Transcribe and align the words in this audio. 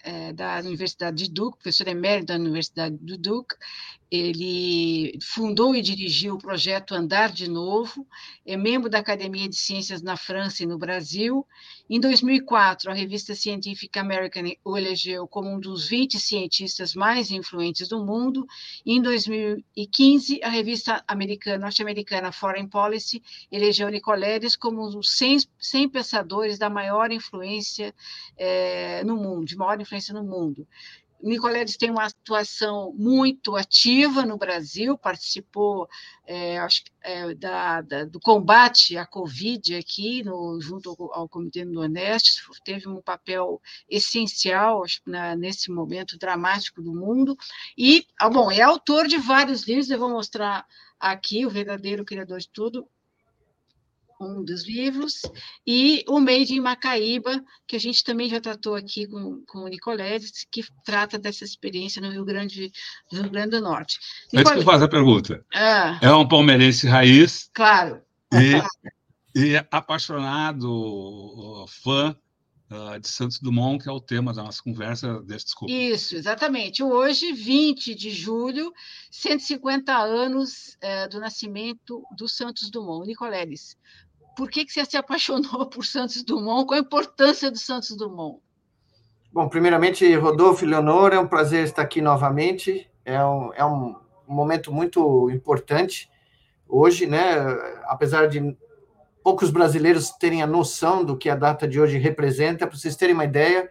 é, 0.03 0.33
da 0.33 0.59
Universidade 0.59 1.23
de 1.23 1.31
Duke, 1.31 1.57
professor 1.57 1.87
emérito 1.87 2.27
da 2.27 2.35
Universidade 2.35 2.97
de 2.97 3.17
Duke, 3.17 3.55
ele 4.11 5.17
fundou 5.23 5.73
e 5.73 5.81
dirigiu 5.81 6.35
o 6.35 6.37
projeto 6.37 6.93
Andar 6.93 7.31
de 7.31 7.49
Novo, 7.49 8.05
é 8.45 8.57
membro 8.57 8.89
da 8.89 8.99
Academia 8.99 9.47
de 9.47 9.55
Ciências 9.55 10.01
na 10.01 10.17
França 10.17 10.63
e 10.63 10.65
no 10.65 10.77
Brasil. 10.77 11.47
Em 11.89 11.97
2004, 11.97 12.91
a 12.91 12.93
revista 12.93 13.33
científica 13.33 14.01
American 14.01 14.51
o 14.65 14.77
elegeu 14.77 15.25
como 15.27 15.49
um 15.49 15.59
dos 15.59 15.87
20 15.87 16.19
cientistas 16.19 16.93
mais 16.93 17.31
influentes 17.31 17.87
do 17.87 18.05
mundo. 18.05 18.45
Em 18.85 19.01
2015, 19.01 20.41
a 20.43 20.49
revista 20.49 21.01
americana, 21.07 21.59
norte-americana 21.59 22.33
Foreign 22.33 22.67
Policy 22.67 23.23
elegeu 23.49 23.87
Nicoleles 23.87 24.57
como 24.57 24.85
um 24.85 24.89
dos 24.89 25.15
100, 25.17 25.47
100 25.57 25.89
pensadores 25.89 26.57
da 26.57 26.69
maior 26.69 27.11
influência 27.11 27.95
é, 28.37 29.05
no 29.05 29.15
mundo, 29.15 29.45
de 29.45 29.55
maior 29.55 29.79
influência 29.79 29.90
no 30.13 30.23
mundo. 30.23 30.67
Nicoleles 31.23 31.77
tem 31.77 31.91
uma 31.91 32.05
atuação 32.05 32.93
muito 32.97 33.55
ativa 33.55 34.25
no 34.25 34.37
Brasil, 34.37 34.97
participou 34.97 35.87
é, 36.25 36.57
acho, 36.57 36.83
é, 37.01 37.33
da, 37.35 37.81
da, 37.81 38.05
do 38.05 38.19
combate 38.19 38.97
à 38.97 39.05
Covid 39.05 39.75
aqui, 39.75 40.23
no, 40.23 40.59
junto 40.59 40.89
ao, 40.89 41.21
ao 41.21 41.29
Comitê 41.29 41.63
do 41.63 41.71
Nordeste, 41.71 42.41
teve 42.63 42.87
um 42.87 43.01
papel 43.01 43.61
essencial 43.89 44.83
acho, 44.83 45.01
na, 45.05 45.35
nesse 45.35 45.71
momento 45.71 46.17
dramático 46.17 46.81
do 46.81 46.93
mundo. 46.93 47.37
E, 47.77 48.05
ah, 48.19 48.29
bom, 48.29 48.51
é 48.51 48.61
autor 48.61 49.07
de 49.07 49.17
vários 49.17 49.67
livros, 49.67 49.89
eu 49.89 49.99
vou 49.99 50.09
mostrar 50.09 50.65
aqui, 50.99 51.45
o 51.45 51.49
verdadeiro 51.49 52.05
criador 52.05 52.39
de 52.39 52.49
tudo, 52.49 52.87
um 54.25 54.43
dos 54.43 54.65
livros, 54.65 55.21
e 55.65 56.03
o 56.07 56.19
Made 56.19 56.53
in 56.53 56.59
Macaíba, 56.59 57.43
que 57.67 57.75
a 57.75 57.79
gente 57.79 58.03
também 58.03 58.29
já 58.29 58.39
tratou 58.39 58.75
aqui 58.75 59.07
com, 59.07 59.43
com 59.47 59.59
o 59.59 59.67
Nicoletes, 59.67 60.45
que 60.51 60.63
trata 60.85 61.17
dessa 61.17 61.43
experiência 61.43 62.01
no 62.01 62.09
Rio 62.09 62.25
Grande, 62.25 62.71
no 63.11 63.21
Rio 63.23 63.31
Grande 63.31 63.51
do 63.51 63.61
Norte. 63.61 63.97
Antes 64.25 64.33
Nicole... 64.33 64.55
que 64.55 64.61
eu 64.61 64.65
faça 64.65 64.85
a 64.85 64.89
pergunta. 64.89 65.45
Ah, 65.53 65.99
é 66.01 66.11
um 66.13 66.27
palmeirense 66.27 66.87
raiz. 66.87 67.49
Claro. 67.53 68.01
E, 68.33 69.39
e 69.39 69.57
apaixonado, 69.71 71.65
fã 71.83 72.15
uh, 72.71 72.99
de 72.99 73.07
Santos 73.07 73.39
Dumont, 73.39 73.83
que 73.83 73.89
é 73.89 73.91
o 73.91 73.99
tema 73.99 74.33
da 74.33 74.43
nossa 74.43 74.63
conversa, 74.63 75.21
deste 75.21 75.47
desculpa. 75.47 75.73
Isso, 75.73 76.15
exatamente. 76.15 76.81
Hoje, 76.81 77.33
20 77.33 77.93
de 77.93 78.09
julho, 78.11 78.71
150 79.11 79.93
anos 79.93 80.77
uh, 80.77 81.09
do 81.09 81.19
nascimento 81.19 82.03
do 82.15 82.27
Santos 82.27 82.69
Dumont. 82.69 83.05
Nicoleles, 83.05 83.77
por 84.35 84.49
que, 84.49 84.65
que 84.65 84.71
você 84.71 84.85
se 84.85 84.97
apaixonou 84.97 85.65
por 85.67 85.85
Santos 85.85 86.23
Dumont? 86.23 86.65
Qual 86.65 86.77
a 86.77 86.81
importância 86.81 87.51
do 87.51 87.57
Santos 87.57 87.95
Dumont? 87.95 88.41
Bom, 89.31 89.47
primeiramente, 89.47 90.13
Rodolfo 90.15 90.65
e 90.65 90.67
Leonor, 90.67 91.13
é 91.13 91.19
um 91.19 91.27
prazer 91.27 91.63
estar 91.63 91.81
aqui 91.81 92.01
novamente. 92.01 92.89
É 93.05 93.23
um, 93.23 93.53
é 93.53 93.65
um 93.65 93.95
momento 94.27 94.71
muito 94.71 95.29
importante 95.29 96.09
hoje, 96.67 97.05
né? 97.05 97.35
Apesar 97.85 98.27
de 98.27 98.55
poucos 99.23 99.49
brasileiros 99.51 100.11
terem 100.11 100.41
a 100.41 100.47
noção 100.47 101.03
do 101.03 101.17
que 101.17 101.29
a 101.29 101.35
data 101.35 101.67
de 101.67 101.79
hoje 101.79 101.97
representa, 101.97 102.67
para 102.67 102.77
vocês 102.77 102.95
terem 102.95 103.13
uma 103.13 103.25
ideia, 103.25 103.69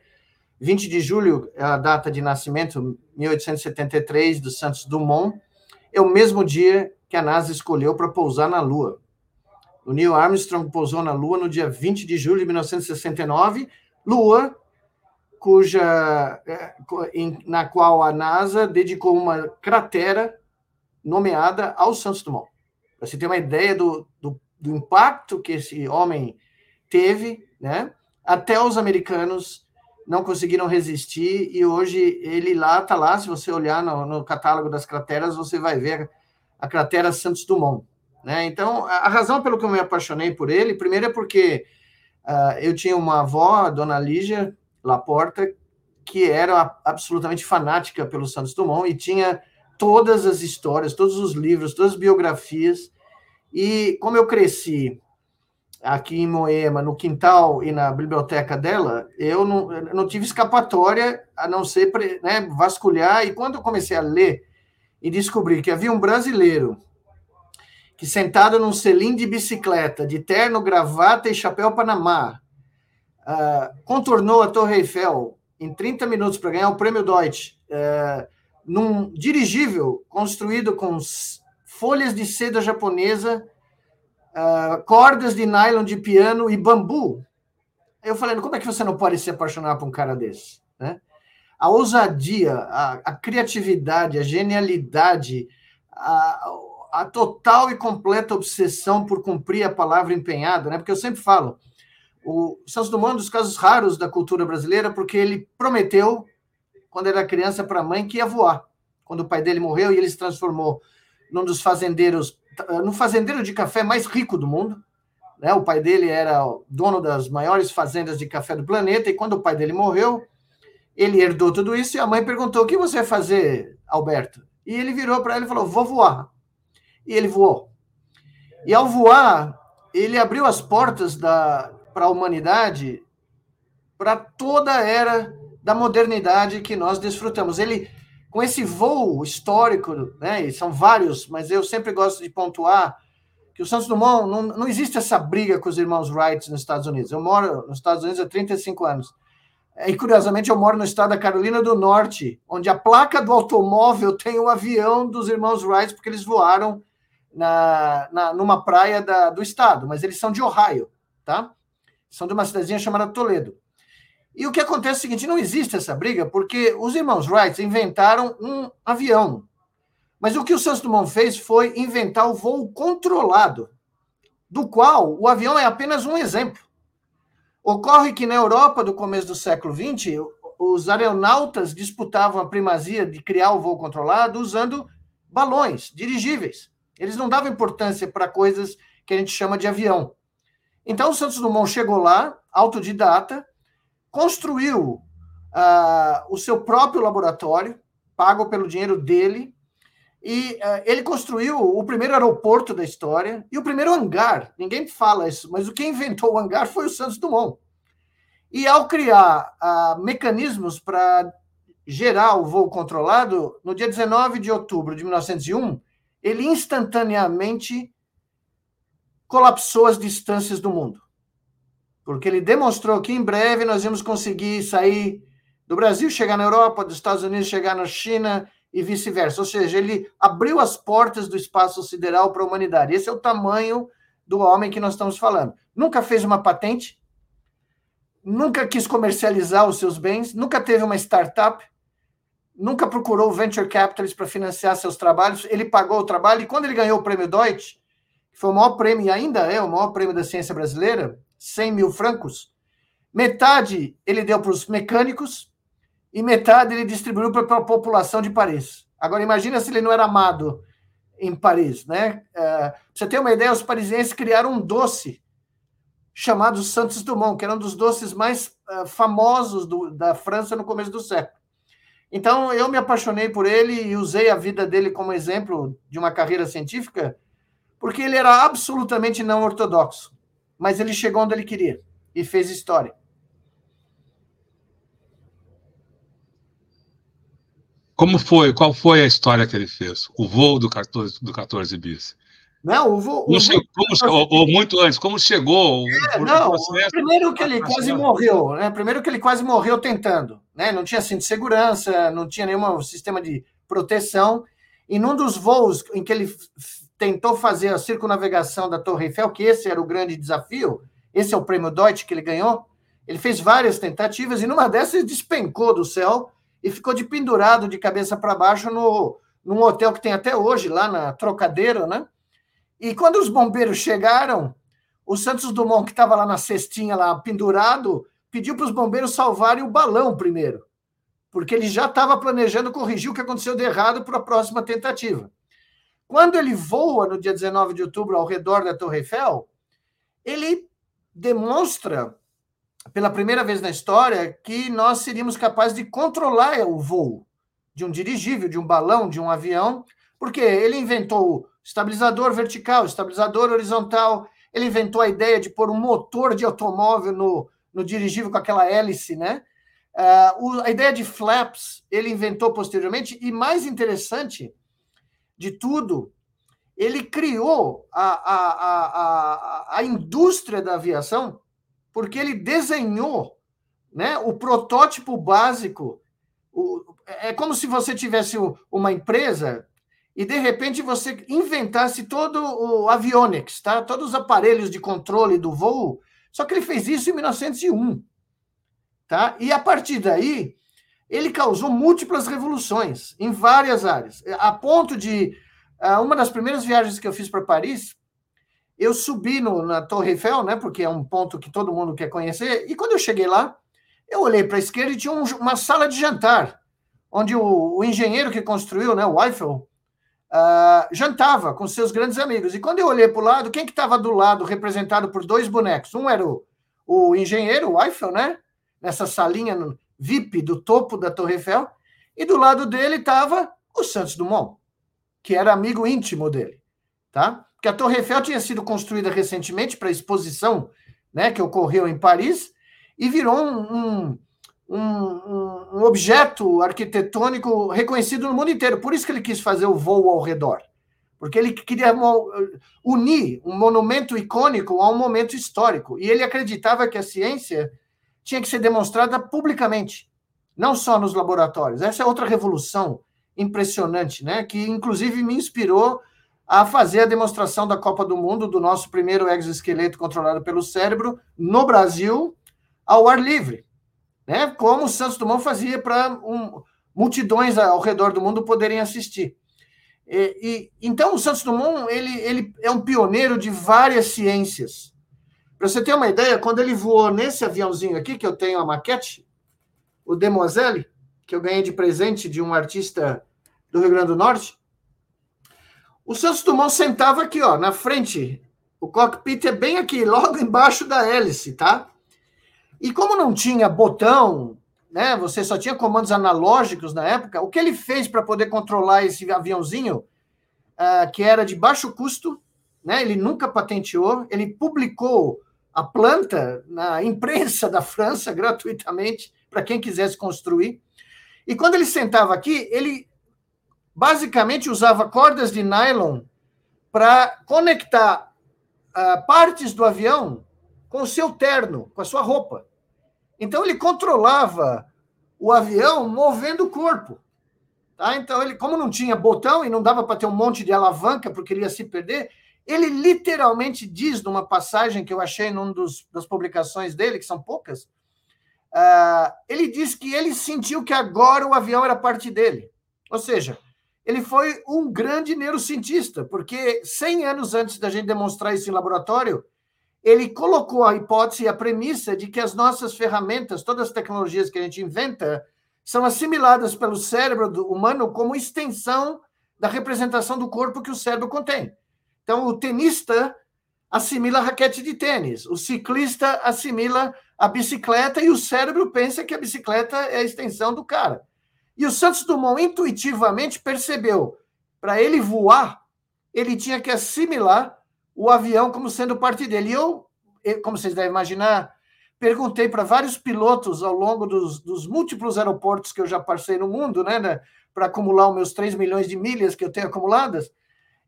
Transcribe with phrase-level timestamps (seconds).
[0.60, 5.40] 20 de julho é a data de nascimento, 1873, do Santos Dumont,
[5.92, 9.00] é o mesmo dia que a NASA escolheu para pousar na Lua.
[9.90, 13.68] O Neil Armstrong pousou na Lua no dia 20 de julho de 1969,
[14.06, 14.56] Lua
[15.36, 16.76] cuja é,
[17.44, 20.38] na qual a NASA dedicou uma cratera
[21.04, 22.48] nomeada ao Santos Dumont.
[23.00, 26.36] Para você ter uma ideia do, do, do impacto que esse homem
[26.88, 27.92] teve, né?
[28.24, 29.66] Até os americanos
[30.06, 33.18] não conseguiram resistir e hoje ele lá está lá.
[33.18, 36.08] Se você olhar no, no, catálogo das crateras, você vai ver
[36.60, 37.89] a cratera Santos Dumont.
[38.24, 38.44] Né?
[38.44, 41.64] Então, a razão pelo que eu me apaixonei por ele, primeiro é porque
[42.26, 45.52] uh, eu tinha uma avó, a dona Lígia Laporta,
[46.04, 49.40] que era absolutamente fanática pelo Santos Dumont e tinha
[49.78, 52.92] todas as histórias, todos os livros, todas as biografias.
[53.52, 55.00] E como eu cresci
[55.82, 61.22] aqui em Moema, no quintal e na biblioteca dela, eu não, eu não tive escapatória
[61.36, 61.90] a não ser
[62.22, 63.26] né, vasculhar.
[63.26, 64.42] E quando eu comecei a ler
[65.00, 66.76] e descobri que havia um brasileiro
[68.00, 72.40] que sentado num selim de bicicleta, de terno, gravata e chapéu Panamá,
[73.28, 78.26] uh, contornou a Torre Eiffel em 30 minutos para ganhar o prêmio Deutsch, uh,
[78.64, 80.96] num dirigível construído com
[81.66, 83.46] folhas de seda japonesa
[84.34, 87.22] uh, cordas de nylon de piano e bambu.
[88.02, 90.62] Eu falei, como é que você não pode se apaixonar por um cara desse?
[90.78, 90.98] Né?
[91.58, 95.48] A ousadia, a, a criatividade, a genialidade,
[95.92, 96.50] a,
[96.92, 100.78] a, total e completa obsessão por cumprir a palavra empenhada, né?
[100.78, 101.58] porque eu sempre falo,
[102.24, 106.26] o Santos Dumont é um dos casos raros da cultura brasileira, porque ele prometeu,
[106.90, 108.64] quando era criança, para a mãe que ia voar.
[109.04, 110.80] Quando o pai dele morreu e ele se transformou
[111.32, 112.38] num dos fazendeiros
[112.82, 114.82] no fazendeiro de café mais rico do mundo.
[115.38, 115.52] Né?
[115.54, 119.40] O pai dele era dono das maiores fazendas de café do planeta, e quando o
[119.40, 120.22] pai dele morreu,
[120.96, 124.42] ele herdou tudo isso, e a mãe perguntou: O que você vai fazer, Alberto?
[124.66, 126.28] E ele virou para ela e falou: Vou voar.
[127.06, 127.70] E ele voou.
[128.66, 129.58] E ao voar,
[129.92, 133.02] ele abriu as portas para a humanidade,
[133.96, 137.58] para toda a era da modernidade que nós desfrutamos.
[137.58, 137.90] Ele
[138.30, 142.96] com esse voo histórico, né, e são vários, mas eu sempre gosto de pontuar
[143.52, 146.86] que o Santos Dumont, não, não existe essa briga com os irmãos Wright nos Estados
[146.86, 147.10] Unidos.
[147.10, 149.12] Eu moro nos Estados Unidos há 35 anos.
[149.86, 154.16] E, curiosamente, eu moro no estado da Carolina do Norte, onde a placa do automóvel
[154.16, 156.82] tem o avião dos irmãos Wright, porque eles voaram
[157.32, 160.90] na, na, numa praia da, do estado, mas eles são de Ohio,
[161.24, 161.52] tá?
[162.08, 163.56] São de uma cidadezinha chamada Toledo.
[164.34, 167.62] E o que acontece é o seguinte: não existe essa briga, porque os irmãos Wright
[167.62, 169.44] inventaram um avião.
[170.18, 173.70] Mas o que o Santos Dumont fez foi inventar o voo controlado,
[174.48, 176.62] do qual o avião é apenas um exemplo.
[177.62, 180.18] Ocorre que na Europa do começo do século XX,
[180.58, 184.86] os aeronautas disputavam a primazia de criar o voo controlado usando
[185.26, 186.69] balões dirigíveis.
[187.00, 188.76] Eles não davam importância para coisas
[189.06, 190.14] que a gente chama de avião.
[190.84, 193.44] Então o Santos Dumont chegou lá, autodidata,
[194.10, 195.00] construiu
[195.54, 197.80] uh, o seu próprio laboratório,
[198.14, 199.54] pago pelo dinheiro dele,
[200.22, 204.52] e uh, ele construiu o primeiro aeroporto da história e o primeiro hangar.
[204.58, 207.58] Ninguém fala isso, mas o que inventou o hangar foi o Santos Dumont.
[208.52, 211.32] E ao criar uh, mecanismos para
[211.86, 215.80] gerar o voo controlado, no dia 19 de outubro de 1901,
[216.22, 217.92] ele instantaneamente
[219.26, 221.00] colapsou as distâncias do mundo
[222.10, 225.22] porque ele demonstrou que em breve nós íamos conseguir sair
[225.64, 229.40] do Brasil, chegar na Europa, dos Estados Unidos, chegar na China e vice-versa.
[229.40, 232.92] Ou seja, ele abriu as portas do espaço sideral para a humanidade.
[232.92, 233.88] Esse é o tamanho
[234.26, 235.54] do homem que nós estamos falando.
[235.72, 236.98] Nunca fez uma patente,
[238.24, 241.64] nunca quis comercializar os seus bens, nunca teve uma startup,
[242.60, 245.46] nunca procurou venture capitalist para financiar seus trabalhos.
[245.48, 247.78] Ele pagou o trabalho e quando ele ganhou o prêmio Deutsch,
[248.30, 251.72] que foi o maior prêmio e ainda é o maior prêmio da ciência brasileira, 100
[251.72, 252.52] mil francos,
[253.12, 255.50] metade ele deu para os mecânicos
[256.12, 258.86] e metade ele distribuiu para a população de Paris.
[258.98, 260.62] Agora, imagina se ele não era amado
[261.18, 262.22] em Paris, né?
[262.34, 265.22] É, você ter uma ideia, os parisienses criaram um doce
[266.12, 270.64] chamado Santos Dumont, que era um dos doces mais uh, famosos do, da França no
[270.64, 271.39] começo do século.
[272.12, 276.10] Então, eu me apaixonei por ele e usei a vida dele como exemplo de uma
[276.10, 277.16] carreira científica,
[277.78, 280.12] porque ele era absolutamente não ortodoxo
[280.60, 281.80] mas ele chegou onde ele queria
[282.14, 282.92] e fez história.
[287.96, 288.52] Como foi?
[288.52, 290.08] Qual foi a história que ele fez?
[290.18, 292.14] O voo do 14, do 14 bis?
[292.62, 295.86] Não, o, voo, o chegou, como, ou, ou, muito antes, como chegou?
[296.12, 298.70] É, o, não, processo, primeiro que ele quase morreu, né?
[298.70, 300.70] Primeiro que ele quase morreu tentando, né?
[300.70, 304.44] Não tinha cinto de segurança, não tinha nenhum sistema de proteção.
[304.86, 306.30] E num dos voos em que ele
[306.98, 310.82] tentou fazer a circunavegação da Torre Eiffel, que esse era o grande desafio,
[311.14, 312.66] esse é o prêmio Deutsch que ele ganhou,
[313.08, 316.30] ele fez várias tentativas e numa dessas ele despencou do céu
[316.62, 320.68] e ficou de pendurado de cabeça para baixo no, num hotel que tem até hoje,
[320.68, 322.06] lá na Trocadeiro, né?
[322.80, 324.54] E quando os bombeiros chegaram,
[325.04, 329.62] o Santos Dumont, que estava lá na cestinha, lá pendurado, pediu para os bombeiros salvarem
[329.62, 330.64] o balão primeiro,
[331.30, 335.30] porque ele já estava planejando corrigir o que aconteceu de errado para a próxima tentativa.
[336.08, 339.48] Quando ele voa no dia 19 de outubro ao redor da Torre Eiffel,
[340.24, 340.66] ele
[341.14, 342.16] demonstra
[342.92, 347.26] pela primeira vez na história que nós seríamos capazes de controlar o voo
[347.74, 349.84] de um dirigível, de um balão, de um avião,
[350.18, 356.34] porque ele inventou estabilizador vertical, estabilizador horizontal, ele inventou a ideia de pôr um motor
[356.34, 359.42] de automóvel no, no dirigível com aquela hélice, né?
[359.94, 364.54] Uh, a ideia de flaps ele inventou posteriormente, e mais interessante
[365.36, 366.12] de tudo,
[366.76, 371.40] ele criou a, a, a, a, a indústria da aviação
[371.92, 373.38] porque ele desenhou
[373.92, 376.00] né, o protótipo básico.
[376.52, 378.36] O, é como se você tivesse
[378.70, 379.66] uma empresa
[380.20, 383.80] e, de repente, você inventasse todo o avionics, tá?
[383.80, 388.04] todos os aparelhos de controle do voo, só que ele fez isso em 1901.
[389.08, 389.34] Tá?
[389.40, 390.56] E, a partir daí,
[391.08, 395.34] ele causou múltiplas revoluções em várias áreas, a ponto de...
[395.80, 397.96] Ah, uma das primeiras viagens que eu fiz para Paris,
[398.76, 402.10] eu subi no, na Torre Eiffel, né, porque é um ponto que todo mundo quer
[402.10, 403.56] conhecer, e quando eu cheguei lá,
[404.06, 406.60] eu olhei para a esquerda e tinha um, uma sala de jantar,
[407.10, 409.66] onde o, o, engenheiro que construiu, né, o Eiffel,
[410.32, 412.54] uh, jantava com seus grandes amigos.
[412.54, 415.48] E quando eu olhei para o lado, quem que estava do lado, representado por dois
[415.48, 415.94] bonecos?
[415.94, 416.44] Um era o,
[416.86, 418.38] o engenheiro, o Eiffel, né,
[418.80, 419.56] nessa salinha
[419.98, 421.68] VIP do topo da Torre Eiffel,
[422.16, 424.56] e do lado dele estava o Santos Dumont,
[425.22, 426.60] que era amigo íntimo dele,
[427.12, 427.46] tá?
[427.54, 430.70] Porque a Torre Eiffel tinha sido construída recentemente para exposição
[431.12, 432.52] né, que ocorreu em Paris
[432.98, 434.18] e virou um, um,
[434.70, 438.80] um, um, objeto arquitetônico reconhecido no mundo inteiro.
[438.80, 440.62] Por isso que ele quis fazer o voo ao redor.
[441.18, 441.92] Porque ele queria
[442.84, 445.98] unir um monumento icônico a um momento histórico.
[445.98, 447.70] E ele acreditava que a ciência
[448.22, 450.08] tinha que ser demonstrada publicamente,
[450.56, 451.82] não só nos laboratórios.
[451.82, 453.00] Essa é outra revolução
[453.36, 454.44] impressionante, né?
[454.44, 456.00] que inclusive me inspirou
[456.46, 461.18] a fazer a demonstração da Copa do Mundo do nosso primeiro exoesqueleto controlado pelo cérebro
[461.36, 462.36] no Brasil
[462.86, 463.64] ao ar livre,
[464.30, 464.46] né?
[464.46, 466.62] Como o Santos Dumont fazia para um,
[466.94, 469.36] multidões ao redor do mundo poderem assistir.
[470.06, 474.94] E, e, então o Santos Dumont ele, ele é um pioneiro de várias ciências.
[475.58, 478.64] Para você ter uma ideia, quando ele voou nesse aviãozinho aqui que eu tenho a
[478.64, 479.26] maquete,
[480.04, 480.86] o Demoiselle,
[481.26, 483.24] que eu ganhei de presente de um artista
[483.68, 484.56] do Rio Grande do Norte,
[486.06, 488.40] o Santos Dumont sentava aqui, ó, na frente.
[488.80, 491.90] O cockpit é bem aqui, logo embaixo da hélice, tá?
[492.80, 494.56] E como não tinha botão,
[494.90, 495.16] né?
[495.16, 497.40] Você só tinha comandos analógicos na época.
[497.40, 502.40] O que ele fez para poder controlar esse aviãozinho, uh, que era de baixo custo,
[502.84, 503.02] né?
[503.02, 504.26] Ele nunca patenteou.
[504.30, 505.40] Ele publicou
[505.72, 510.80] a planta na imprensa da França gratuitamente para quem quisesse construir.
[511.46, 513.08] E quando ele sentava aqui, ele
[513.94, 516.22] basicamente usava cordas de nylon
[516.90, 518.32] para conectar
[518.90, 520.44] uh, partes do avião
[520.88, 522.66] com o seu terno, com a sua roupa.
[523.40, 524.86] Então ele controlava
[525.38, 527.18] o avião movendo o corpo.
[527.96, 528.16] Tá?
[528.16, 531.30] Então ele, como não tinha botão e não dava para ter um monte de alavanca
[531.30, 532.30] porque ele ia se perder,
[532.66, 535.74] ele literalmente diz numa passagem que eu achei numa
[536.12, 537.84] das publicações dele, que são poucas,
[538.74, 542.70] uh, ele diz que ele sentiu que agora o avião era parte dele.
[543.10, 543.58] Ou seja,
[544.04, 549.44] ele foi um grande neurocientista, porque 100 anos antes da gente demonstrar isso em laboratório,
[550.02, 554.48] ele colocou a hipótese e a premissa de que as nossas ferramentas, todas as tecnologias
[554.48, 555.44] que a gente inventa,
[555.84, 559.20] são assimiladas pelo cérebro humano como extensão
[559.58, 561.72] da representação do corpo que o cérebro contém.
[562.22, 563.34] Então, o tenista
[563.90, 569.34] assimila a raquete de tênis, o ciclista assimila a bicicleta e o cérebro pensa que
[569.34, 571.22] a bicicleta é a extensão do cara.
[571.76, 574.36] E o Santos Dumont intuitivamente percebeu,
[574.80, 575.82] para ele voar,
[576.32, 577.79] ele tinha que assimilar
[578.14, 579.70] o avião como sendo parte dele.
[579.70, 580.06] E eu,
[580.62, 581.72] como vocês devem imaginar,
[582.18, 586.68] perguntei para vários pilotos ao longo dos, dos, múltiplos aeroportos que eu já passei no
[586.68, 587.40] mundo, né, né
[587.72, 590.50] para acumular os meus 3 milhões de milhas que eu tenho acumuladas,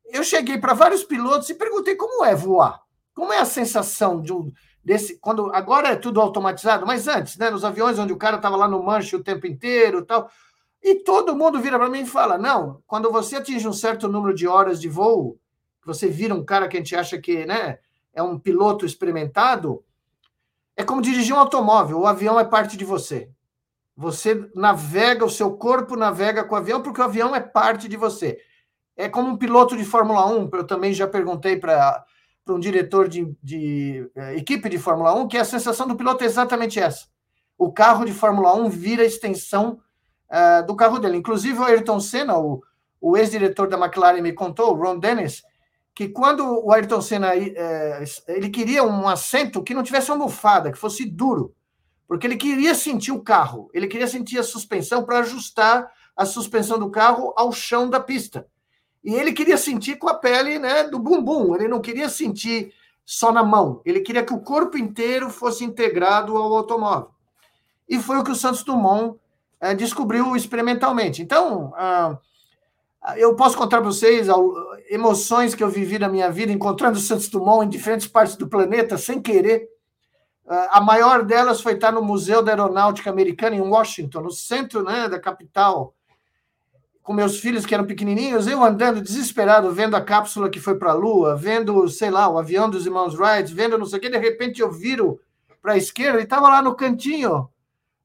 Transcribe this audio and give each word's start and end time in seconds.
eu 0.06 0.24
cheguei 0.24 0.58
para 0.58 0.74
vários 0.74 1.04
pilotos 1.04 1.48
e 1.50 1.54
perguntei 1.54 1.96
como 1.96 2.24
é 2.24 2.34
voar. 2.34 2.80
Como 3.14 3.32
é 3.32 3.38
a 3.38 3.44
sensação 3.44 4.20
de 4.22 4.32
um, 4.32 4.50
desse. 4.84 5.18
Quando, 5.18 5.52
agora 5.54 5.88
é 5.88 5.96
tudo 5.96 6.20
automatizado, 6.20 6.86
mas 6.86 7.06
antes, 7.08 7.36
né, 7.36 7.50
nos 7.50 7.64
aviões 7.64 7.98
onde 7.98 8.12
o 8.12 8.18
cara 8.18 8.36
estava 8.36 8.56
lá 8.56 8.66
no 8.66 8.82
manche 8.82 9.14
o 9.14 9.22
tempo 9.22 9.46
inteiro 9.46 10.04
tal. 10.04 10.30
E 10.82 10.96
todo 10.96 11.36
mundo 11.36 11.60
vira 11.60 11.78
para 11.78 11.88
mim 11.88 12.00
e 12.00 12.06
fala: 12.06 12.36
não, 12.38 12.82
quando 12.86 13.10
você 13.10 13.36
atinge 13.36 13.68
um 13.68 13.72
certo 13.72 14.08
número 14.08 14.34
de 14.34 14.48
horas 14.48 14.80
de 14.80 14.88
voo, 14.88 15.38
você 15.84 16.08
vira 16.08 16.34
um 16.34 16.44
cara 16.44 16.68
que 16.68 16.76
a 16.76 16.80
gente 16.80 16.94
acha 16.94 17.18
que 17.18 17.44
né, 17.44 17.78
é 18.12 18.22
um 18.22 18.38
piloto 18.38 18.86
experimentado, 18.86 19.84
é 20.76 20.84
como 20.84 21.02
dirigir 21.02 21.34
um 21.34 21.38
automóvel, 21.38 22.00
o 22.00 22.06
avião 22.06 22.38
é 22.38 22.44
parte 22.44 22.76
de 22.76 22.84
você. 22.84 23.30
Você 23.96 24.48
navega, 24.54 25.24
o 25.24 25.30
seu 25.30 25.56
corpo 25.56 25.96
navega 25.96 26.44
com 26.44 26.54
o 26.54 26.58
avião, 26.58 26.82
porque 26.82 27.00
o 27.00 27.04
avião 27.04 27.34
é 27.36 27.40
parte 27.40 27.88
de 27.88 27.96
você. 27.96 28.38
É 28.96 29.08
como 29.08 29.28
um 29.28 29.36
piloto 29.36 29.76
de 29.76 29.84
Fórmula 29.84 30.26
1, 30.26 30.50
eu 30.52 30.66
também 30.66 30.94
já 30.94 31.06
perguntei 31.06 31.56
para 31.56 32.04
um 32.48 32.58
diretor 32.58 33.08
de, 33.08 33.36
de 33.42 34.10
uh, 34.16 34.36
equipe 34.36 34.68
de 34.68 34.78
Fórmula 34.78 35.14
1, 35.14 35.28
que 35.28 35.38
a 35.38 35.44
sensação 35.44 35.86
do 35.86 35.96
piloto 35.96 36.24
é 36.24 36.26
exatamente 36.26 36.80
essa. 36.80 37.06
O 37.58 37.72
carro 37.72 38.04
de 38.04 38.12
Fórmula 38.12 38.54
1 38.54 38.68
vira 38.68 39.04
extensão 39.04 39.78
uh, 40.30 40.66
do 40.66 40.74
carro 40.74 40.98
dele. 40.98 41.18
Inclusive, 41.18 41.58
o 41.58 41.64
Ayrton 41.64 42.00
Senna, 42.00 42.38
o, 42.38 42.62
o 43.00 43.16
ex-diretor 43.16 43.68
da 43.68 43.78
McLaren, 43.78 44.20
me 44.20 44.32
contou, 44.32 44.72
o 44.72 44.74
Ron 44.74 44.98
Dennis, 44.98 45.42
que 45.94 46.08
quando 46.08 46.44
o 46.64 46.72
Ayrton 46.72 47.00
Senna 47.00 47.34
uh, 47.34 48.04
ele 48.28 48.48
queria 48.48 48.82
um 48.82 49.08
assento 49.08 49.62
que 49.62 49.74
não 49.74 49.82
tivesse 49.82 50.10
almofada, 50.10 50.72
que 50.72 50.78
fosse 50.78 51.04
duro, 51.04 51.54
porque 52.08 52.26
ele 52.26 52.36
queria 52.36 52.74
sentir 52.74 53.12
o 53.12 53.22
carro, 53.22 53.70
ele 53.72 53.86
queria 53.86 54.06
sentir 54.06 54.38
a 54.38 54.42
suspensão 54.42 55.04
para 55.04 55.20
ajustar 55.20 55.90
a 56.16 56.24
suspensão 56.24 56.78
do 56.78 56.90
carro 56.90 57.32
ao 57.36 57.52
chão 57.52 57.88
da 57.88 58.00
pista. 58.00 58.46
E 59.04 59.14
ele 59.14 59.32
queria 59.32 59.56
sentir 59.56 59.96
com 59.96 60.08
a 60.08 60.14
pele 60.14 60.58
né, 60.58 60.84
do 60.84 60.98
bumbum, 60.98 61.54
ele 61.54 61.68
não 61.68 61.80
queria 61.80 62.08
sentir 62.08 62.72
só 63.04 63.32
na 63.32 63.42
mão, 63.42 63.82
ele 63.84 64.00
queria 64.00 64.24
que 64.24 64.32
o 64.32 64.40
corpo 64.40 64.78
inteiro 64.78 65.28
fosse 65.28 65.64
integrado 65.64 66.36
ao 66.36 66.54
automóvel. 66.54 67.10
E 67.88 67.98
foi 67.98 68.16
o 68.16 68.24
que 68.24 68.30
o 68.30 68.36
Santos 68.36 68.62
Dumont 68.62 69.18
é, 69.60 69.74
descobriu 69.74 70.36
experimentalmente. 70.36 71.20
Então, 71.20 71.72
ah, 71.76 72.16
eu 73.16 73.34
posso 73.34 73.56
contar 73.56 73.78
para 73.78 73.90
vocês 73.90 74.28
emoções 74.88 75.54
que 75.54 75.62
eu 75.62 75.68
vivi 75.68 75.98
na 75.98 76.08
minha 76.08 76.30
vida 76.30 76.52
encontrando 76.52 76.98
Santos 76.98 77.28
Dumont 77.28 77.66
em 77.66 77.68
diferentes 77.68 78.06
partes 78.06 78.36
do 78.36 78.48
planeta, 78.48 78.96
sem 78.96 79.20
querer. 79.20 79.68
Ah, 80.46 80.78
a 80.78 80.80
maior 80.80 81.24
delas 81.24 81.60
foi 81.60 81.74
estar 81.74 81.92
no 81.92 82.02
Museu 82.02 82.42
da 82.42 82.52
Aeronáutica 82.52 83.10
Americana, 83.10 83.56
em 83.56 83.60
Washington, 83.60 84.20
no 84.20 84.30
centro 84.30 84.82
né, 84.82 85.08
da 85.08 85.18
capital 85.18 85.94
com 87.02 87.12
meus 87.12 87.40
filhos 87.40 87.66
que 87.66 87.74
eram 87.74 87.84
pequenininhos, 87.84 88.46
eu 88.46 88.62
andando 88.62 89.02
desesperado, 89.02 89.72
vendo 89.72 89.96
a 89.96 90.00
cápsula 90.00 90.48
que 90.48 90.60
foi 90.60 90.78
para 90.78 90.92
a 90.92 90.94
Lua, 90.94 91.34
vendo, 91.34 91.88
sei 91.88 92.10
lá, 92.10 92.28
o 92.28 92.38
avião 92.38 92.70
dos 92.70 92.86
irmãos 92.86 93.18
Wright, 93.18 93.52
vendo 93.52 93.76
não 93.76 93.86
sei 93.86 93.98
o 93.98 94.02
que, 94.02 94.08
de 94.08 94.18
repente 94.18 94.60
eu 94.60 94.70
viro 94.70 95.20
para 95.60 95.72
a 95.72 95.76
esquerda 95.76 96.20
e 96.20 96.22
estava 96.22 96.48
lá 96.48 96.62
no 96.62 96.76
cantinho 96.76 97.48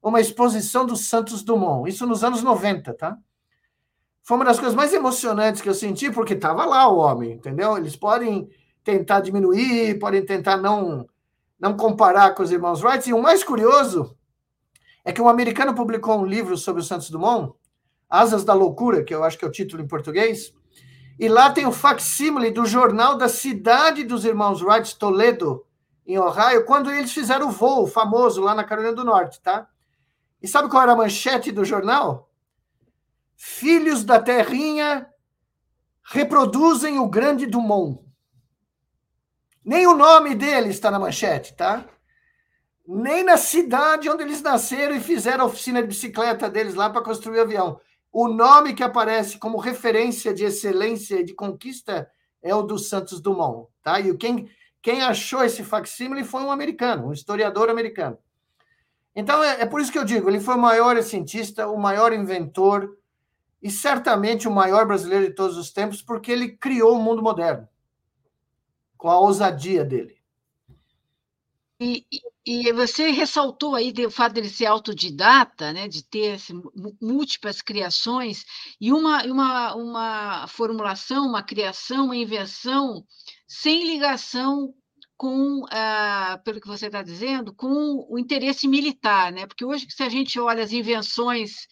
uma 0.02 0.20
exposição 0.20 0.84
dos 0.84 1.06
Santos 1.08 1.42
Dumont, 1.42 1.88
isso 1.88 2.06
nos 2.06 2.24
anos 2.24 2.42
90, 2.42 2.94
tá? 2.94 3.16
Foi 4.28 4.36
uma 4.36 4.44
das 4.44 4.58
coisas 4.58 4.74
mais 4.74 4.92
emocionantes 4.92 5.62
que 5.62 5.70
eu 5.70 5.72
senti, 5.72 6.10
porque 6.10 6.34
estava 6.34 6.66
lá 6.66 6.86
o 6.86 6.98
homem, 6.98 7.32
entendeu? 7.32 7.78
Eles 7.78 7.96
podem 7.96 8.46
tentar 8.84 9.20
diminuir, 9.20 9.98
podem 9.98 10.22
tentar 10.22 10.58
não, 10.58 11.08
não 11.58 11.74
comparar 11.74 12.34
com 12.34 12.42
os 12.42 12.52
irmãos 12.52 12.84
Wright, 12.84 13.08
e 13.08 13.14
o 13.14 13.22
mais 13.22 13.42
curioso 13.42 14.14
é 15.02 15.14
que 15.14 15.22
um 15.22 15.30
americano 15.30 15.74
publicou 15.74 16.20
um 16.20 16.26
livro 16.26 16.58
sobre 16.58 16.82
o 16.82 16.84
Santos 16.84 17.08
Dumont, 17.08 17.54
Asas 18.06 18.44
da 18.44 18.52
Loucura, 18.52 19.02
que 19.02 19.14
eu 19.14 19.24
acho 19.24 19.38
que 19.38 19.46
é 19.46 19.48
o 19.48 19.50
título 19.50 19.82
em 19.82 19.88
português. 19.88 20.52
E 21.18 21.26
lá 21.26 21.50
tem 21.50 21.64
o 21.64 21.72
facsímile 21.72 22.50
do 22.50 22.66
jornal 22.66 23.16
da 23.16 23.30
cidade 23.30 24.04
dos 24.04 24.26
irmãos 24.26 24.60
Wright, 24.60 24.98
Toledo, 24.98 25.64
em 26.06 26.18
Ohio, 26.18 26.66
quando 26.66 26.90
eles 26.90 27.14
fizeram 27.14 27.48
o 27.48 27.50
voo 27.50 27.86
famoso 27.86 28.42
lá 28.42 28.54
na 28.54 28.64
Carolina 28.64 28.92
do 28.92 29.06
Norte, 29.06 29.40
tá? 29.40 29.66
E 30.42 30.46
sabe 30.46 30.68
qual 30.68 30.82
era 30.82 30.92
a 30.92 30.96
manchete 30.96 31.50
do 31.50 31.64
jornal? 31.64 32.27
Filhos 33.40 34.02
da 34.02 34.20
Terrinha 34.20 35.08
reproduzem 36.02 36.98
o 36.98 37.08
grande 37.08 37.46
Dumont. 37.46 38.04
Nem 39.64 39.86
o 39.86 39.94
nome 39.94 40.34
dele 40.34 40.70
está 40.70 40.90
na 40.90 40.98
manchete, 40.98 41.54
tá? 41.54 41.86
Nem 42.84 43.22
na 43.22 43.36
cidade 43.36 44.10
onde 44.10 44.24
eles 44.24 44.42
nasceram 44.42 44.96
e 44.96 45.00
fizeram 45.00 45.44
a 45.44 45.46
oficina 45.46 45.80
de 45.80 45.86
bicicleta 45.86 46.50
deles 46.50 46.74
lá 46.74 46.90
para 46.90 47.00
construir 47.00 47.38
o 47.38 47.42
avião. 47.42 47.80
O 48.12 48.26
nome 48.26 48.74
que 48.74 48.82
aparece 48.82 49.38
como 49.38 49.58
referência 49.58 50.34
de 50.34 50.42
excelência 50.42 51.20
e 51.20 51.24
de 51.24 51.32
conquista 51.32 52.10
é 52.42 52.52
o 52.52 52.62
do 52.62 52.76
Santos 52.76 53.20
Dumont, 53.20 53.68
tá? 53.84 54.00
E 54.00 54.16
quem, 54.16 54.50
quem 54.82 55.00
achou 55.02 55.44
esse 55.44 55.62
facsímile 55.62 56.24
foi 56.24 56.42
um 56.42 56.50
americano, 56.50 57.06
um 57.06 57.12
historiador 57.12 57.70
americano. 57.70 58.18
Então, 59.14 59.44
é, 59.44 59.60
é 59.60 59.66
por 59.66 59.80
isso 59.80 59.92
que 59.92 59.98
eu 59.98 60.04
digo, 60.04 60.28
ele 60.28 60.40
foi 60.40 60.56
o 60.56 60.60
maior 60.60 61.00
cientista, 61.04 61.68
o 61.68 61.78
maior 61.78 62.12
inventor 62.12 62.98
e 63.62 63.70
certamente 63.70 64.46
o 64.46 64.52
maior 64.52 64.86
brasileiro 64.86 65.26
de 65.26 65.34
todos 65.34 65.56
os 65.56 65.70
tempos, 65.70 66.00
porque 66.00 66.30
ele 66.30 66.56
criou 66.56 66.96
o 66.96 67.02
mundo 67.02 67.22
moderno 67.22 67.68
com 68.96 69.08
a 69.08 69.18
ousadia 69.18 69.84
dele. 69.84 70.18
E, 71.80 72.04
e 72.44 72.72
você 72.72 73.10
ressaltou 73.10 73.76
aí 73.76 73.92
o 74.04 74.10
fato 74.10 74.32
dele 74.32 74.48
ser 74.48 74.66
autodidata, 74.66 75.72
né, 75.72 75.86
de 75.86 76.02
ter 76.02 76.32
assim, 76.32 76.60
múltiplas 77.00 77.62
criações, 77.62 78.44
e 78.80 78.92
uma, 78.92 79.22
uma, 79.24 79.74
uma 79.76 80.46
formulação, 80.48 81.26
uma 81.26 81.42
criação, 81.42 82.06
uma 82.06 82.16
invenção 82.16 83.04
sem 83.46 83.86
ligação 83.86 84.74
com, 85.16 85.64
ah, 85.70 86.40
pelo 86.44 86.60
que 86.60 86.66
você 86.66 86.86
está 86.86 87.02
dizendo, 87.02 87.54
com 87.54 88.06
o 88.08 88.18
interesse 88.18 88.66
militar, 88.66 89.32
né? 89.32 89.46
Porque 89.46 89.64
hoje, 89.64 89.86
se 89.90 90.02
a 90.02 90.08
gente 90.08 90.38
olha 90.38 90.62
as 90.62 90.72
invenções 90.72 91.66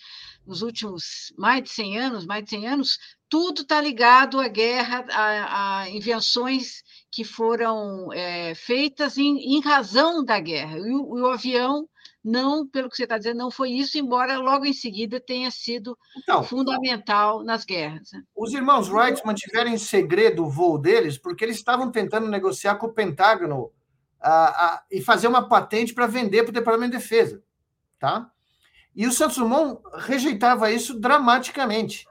nos 0.47 0.63
últimos 0.63 1.33
mais 1.37 1.63
de 1.63 1.71
100 1.71 1.99
anos, 1.99 2.27
mais 2.27 2.45
de 2.45 2.51
100 2.51 2.69
anos, 2.69 2.99
tudo 3.29 3.63
está 3.63 3.81
ligado 3.81 4.39
à 4.39 4.49
guerra, 4.49 5.05
a, 5.11 5.81
a 5.81 5.91
invenções 5.91 6.83
que 7.11 7.25
foram 7.25 8.13
é, 8.13 8.55
feitas 8.55 9.19
em, 9.19 9.57
em, 9.57 9.61
razão 9.61 10.25
da 10.25 10.39
guerra. 10.39 10.79
E 10.79 10.93
o, 10.93 11.23
o, 11.23 11.27
avião, 11.27 11.89
não, 12.23 12.67
pelo 12.67 12.89
que 12.89 12.97
você 12.97 13.03
está 13.03 13.19
dizendo, 13.19 13.39
não 13.39 13.51
foi 13.51 13.71
isso, 13.71 13.99
embora 13.99 14.39
logo 14.39 14.65
em 14.65 14.73
seguida 14.73 15.19
tenha 15.19 15.51
sido 15.51 15.99
então, 16.17 16.45
fundamental 16.45 17.43
nas 17.43 17.65
guerras. 17.65 18.13
Né? 18.13 18.23
Os 18.37 18.53
irmãos 18.53 18.89
Wright 18.89 19.21
mantiveram 19.25 19.71
em 19.71 19.79
segredo 19.79 20.45
o 20.45 20.51
voo 20.51 20.79
deles 20.79 21.19
porque 21.19 21.45
eles 21.45 21.57
estavam 21.57 21.91
tentando 21.91 22.29
negociar 22.29 22.77
com 22.77 22.87
o 22.87 22.93
Pentágono 22.93 23.73
e 24.91 25.01
fazer 25.01 25.29
uma 25.29 25.49
patente 25.49 25.95
para 25.95 26.07
vender 26.07 26.43
para 26.43 26.51
o 26.51 26.55
Departamento 26.55 26.93
de 26.93 26.99
Defesa. 26.99 27.43
Tá? 27.99 28.31
E 28.97 29.07
o 29.07 29.13
Santos 29.13 29.37
Dumont 29.37 29.79
rejeitava 29.99 30.73
isso 30.73 30.99
dramaticamente. 30.99 32.07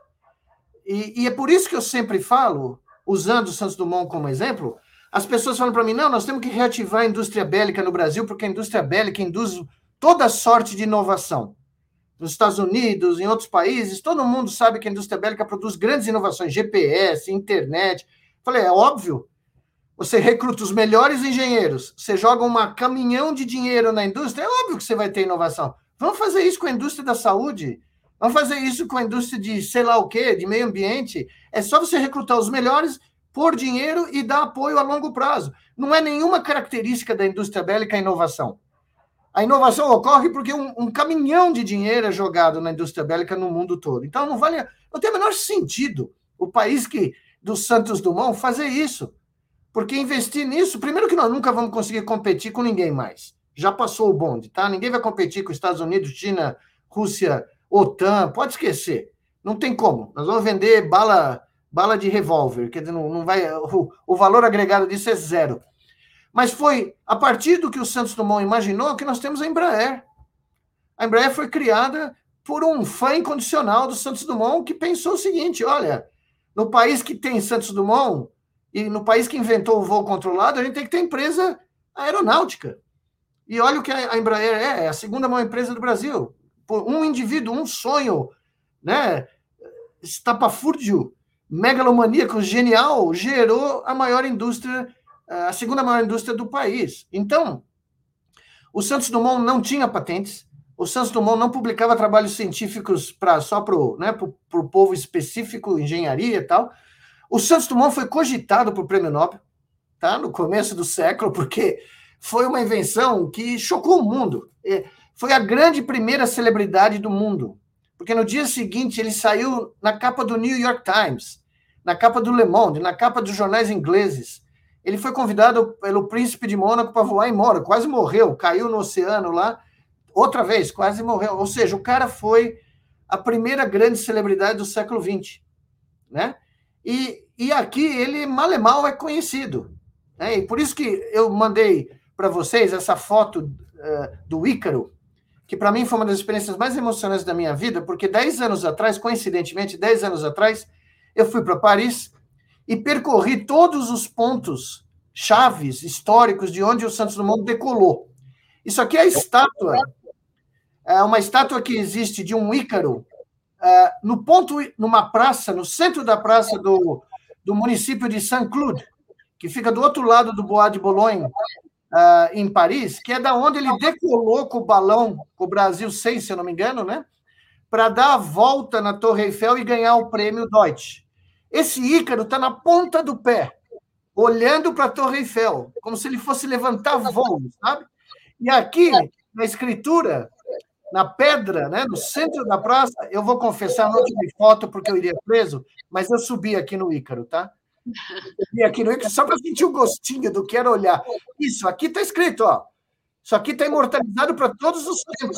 E, 0.85 1.23
e, 1.23 1.27
é 1.27 1.31
por 1.31 1.49
isso 1.49 1.67
que 1.67 1.75
eu 1.75 1.81
sempre 1.81 2.21
falo, 2.21 2.79
usando 3.03 3.47
o 3.47 3.51
Santos 3.51 3.75
Dumont 3.75 4.07
como 4.07 4.29
exemplo, 4.29 4.77
as 5.11 5.25
pessoas 5.25 5.57
falam 5.57 5.73
para 5.73 5.83
mim: 5.83 5.93
não, 5.93 6.09
nós 6.09 6.25
temos 6.25 6.41
que 6.41 6.47
reativar 6.47 7.01
a 7.01 7.05
indústria 7.05 7.43
bélica 7.43 7.81
no 7.81 7.91
Brasil, 7.91 8.23
porque 8.27 8.45
a 8.45 8.49
indústria 8.49 8.83
bélica 8.83 9.23
induz 9.23 9.59
toda 9.99 10.29
sorte 10.29 10.75
de 10.75 10.83
inovação. 10.83 11.55
Nos 12.19 12.31
Estados 12.31 12.59
Unidos, 12.59 13.19
em 13.19 13.27
outros 13.27 13.49
países, 13.49 13.99
todo 13.99 14.23
mundo 14.23 14.51
sabe 14.51 14.77
que 14.77 14.87
a 14.87 14.91
indústria 14.91 15.19
bélica 15.19 15.43
produz 15.43 15.75
grandes 15.75 16.07
inovações, 16.07 16.53
GPS, 16.53 17.31
internet. 17.31 18.05
Falei, 18.43 18.61
é 18.61 18.71
óbvio. 18.71 19.27
Você 19.97 20.19
recruta 20.19 20.63
os 20.63 20.71
melhores 20.71 21.23
engenheiros, 21.23 21.93
você 21.97 22.17
joga 22.17 22.43
um 22.43 22.75
caminhão 22.75 23.33
de 23.33 23.45
dinheiro 23.45 23.93
na 23.93 24.05
indústria, 24.05 24.43
é 24.43 24.47
óbvio 24.63 24.77
que 24.77 24.83
você 24.83 24.93
vai 24.93 25.09
ter 25.09 25.21
inovação. 25.21 25.73
Vamos 25.97 26.17
fazer 26.17 26.41
isso 26.43 26.59
com 26.59 26.67
a 26.67 26.71
indústria 26.71 27.05
da 27.05 27.15
saúde, 27.15 27.79
Vamos 28.19 28.33
fazer 28.33 28.57
isso 28.59 28.87
com 28.87 28.97
a 28.97 29.03
indústria 29.03 29.39
de 29.39 29.61
sei 29.61 29.83
lá 29.83 29.97
o 29.97 30.07
quê, 30.07 30.35
de 30.35 30.47
meio 30.47 30.65
ambiente. 30.65 31.27
É 31.51 31.61
só 31.61 31.79
você 31.79 31.97
recrutar 31.97 32.39
os 32.39 32.49
melhores, 32.49 32.99
pôr 33.33 33.55
dinheiro 33.55 34.07
e 34.11 34.23
dar 34.23 34.43
apoio 34.43 34.79
a 34.79 34.81
longo 34.81 35.11
prazo. 35.11 35.53
Não 35.75 35.93
é 35.93 36.01
nenhuma 36.01 36.41
característica 36.41 37.13
da 37.13 37.25
indústria 37.25 37.61
bélica 37.61 37.95
a 37.95 37.99
inovação. 37.99 38.57
A 39.33 39.43
inovação 39.43 39.91
ocorre 39.91 40.29
porque 40.29 40.53
um, 40.53 40.73
um, 40.77 40.89
caminhão 40.89 41.51
de 41.51 41.61
dinheiro 41.61 42.07
é 42.07 42.11
jogado 42.11 42.61
na 42.61 42.71
indústria 42.71 43.03
bélica 43.03 43.35
no 43.35 43.51
mundo 43.51 43.77
todo. 43.77 44.05
Então 44.05 44.25
não 44.25 44.37
vale, 44.37 44.65
não 44.93 45.01
tem 45.01 45.09
o 45.09 45.13
menor 45.13 45.33
sentido 45.33 46.13
o 46.37 46.47
país 46.47 46.87
que 46.87 47.13
do 47.41 47.55
Santos 47.55 47.99
Dumont 47.99 48.39
fazer 48.39 48.67
isso. 48.67 49.13
Porque 49.73 49.97
investir 49.97 50.47
nisso, 50.47 50.79
primeiro 50.79 51.09
que 51.09 51.17
nós 51.17 51.29
nunca 51.29 51.51
vamos 51.51 51.71
conseguir 51.71 52.03
competir 52.03 52.53
com 52.53 52.63
ninguém 52.63 52.91
mais. 52.91 53.35
Já 53.55 53.71
passou 53.71 54.09
o 54.09 54.13
bonde, 54.13 54.49
tá? 54.49 54.67
Ninguém 54.69 54.91
vai 54.91 54.99
competir 54.99 55.43
com 55.43 55.51
Estados 55.51 55.79
Unidos, 55.79 56.09
China, 56.09 56.57
Rússia, 56.89 57.45
OTAN, 57.69 58.31
pode 58.31 58.53
esquecer. 58.53 59.11
Não 59.43 59.55
tem 59.55 59.75
como. 59.75 60.11
Nós 60.15 60.25
vamos 60.25 60.43
vender 60.43 60.89
bala, 60.89 61.41
bala 61.71 61.97
de 61.97 62.09
revólver, 62.09 62.69
quer 62.69 62.81
dizer, 62.81 62.91
não, 62.91 63.09
não 63.09 63.25
vai. 63.25 63.49
O, 63.53 63.91
o 64.05 64.15
valor 64.15 64.43
agregado 64.43 64.87
disso 64.87 65.09
é 65.09 65.15
zero. 65.15 65.61
Mas 66.33 66.51
foi 66.51 66.93
a 67.05 67.15
partir 67.15 67.57
do 67.57 67.71
que 67.71 67.79
o 67.79 67.85
Santos 67.85 68.13
Dumont 68.13 68.43
imaginou 68.43 68.95
que 68.97 69.05
nós 69.05 69.19
temos 69.19 69.41
a 69.41 69.47
Embraer. 69.47 70.03
A 70.97 71.05
Embraer 71.05 71.33
foi 71.33 71.47
criada 71.47 72.15
por 72.43 72.63
um 72.63 72.83
fã 72.83 73.15
incondicional 73.15 73.87
do 73.87 73.95
Santos 73.95 74.25
Dumont 74.25 74.65
que 74.65 74.73
pensou 74.77 75.13
o 75.13 75.17
seguinte: 75.17 75.63
olha, 75.63 76.05
no 76.55 76.69
país 76.69 77.01
que 77.01 77.15
tem 77.15 77.39
Santos 77.39 77.71
Dumont 77.71 78.29
e 78.73 78.89
no 78.89 79.05
país 79.05 79.27
que 79.27 79.37
inventou 79.37 79.79
o 79.79 79.83
voo 79.83 80.03
controlado, 80.03 80.59
a 80.59 80.63
gente 80.63 80.73
tem 80.73 80.83
que 80.83 80.89
ter 80.89 80.99
empresa 80.99 81.57
aeronáutica. 81.95 82.77
E 83.47 83.59
olha 83.59 83.79
o 83.79 83.83
que 83.83 83.91
a 83.91 84.17
Embraer 84.17 84.57
é, 84.57 84.85
é 84.85 84.87
a 84.87 84.93
segunda 84.93 85.27
maior 85.27 85.45
empresa 85.45 85.73
do 85.73 85.79
Brasil. 85.79 86.33
Por 86.65 86.83
um 86.89 87.05
indivíduo, 87.05 87.53
um 87.53 87.65
sonho, 87.65 88.29
né, 88.81 89.27
estapafúrdio, 90.01 91.13
megalomaníaco, 91.49 92.41
genial, 92.41 93.13
gerou 93.13 93.83
a 93.85 93.93
maior 93.93 94.25
indústria, 94.25 94.87
a 95.27 95.53
segunda 95.53 95.83
maior 95.83 96.03
indústria 96.03 96.35
do 96.35 96.47
país. 96.47 97.07
Então, 97.13 97.63
o 98.73 98.81
Santos 98.81 99.09
Dumont 99.09 99.43
não 99.43 99.61
tinha 99.61 99.87
patentes, 99.87 100.47
o 100.77 100.85
Santos 100.85 101.11
Dumont 101.11 101.39
não 101.39 101.49
publicava 101.49 101.95
trabalhos 101.95 102.33
científicos 102.33 103.11
para 103.11 103.39
só 103.39 103.61
para 103.61 103.75
o 103.75 103.97
né, 103.97 104.13
povo 104.71 104.93
específico, 104.93 105.79
engenharia 105.79 106.37
e 106.37 106.41
tal. 106.41 106.71
O 107.29 107.39
Santos 107.39 107.67
Dumont 107.67 107.93
foi 107.93 108.07
cogitado 108.07 108.73
para 108.73 108.83
o 108.83 108.87
prêmio 108.87 109.09
Nobel, 109.09 109.39
tá? 109.99 110.17
no 110.17 110.31
começo 110.31 110.75
do 110.75 110.83
século, 110.83 111.31
porque 111.31 111.79
foi 112.25 112.47
uma 112.47 112.59
invenção 112.59 113.29
que 113.29 113.59
chocou 113.59 113.99
o 113.99 114.03
mundo. 114.03 114.49
Foi 115.13 115.31
a 115.31 115.37
grande 115.37 115.83
primeira 115.83 116.25
celebridade 116.25 116.97
do 116.97 117.07
mundo, 117.07 117.55
porque 117.99 118.15
no 118.15 118.25
dia 118.25 118.47
seguinte 118.47 118.99
ele 118.99 119.11
saiu 119.11 119.75
na 119.79 119.93
capa 119.95 120.25
do 120.25 120.35
New 120.35 120.57
York 120.57 120.81
Times, 120.83 121.39
na 121.83 121.95
capa 121.95 122.19
do 122.19 122.31
Le 122.31 122.45
Monde, 122.45 122.79
na 122.79 122.95
capa 122.95 123.21
dos 123.21 123.35
jornais 123.35 123.69
ingleses. 123.69 124.41
Ele 124.83 124.97
foi 124.97 125.11
convidado 125.11 125.73
pelo 125.79 126.07
príncipe 126.07 126.47
de 126.47 126.57
Mônaco 126.57 126.91
para 126.91 127.03
voar 127.03 127.29
em 127.29 127.31
Mônaco, 127.31 127.67
quase 127.67 127.87
morreu, 127.87 128.35
caiu 128.35 128.69
no 128.69 128.77
oceano 128.77 129.29
lá, 129.29 129.59
outra 130.11 130.43
vez, 130.43 130.71
quase 130.71 131.03
morreu. 131.03 131.37
Ou 131.37 131.45
seja, 131.45 131.75
o 131.75 131.83
cara 131.83 132.07
foi 132.07 132.57
a 133.07 133.19
primeira 133.19 133.65
grande 133.65 133.99
celebridade 133.99 134.57
do 134.57 134.65
século 134.65 134.99
XX, 134.99 135.41
né? 136.09 136.35
E, 136.83 137.23
e 137.37 137.51
aqui 137.51 137.85
ele 137.85 138.25
mal 138.25 138.51
e 138.51 138.57
mal 138.57 138.87
é 138.87 138.91
conhecido. 138.91 139.77
Né? 140.17 140.39
E 140.39 140.47
por 140.47 140.59
isso 140.59 140.75
que 140.75 140.83
eu 141.13 141.29
mandei 141.29 141.87
para 142.15 142.29
vocês 142.29 142.73
essa 142.73 142.95
foto 142.95 143.51
uh, 143.75 144.17
do 144.27 144.45
Ícaro, 144.47 144.93
que 145.47 145.55
para 145.55 145.71
mim 145.71 145.85
foi 145.85 145.99
uma 145.99 146.05
das 146.05 146.17
experiências 146.17 146.57
mais 146.57 146.75
emocionantes 146.75 147.25
da 147.25 147.33
minha 147.33 147.55
vida, 147.55 147.81
porque 147.81 148.07
10 148.07 148.41
anos 148.41 148.65
atrás, 148.65 148.97
coincidentemente, 148.97 149.77
10 149.77 150.03
anos 150.03 150.23
atrás, 150.23 150.67
eu 151.15 151.25
fui 151.25 151.43
para 151.43 151.57
Paris 151.57 152.11
e 152.67 152.75
percorri 152.75 153.45
todos 153.45 153.91
os 153.91 154.07
pontos 154.07 154.85
chaves 155.13 155.83
históricos 155.83 156.51
de 156.51 156.63
onde 156.63 156.85
o 156.85 156.89
Santos 156.89 157.15
Dumont 157.15 157.43
decolou. 157.43 158.09
Isso 158.65 158.81
aqui 158.81 158.97
é 158.97 159.01
a 159.01 159.05
estátua, 159.05 159.77
é 160.85 161.01
uma 161.03 161.19
estátua 161.19 161.61
que 161.61 161.77
existe 161.77 162.23
de 162.23 162.33
um 162.33 162.53
Ícaro 162.53 163.05
é, 163.61 163.91
no 164.03 164.23
ponto, 164.23 164.57
numa 164.77 165.09
praça, 165.09 165.53
no 165.53 165.63
centro 165.63 166.03
da 166.03 166.17
praça 166.17 166.57
do, 166.59 167.03
do 167.43 167.55
município 167.55 168.09
de 168.09 168.19
Saint-Cloud, 168.19 168.85
que 169.39 169.47
fica 169.47 169.71
do 169.71 169.81
outro 169.81 170.03
lado 170.03 170.33
do 170.33 170.43
Bois 170.43 170.71
de 170.71 170.79
Boulogne, 170.79 171.27
uh, 171.95 172.29
em 172.33 172.47
Paris, 172.49 172.99
que 172.99 173.13
é 173.13 173.19
da 173.19 173.33
onde 173.33 173.57
ele 173.57 173.77
decolou 173.77 174.47
com 174.47 174.57
o 174.57 174.65
balão, 174.65 175.25
com 175.35 175.45
o 175.45 175.47
Brasil 175.47 175.89
6, 175.89 176.25
se 176.25 176.33
eu 176.33 176.37
não 176.37 176.43
me 176.43 176.51
engano, 176.51 176.83
né? 176.83 177.05
Para 177.69 177.89
dar 177.89 178.13
a 178.15 178.17
volta 178.17 178.81
na 178.81 178.93
Torre 178.93 179.23
Eiffel 179.23 179.57
e 179.57 179.63
ganhar 179.63 179.95
o 179.95 180.09
prêmio 180.09 180.47
Deutsche. 180.49 181.05
Esse 181.49 181.81
Ícaro 181.81 182.23
está 182.23 182.37
na 182.37 182.51
ponta 182.51 183.01
do 183.01 183.17
pé, 183.17 183.57
olhando 184.13 184.73
para 184.73 184.85
a 184.85 184.89
Torre 184.89 185.19
Eiffel, 185.19 185.71
como 185.81 185.95
se 185.95 186.07
ele 186.07 186.17
fosse 186.17 186.45
levantar 186.45 186.97
voo, 186.97 187.41
sabe? 187.63 187.85
E 188.39 188.49
aqui, 188.49 188.91
na 189.33 189.45
escritura, 189.45 190.29
na 190.91 191.05
pedra, 191.05 191.69
né, 191.69 191.85
no 191.87 191.95
centro 191.95 192.43
da 192.45 192.57
praça, 192.57 192.93
eu 193.09 193.23
vou 193.23 193.39
confessar, 193.39 193.89
não 193.89 194.03
tirei 194.03 194.29
foto 194.37 194.67
porque 194.67 194.91
eu 194.91 194.97
iria 194.97 195.13
preso, 195.25 195.65
mas 195.89 196.09
eu 196.09 196.17
subi 196.17 196.55
aqui 196.55 196.75
no 196.75 196.91
Ícaro, 196.91 197.25
tá? 197.25 197.51
Subi 198.49 198.63
aqui 198.63 198.83
no 198.83 198.91
Ícaro 198.91 199.09
só 199.09 199.25
para 199.25 199.37
sentir 199.37 199.65
o 199.65 199.71
gostinho 199.71 200.31
do 200.31 200.45
que 200.45 200.57
era 200.57 200.71
olhar. 200.71 201.03
Isso, 201.39 201.67
aqui 201.67 201.87
está 201.87 202.01
escrito, 202.01 202.43
ó. 202.43 202.63
Isso 203.23 203.35
aqui 203.35 203.51
está 203.51 203.65
imortalizado 203.65 204.35
para 204.35 204.53
todos 204.55 204.85
os 204.87 205.01
tempos. 205.19 205.37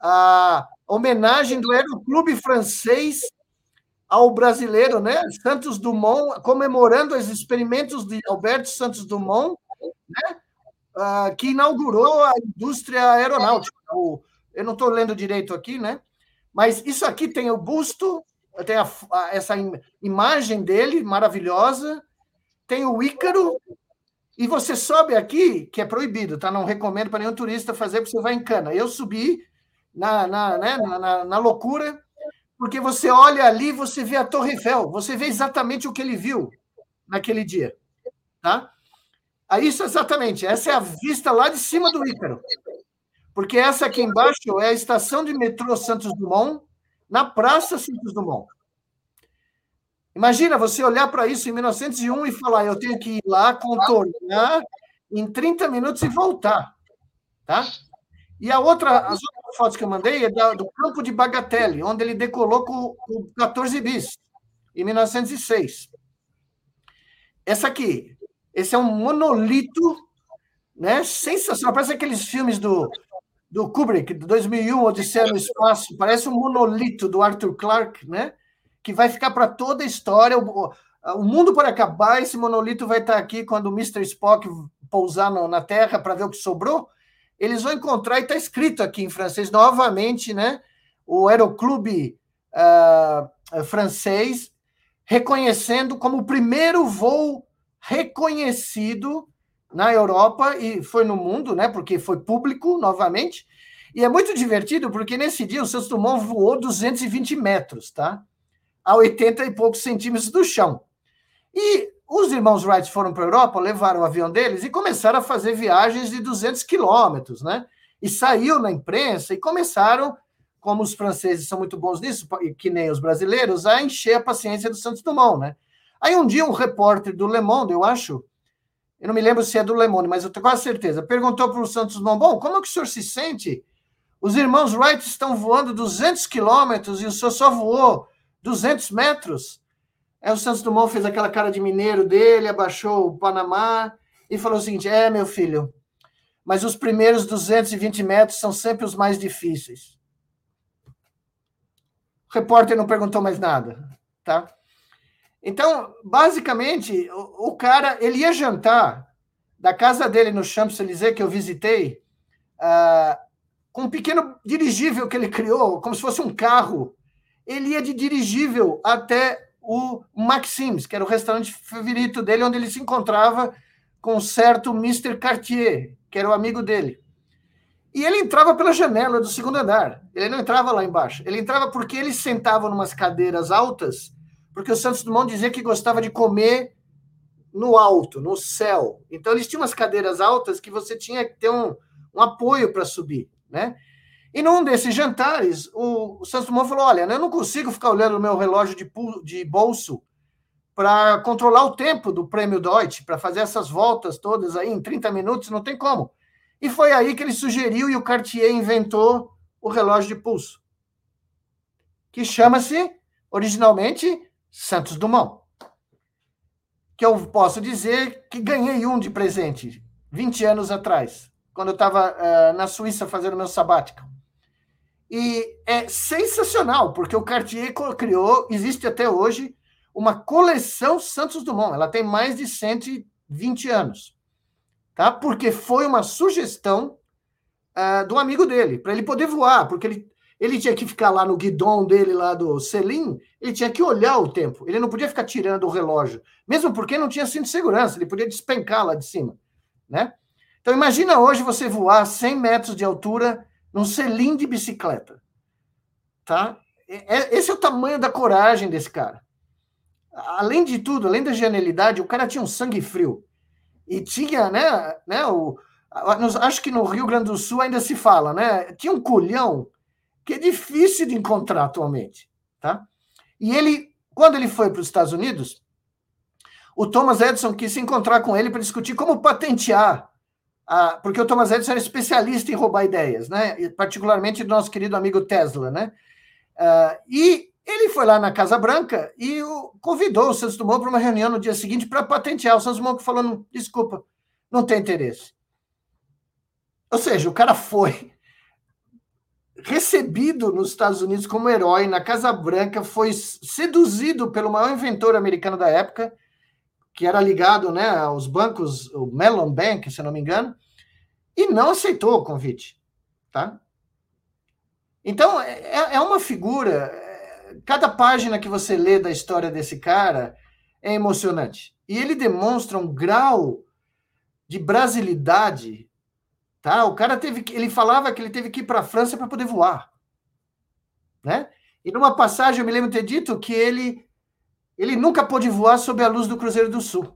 A 0.00 0.68
homenagem 0.86 1.60
do 1.60 1.72
Aeroclube 1.72 2.36
francês 2.36 3.22
ao 4.08 4.30
brasileiro, 4.30 5.00
né? 5.00 5.20
Santos 5.42 5.78
Dumont, 5.78 6.40
comemorando 6.42 7.16
os 7.16 7.28
experimentos 7.28 8.06
de 8.06 8.20
Alberto 8.28 8.68
Santos 8.68 9.04
Dumont, 9.04 9.58
né? 10.08 10.36
Uh, 10.96 11.34
que 11.34 11.48
inaugurou 11.48 12.22
a 12.22 12.32
indústria 12.40 13.12
aeronáutica. 13.12 13.76
O, 13.92 14.20
eu 14.52 14.62
não 14.62 14.74
estou 14.74 14.88
lendo 14.88 15.16
direito 15.16 15.52
aqui, 15.52 15.78
né? 15.78 16.00
Mas 16.52 16.80
isso 16.86 17.04
aqui 17.04 17.26
tem 17.26 17.50
o 17.50 17.56
busto, 17.56 18.24
tem 18.64 18.76
a, 18.76 18.88
a, 19.10 19.34
essa 19.34 19.56
im, 19.56 19.72
imagem 20.02 20.62
dele 20.62 21.02
maravilhosa, 21.02 22.02
tem 22.66 22.84
o 22.84 23.02
Ícaro, 23.02 23.60
e 24.36 24.46
você 24.46 24.74
sobe 24.74 25.14
aqui, 25.14 25.66
que 25.66 25.80
é 25.80 25.84
proibido, 25.84 26.38
tá? 26.38 26.50
Não 26.50 26.64
recomendo 26.64 27.08
para 27.08 27.20
nenhum 27.20 27.34
turista 27.34 27.72
fazer, 27.72 27.98
porque 27.98 28.10
você 28.10 28.20
vai 28.20 28.34
em 28.34 28.42
cana. 28.42 28.74
Eu 28.74 28.88
subi 28.88 29.44
na, 29.94 30.26
na, 30.26 30.58
né, 30.58 30.76
na, 30.76 31.24
na, 31.24 31.38
loucura, 31.38 32.02
porque 32.58 32.80
você 32.80 33.10
olha 33.10 33.44
ali, 33.44 33.70
você 33.70 34.02
vê 34.02 34.16
a 34.16 34.24
Torre 34.24 34.52
Eiffel, 34.52 34.90
você 34.90 35.16
vê 35.16 35.26
exatamente 35.26 35.86
o 35.86 35.92
que 35.92 36.02
ele 36.02 36.16
viu 36.16 36.50
naquele 37.06 37.44
dia, 37.44 37.76
tá? 38.42 38.72
Aí, 39.48 39.68
isso 39.68 39.84
exatamente, 39.84 40.46
essa 40.46 40.70
é 40.70 40.74
a 40.74 40.80
vista 40.80 41.30
lá 41.30 41.48
de 41.48 41.58
cima 41.58 41.92
do 41.92 42.06
Ícaro. 42.06 42.40
Porque 43.34 43.58
essa 43.58 43.86
aqui 43.86 44.02
embaixo 44.02 44.60
é 44.60 44.68
a 44.68 44.72
estação 44.72 45.24
de 45.24 45.32
metrô 45.34 45.76
Santos 45.76 46.12
Dumont, 46.16 46.63
na 47.08 47.24
Praça 47.24 47.78
Santos 47.78 48.12
Dumont. 48.12 48.46
Imagina 50.14 50.56
você 50.56 50.82
olhar 50.84 51.08
para 51.08 51.26
isso 51.26 51.48
em 51.48 51.52
1901 51.52 52.26
e 52.26 52.32
falar: 52.32 52.64
eu 52.64 52.78
tenho 52.78 52.98
que 52.98 53.18
ir 53.18 53.22
lá, 53.26 53.54
contornar 53.54 54.62
em 55.10 55.30
30 55.30 55.68
minutos 55.68 56.02
e 56.02 56.08
voltar. 56.08 56.74
Tá? 57.44 57.66
E 58.40 58.50
a 58.50 58.58
outra, 58.58 59.00
as 59.00 59.18
outras 59.22 59.56
fotos 59.56 59.76
que 59.76 59.84
eu 59.84 59.88
mandei 59.88 60.24
é 60.24 60.30
do 60.30 60.70
campo 60.70 61.02
de 61.02 61.12
Bagatelle, 61.12 61.82
onde 61.82 62.04
ele 62.04 62.14
decolou 62.14 62.64
com 62.64 62.94
o 63.08 63.30
14 63.36 63.80
bis, 63.80 64.18
em 64.74 64.84
1906. 64.84 65.88
Essa 67.46 67.68
aqui, 67.68 68.16
esse 68.52 68.74
é 68.74 68.78
um 68.78 68.82
monolito, 68.82 69.96
né? 70.74 71.04
Sensacional. 71.04 71.74
Parece 71.74 71.92
aqueles 71.92 72.24
filmes 72.24 72.58
do 72.58 72.88
do 73.54 73.70
Kubrick, 73.70 74.12
de 74.12 74.26
2001, 74.26 74.82
Odisseia 74.82 75.28
no 75.28 75.36
Espaço, 75.36 75.96
parece 75.96 76.28
um 76.28 76.32
monolito 76.32 77.08
do 77.08 77.22
Arthur 77.22 77.54
Clarke, 77.54 78.04
né? 78.10 78.32
Que 78.82 78.92
vai 78.92 79.08
ficar 79.08 79.30
para 79.30 79.46
toda 79.46 79.84
a 79.84 79.86
história. 79.86 80.36
O, 80.36 80.72
o, 81.14 81.22
mundo 81.22 81.54
pode 81.54 81.68
acabar, 81.68 82.20
esse 82.20 82.36
monolito 82.36 82.84
vai 82.84 82.98
estar 82.98 83.16
aqui 83.16 83.44
quando 83.44 83.66
o 83.66 83.72
Mr. 83.72 84.02
Spock 84.02 84.48
pousar 84.90 85.30
no, 85.30 85.46
na 85.46 85.60
Terra 85.60 86.00
para 86.00 86.16
ver 86.16 86.24
o 86.24 86.30
que 86.30 86.36
sobrou. 86.36 86.88
Eles 87.38 87.62
vão 87.62 87.72
encontrar, 87.72 88.18
e 88.18 88.22
está 88.22 88.34
escrito 88.34 88.82
aqui 88.82 89.04
em 89.04 89.08
francês, 89.08 89.52
novamente, 89.52 90.34
né? 90.34 90.60
O 91.06 91.28
Aeroclube 91.28 92.18
uh, 92.56 93.62
francês 93.62 94.50
reconhecendo 95.04 95.96
como 95.96 96.18
o 96.18 96.24
primeiro 96.24 96.86
voo 96.86 97.46
reconhecido 97.78 99.28
na 99.74 99.92
Europa 99.92 100.56
e 100.56 100.82
foi 100.82 101.04
no 101.04 101.16
mundo, 101.16 101.54
né? 101.54 101.68
Porque 101.68 101.98
foi 101.98 102.20
público 102.20 102.78
novamente. 102.78 103.46
E 103.92 104.04
é 104.04 104.08
muito 104.08 104.32
divertido 104.34 104.90
porque 104.90 105.16
nesse 105.16 105.44
dia 105.44 105.62
o 105.62 105.66
Santos 105.66 105.88
Dumont 105.88 106.24
voou 106.24 106.58
220 106.58 107.34
metros, 107.34 107.90
tá? 107.90 108.22
A 108.84 108.94
80 108.94 109.44
e 109.44 109.50
poucos 109.50 109.82
centímetros 109.82 110.30
do 110.30 110.44
chão. 110.44 110.80
E 111.52 111.92
os 112.08 112.30
irmãos 112.30 112.64
Wright 112.64 112.90
foram 112.90 113.12
para 113.12 113.24
a 113.24 113.26
Europa, 113.26 113.58
levaram 113.58 114.00
o 114.00 114.04
avião 114.04 114.30
deles 114.30 114.62
e 114.62 114.70
começaram 114.70 115.18
a 115.18 115.22
fazer 115.22 115.54
viagens 115.54 116.10
de 116.10 116.20
200 116.20 116.62
quilômetros, 116.62 117.42
né? 117.42 117.66
E 118.00 118.08
saiu 118.08 118.60
na 118.60 118.70
imprensa 118.70 119.34
e 119.34 119.38
começaram, 119.38 120.16
como 120.60 120.82
os 120.82 120.94
franceses 120.94 121.48
são 121.48 121.58
muito 121.58 121.76
bons 121.76 122.00
nisso, 122.00 122.28
que 122.58 122.70
nem 122.70 122.90
os 122.90 123.00
brasileiros, 123.00 123.66
a 123.66 123.82
encher 123.82 124.14
a 124.14 124.22
paciência 124.22 124.70
do 124.70 124.76
Santos 124.76 125.02
Dumont, 125.02 125.40
né? 125.40 125.56
Aí 126.00 126.14
um 126.14 126.26
dia 126.26 126.44
um 126.44 126.52
repórter 126.52 127.16
do 127.16 127.26
Le 127.26 127.40
Monde, 127.40 127.72
eu 127.72 127.82
acho, 127.82 128.24
eu 129.04 129.08
não 129.08 129.14
me 129.14 129.20
lembro 129.20 129.44
se 129.44 129.58
é 129.58 129.62
do 129.62 129.74
Lemone, 129.74 130.08
mas 130.08 130.24
eu 130.24 130.30
tenho 130.30 130.42
quase 130.42 130.62
certeza, 130.62 131.02
perguntou 131.02 131.50
para 131.50 131.60
o 131.60 131.66
Santos 131.66 131.96
Dumont, 131.96 132.18
bom, 132.18 132.38
como 132.38 132.56
é 132.56 132.62
que 132.62 132.66
o 132.66 132.70
senhor 132.70 132.86
se 132.86 133.02
sente? 133.02 133.62
Os 134.18 134.34
irmãos 134.34 134.72
Wright 134.72 135.06
estão 135.06 135.36
voando 135.36 135.74
200 135.74 136.26
quilômetros 136.26 137.02
e 137.02 137.06
o 137.06 137.12
senhor 137.12 137.30
só 137.30 137.50
voou 137.50 138.08
200 138.40 138.90
metros? 138.92 139.60
Aí 140.22 140.32
o 140.32 140.38
Santos 140.38 140.62
Dumont 140.62 140.90
fez 140.90 141.04
aquela 141.04 141.28
cara 141.28 141.50
de 141.50 141.60
mineiro 141.60 142.08
dele, 142.08 142.48
abaixou 142.48 143.08
o 143.08 143.18
Panamá 143.18 143.92
e 144.30 144.38
falou 144.38 144.56
o 144.56 144.62
seguinte, 144.62 144.88
é, 144.88 145.10
meu 145.10 145.26
filho, 145.26 145.70
mas 146.42 146.64
os 146.64 146.74
primeiros 146.74 147.26
220 147.26 148.02
metros 148.02 148.40
são 148.40 148.52
sempre 148.52 148.86
os 148.86 148.94
mais 148.94 149.18
difíceis. 149.18 149.98
O 152.30 152.32
repórter 152.32 152.74
não 152.74 152.86
perguntou 152.86 153.20
mais 153.20 153.38
nada, 153.38 153.86
tá? 154.24 154.50
Então, 155.44 155.94
basicamente, 156.02 157.10
o, 157.10 157.48
o, 157.48 157.56
cara 157.56 157.98
ele 158.00 158.18
ia 158.18 158.32
jantar 158.32 159.06
da 159.58 159.74
casa 159.74 160.08
dele 160.08 160.32
no 160.32 160.42
Champs-Élysées 160.42 161.14
que 161.14 161.22
eu 161.22 161.28
visitei, 161.28 162.00
uh, 162.58 163.16
com 163.70 163.82
um 163.82 163.90
pequeno 163.90 164.36
dirigível 164.44 165.06
que 165.06 165.16
ele 165.16 165.28
criou, 165.28 165.82
como 165.82 165.94
se 165.94 166.00
fosse 166.00 166.22
um 166.22 166.34
carro. 166.34 166.96
Ele 167.46 167.70
ia 167.70 167.82
de 167.82 167.92
dirigível 167.92 168.80
até 168.82 169.50
o 169.60 170.02
Maxims, 170.16 170.86
que 170.86 170.96
era 170.96 171.04
o 171.04 171.08
restaurante 171.08 171.52
favorito 171.52 172.22
dele, 172.22 172.44
onde 172.44 172.56
ele 172.56 172.70
se 172.70 172.80
encontrava 172.80 173.54
com 174.00 174.16
um 174.16 174.20
certo 174.20 174.70
Mr. 174.70 175.18
Cartier, 175.18 175.94
que 176.10 176.18
era 176.18 176.28
o 176.28 176.32
amigo 176.32 176.62
dele. 176.62 177.00
E 177.94 178.02
ele 178.02 178.18
entrava 178.18 178.54
pela 178.54 178.72
janela 178.72 179.20
do 179.20 179.26
segundo 179.26 179.56
andar. 179.56 180.02
Ele 180.14 180.28
não 180.28 180.40
entrava 180.40 180.72
lá 180.72 180.82
embaixo. 180.82 181.22
Ele 181.26 181.38
entrava 181.38 181.70
porque 181.70 181.96
eles 181.96 182.16
sentavam 182.16 182.70
em 182.70 182.74
umas 182.74 182.92
cadeiras 182.92 183.50
altas, 183.50 184.12
porque 184.54 184.70
o 184.70 184.76
Santos 184.76 185.02
Dumont 185.02 185.30
dizia 185.30 185.50
que 185.50 185.60
gostava 185.60 186.00
de 186.00 186.08
comer 186.08 186.76
no 187.52 187.76
alto, 187.76 188.20
no 188.20 188.36
céu. 188.36 189.02
Então 189.10 189.32
eles 189.32 189.46
tinham 189.46 189.60
umas 189.60 189.74
cadeiras 189.74 190.20
altas 190.20 190.60
que 190.60 190.70
você 190.70 190.96
tinha 190.96 191.24
que 191.24 191.34
ter 191.38 191.50
um, 191.50 191.74
um 192.14 192.20
apoio 192.20 192.72
para 192.72 192.84
subir, 192.84 193.28
né? 193.50 193.76
E 194.32 194.42
num 194.42 194.64
desses 194.64 194.94
jantares, 194.94 195.70
o, 195.72 196.20
o 196.20 196.24
Santos 196.24 196.46
Dumont 196.46 196.68
falou: 196.68 196.84
Olha, 196.84 197.02
eu 197.02 197.18
não 197.18 197.30
consigo 197.30 197.70
ficar 197.70 197.90
olhando 197.90 198.16
o 198.16 198.20
meu 198.20 198.36
relógio 198.36 198.76
de, 198.76 198.90
de 199.22 199.44
bolso 199.44 200.02
para 200.74 201.18
controlar 201.20 201.64
o 201.64 201.76
tempo 201.76 202.10
do 202.10 202.26
prêmio 202.26 202.58
Deutsche, 202.58 203.04
para 203.04 203.16
fazer 203.16 203.40
essas 203.40 203.70
voltas 203.70 204.18
todas 204.18 204.56
aí 204.56 204.68
em 204.68 204.82
30 204.82 205.10
minutos, 205.12 205.50
não 205.50 205.62
tem 205.62 205.78
como. 205.78 206.10
E 206.60 206.68
foi 206.68 206.90
aí 206.90 207.14
que 207.14 207.22
ele 207.22 207.32
sugeriu 207.32 207.88
e 207.88 207.94
o 207.94 208.02
Cartier 208.02 208.50
inventou 208.50 209.30
o 209.60 209.68
relógio 209.68 210.16
de 210.16 210.20
pulso, 210.20 210.60
que 212.10 212.24
chama-se 212.24 212.90
originalmente 213.30 214.20
Santos 214.56 214.96
Dumont. 214.96 215.40
Que 216.96 217.04
eu 217.04 217.26
posso 217.26 217.60
dizer 217.60 218.28
que 218.30 218.40
ganhei 218.40 218.86
um 218.86 219.00
de 219.00 219.10
presente 219.10 219.82
20 220.12 220.44
anos 220.44 220.70
atrás, 220.70 221.28
quando 221.52 221.68
eu 221.70 221.74
estava 221.74 222.12
uh, 222.12 222.14
eh, 222.20 222.52
na 222.52 222.68
Suíça 222.68 223.08
fazendo 223.08 223.36
meu 223.36 223.48
sabático. 223.48 224.00
E 225.10 225.44
é 225.66 225.88
sensacional, 225.88 226.92
porque 226.92 227.16
o 227.16 227.22
Cartier 227.22 227.74
criou, 227.98 228.46
existe 228.48 228.86
até 228.86 229.10
hoje, 229.10 229.56
uma 229.92 230.20
coleção 230.20 231.00
Santos 231.00 231.42
Dumont. 231.42 231.74
Ela 231.74 231.88
tem 231.88 232.04
mais 232.04 232.36
de 232.36 232.46
120 232.46 233.68
anos. 233.70 234.16
Tá? 234.94 235.10
Porque 235.10 235.50
foi 235.50 235.84
uma 235.84 236.04
sugestão 236.04 236.96
uh, 237.76 238.06
do 238.06 238.16
amigo 238.16 238.46
dele, 238.46 238.78
para 238.78 238.92
ele 238.92 239.02
poder 239.02 239.26
voar, 239.26 239.66
porque 239.66 239.88
ele, 239.88 240.13
ele 240.38 240.58
tinha 240.58 240.74
que 240.74 240.86
ficar 240.86 241.10
lá 241.10 241.24
no 241.24 241.36
guidão 241.36 241.86
dele, 241.86 242.12
lá 242.12 242.34
do 242.34 242.58
Selim, 242.58 243.18
ele 243.40 243.52
tinha 243.52 243.70
que 243.70 243.82
olhar 243.82 244.18
o 244.18 244.32
tempo. 244.32 244.64
Ele 244.68 244.80
não 244.80 244.88
podia 244.88 245.08
ficar 245.08 245.24
tirando 245.24 245.64
o 245.64 245.70
relógio, 245.70 246.20
mesmo 246.46 246.72
porque 246.72 246.98
não 246.98 247.08
tinha 247.08 247.26
cinto 247.26 247.44
de 247.44 247.50
segurança, 247.50 247.96
ele 247.96 248.06
podia 248.06 248.28
despencar 248.28 248.84
lá 248.84 248.94
de 248.94 249.06
cima. 249.06 249.36
Né? 249.88 250.12
Então, 250.60 250.74
imagina 250.74 251.18
hoje 251.18 251.42
você 251.42 251.68
voar 251.68 252.04
100 252.04 252.36
metros 252.36 252.76
de 252.76 252.84
altura 252.84 253.46
num 253.72 253.84
selim 253.84 254.36
de 254.36 254.46
bicicleta. 254.46 255.22
Tá? 256.24 256.58
É, 256.88 257.16
é, 257.16 257.36
esse 257.36 257.50
é 257.50 257.54
o 257.54 257.58
tamanho 257.58 257.98
da 257.98 258.10
coragem 258.10 258.68
desse 258.68 258.90
cara. 258.90 259.22
Além 260.12 260.64
de 260.64 260.78
tudo, 260.78 261.06
além 261.06 261.22
da 261.22 261.32
genialidade, 261.32 262.00
o 262.00 262.06
cara 262.06 262.26
tinha 262.26 262.42
um 262.42 262.46
sangue 262.46 262.80
frio. 262.80 263.24
E 263.86 264.00
tinha, 264.00 264.48
né, 264.48 264.96
né 265.06 265.26
o, 265.26 265.58
acho 266.40 266.62
que 266.62 266.70
no 266.70 266.84
Rio 266.84 267.06
Grande 267.06 267.26
do 267.26 267.36
Sul 267.36 267.60
ainda 267.60 267.80
se 267.80 267.94
fala, 267.94 268.32
né? 268.32 268.72
Tinha 268.72 268.92
um 268.92 269.00
colhão 269.00 269.68
que 270.24 270.34
é 270.34 270.38
difícil 270.38 271.06
de 271.06 271.14
encontrar 271.14 271.64
atualmente, 271.64 272.30
tá? 272.60 272.86
E 273.38 273.54
ele, 273.54 273.90
quando 274.14 274.36
ele 274.36 274.48
foi 274.48 274.70
para 274.70 274.80
os 274.80 274.86
Estados 274.86 275.12
Unidos, 275.12 275.62
o 276.76 276.86
Thomas 276.86 277.20
Edison 277.20 277.52
quis 277.52 277.72
se 277.72 277.80
encontrar 277.80 278.20
com 278.20 278.36
ele 278.36 278.50
para 278.50 278.60
discutir 278.60 278.94
como 278.94 279.20
patentear 279.20 280.10
ah, 280.66 280.98
porque 281.02 281.20
o 281.20 281.26
Thomas 281.26 281.50
Edison 281.50 281.72
era 281.72 281.80
especialista 281.80 282.50
em 282.50 282.54
roubar 282.54 282.84
ideias, 282.84 283.28
né? 283.28 283.68
particularmente 283.70 284.42
do 284.42 284.48
nosso 284.48 284.70
querido 284.70 284.96
amigo 284.96 285.20
Tesla. 285.20 285.70
Né? 285.70 285.92
Ah, 286.58 286.98
e 287.08 287.50
ele 287.66 287.90
foi 287.90 288.06
lá 288.06 288.18
na 288.18 288.32
Casa 288.32 288.58
Branca 288.58 289.12
e 289.18 289.42
o, 289.42 289.74
convidou 289.80 290.30
o 290.30 290.34
Santos 290.34 290.56
Dumont 290.56 290.80
para 290.80 290.88
uma 290.88 290.98
reunião 290.98 291.30
no 291.30 291.38
dia 291.38 291.54
seguinte 291.54 291.86
para 291.86 292.02
patentear. 292.02 292.56
O 292.56 292.60
Santos 292.60 292.78
Dumont 292.78 293.02
falou: 293.02 293.46
desculpa, 293.52 294.04
não 294.50 294.64
tem 294.64 294.80
interesse. 294.80 295.34
Ou 296.90 296.98
seja, 296.98 297.28
o 297.28 297.34
cara 297.34 297.54
foi 297.54 298.12
recebido 299.64 300.52
nos 300.52 300.70
Estados 300.70 301.00
Unidos 301.00 301.26
como 301.26 301.48
herói 301.48 301.86
na 301.86 302.00
Casa 302.00 302.32
Branca, 302.32 302.84
foi 302.84 303.12
seduzido 303.12 304.30
pelo 304.30 304.50
maior 304.50 304.70
inventor 304.70 305.16
americano 305.16 305.56
da 305.56 305.68
época, 305.68 306.14
que 306.92 307.06
era 307.06 307.20
ligado 307.20 307.72
né, 307.72 307.88
aos 307.88 308.26
bancos, 308.26 308.88
o 308.94 309.06
Mellon 309.06 309.50
Bank, 309.50 309.90
se 309.90 310.02
não 310.02 310.12
me 310.12 310.20
engano, 310.20 310.54
e 311.36 311.48
não 311.48 311.70
aceitou 311.70 312.14
o 312.14 312.24
convite. 312.24 312.80
Tá? 313.32 313.58
Então, 315.04 315.40
é, 315.40 315.94
é 315.94 316.00
uma 316.00 316.20
figura. 316.20 316.92
Cada 317.64 317.88
página 317.88 318.38
que 318.38 318.48
você 318.48 318.76
lê 318.76 318.98
da 318.98 319.10
história 319.10 319.50
desse 319.50 319.78
cara 319.80 320.36
é 320.80 320.94
emocionante. 320.94 321.74
E 321.88 321.98
ele 321.98 322.14
demonstra 322.14 322.78
um 322.78 322.86
grau 322.86 323.64
de 324.46 324.58
brasilidade. 324.58 325.88
Tá? 326.64 326.86
O 326.86 326.94
cara 326.94 327.18
teve 327.18 327.42
que. 327.42 327.54
Ele 327.54 327.68
falava 327.68 328.10
que 328.10 328.22
ele 328.22 328.30
teve 328.30 328.48
que 328.48 328.60
ir 328.60 328.64
para 328.64 328.80
a 328.80 328.82
França 328.82 329.18
para 329.18 329.26
poder 329.26 329.44
voar. 329.44 329.90
Né? 331.22 331.46
E 331.84 331.92
numa 331.92 332.16
passagem, 332.16 332.60
eu 332.60 332.64
me 332.64 332.72
lembro 332.72 332.90
ter 332.90 333.02
dito 333.02 333.38
que 333.38 333.52
ele 333.52 334.08
ele 334.78 334.96
nunca 334.96 335.22
pôde 335.22 335.50
voar 335.50 335.76
sob 335.76 336.02
a 336.02 336.08
luz 336.08 336.26
do 336.26 336.38
Cruzeiro 336.38 336.70
do 336.70 336.80
Sul. 336.80 337.14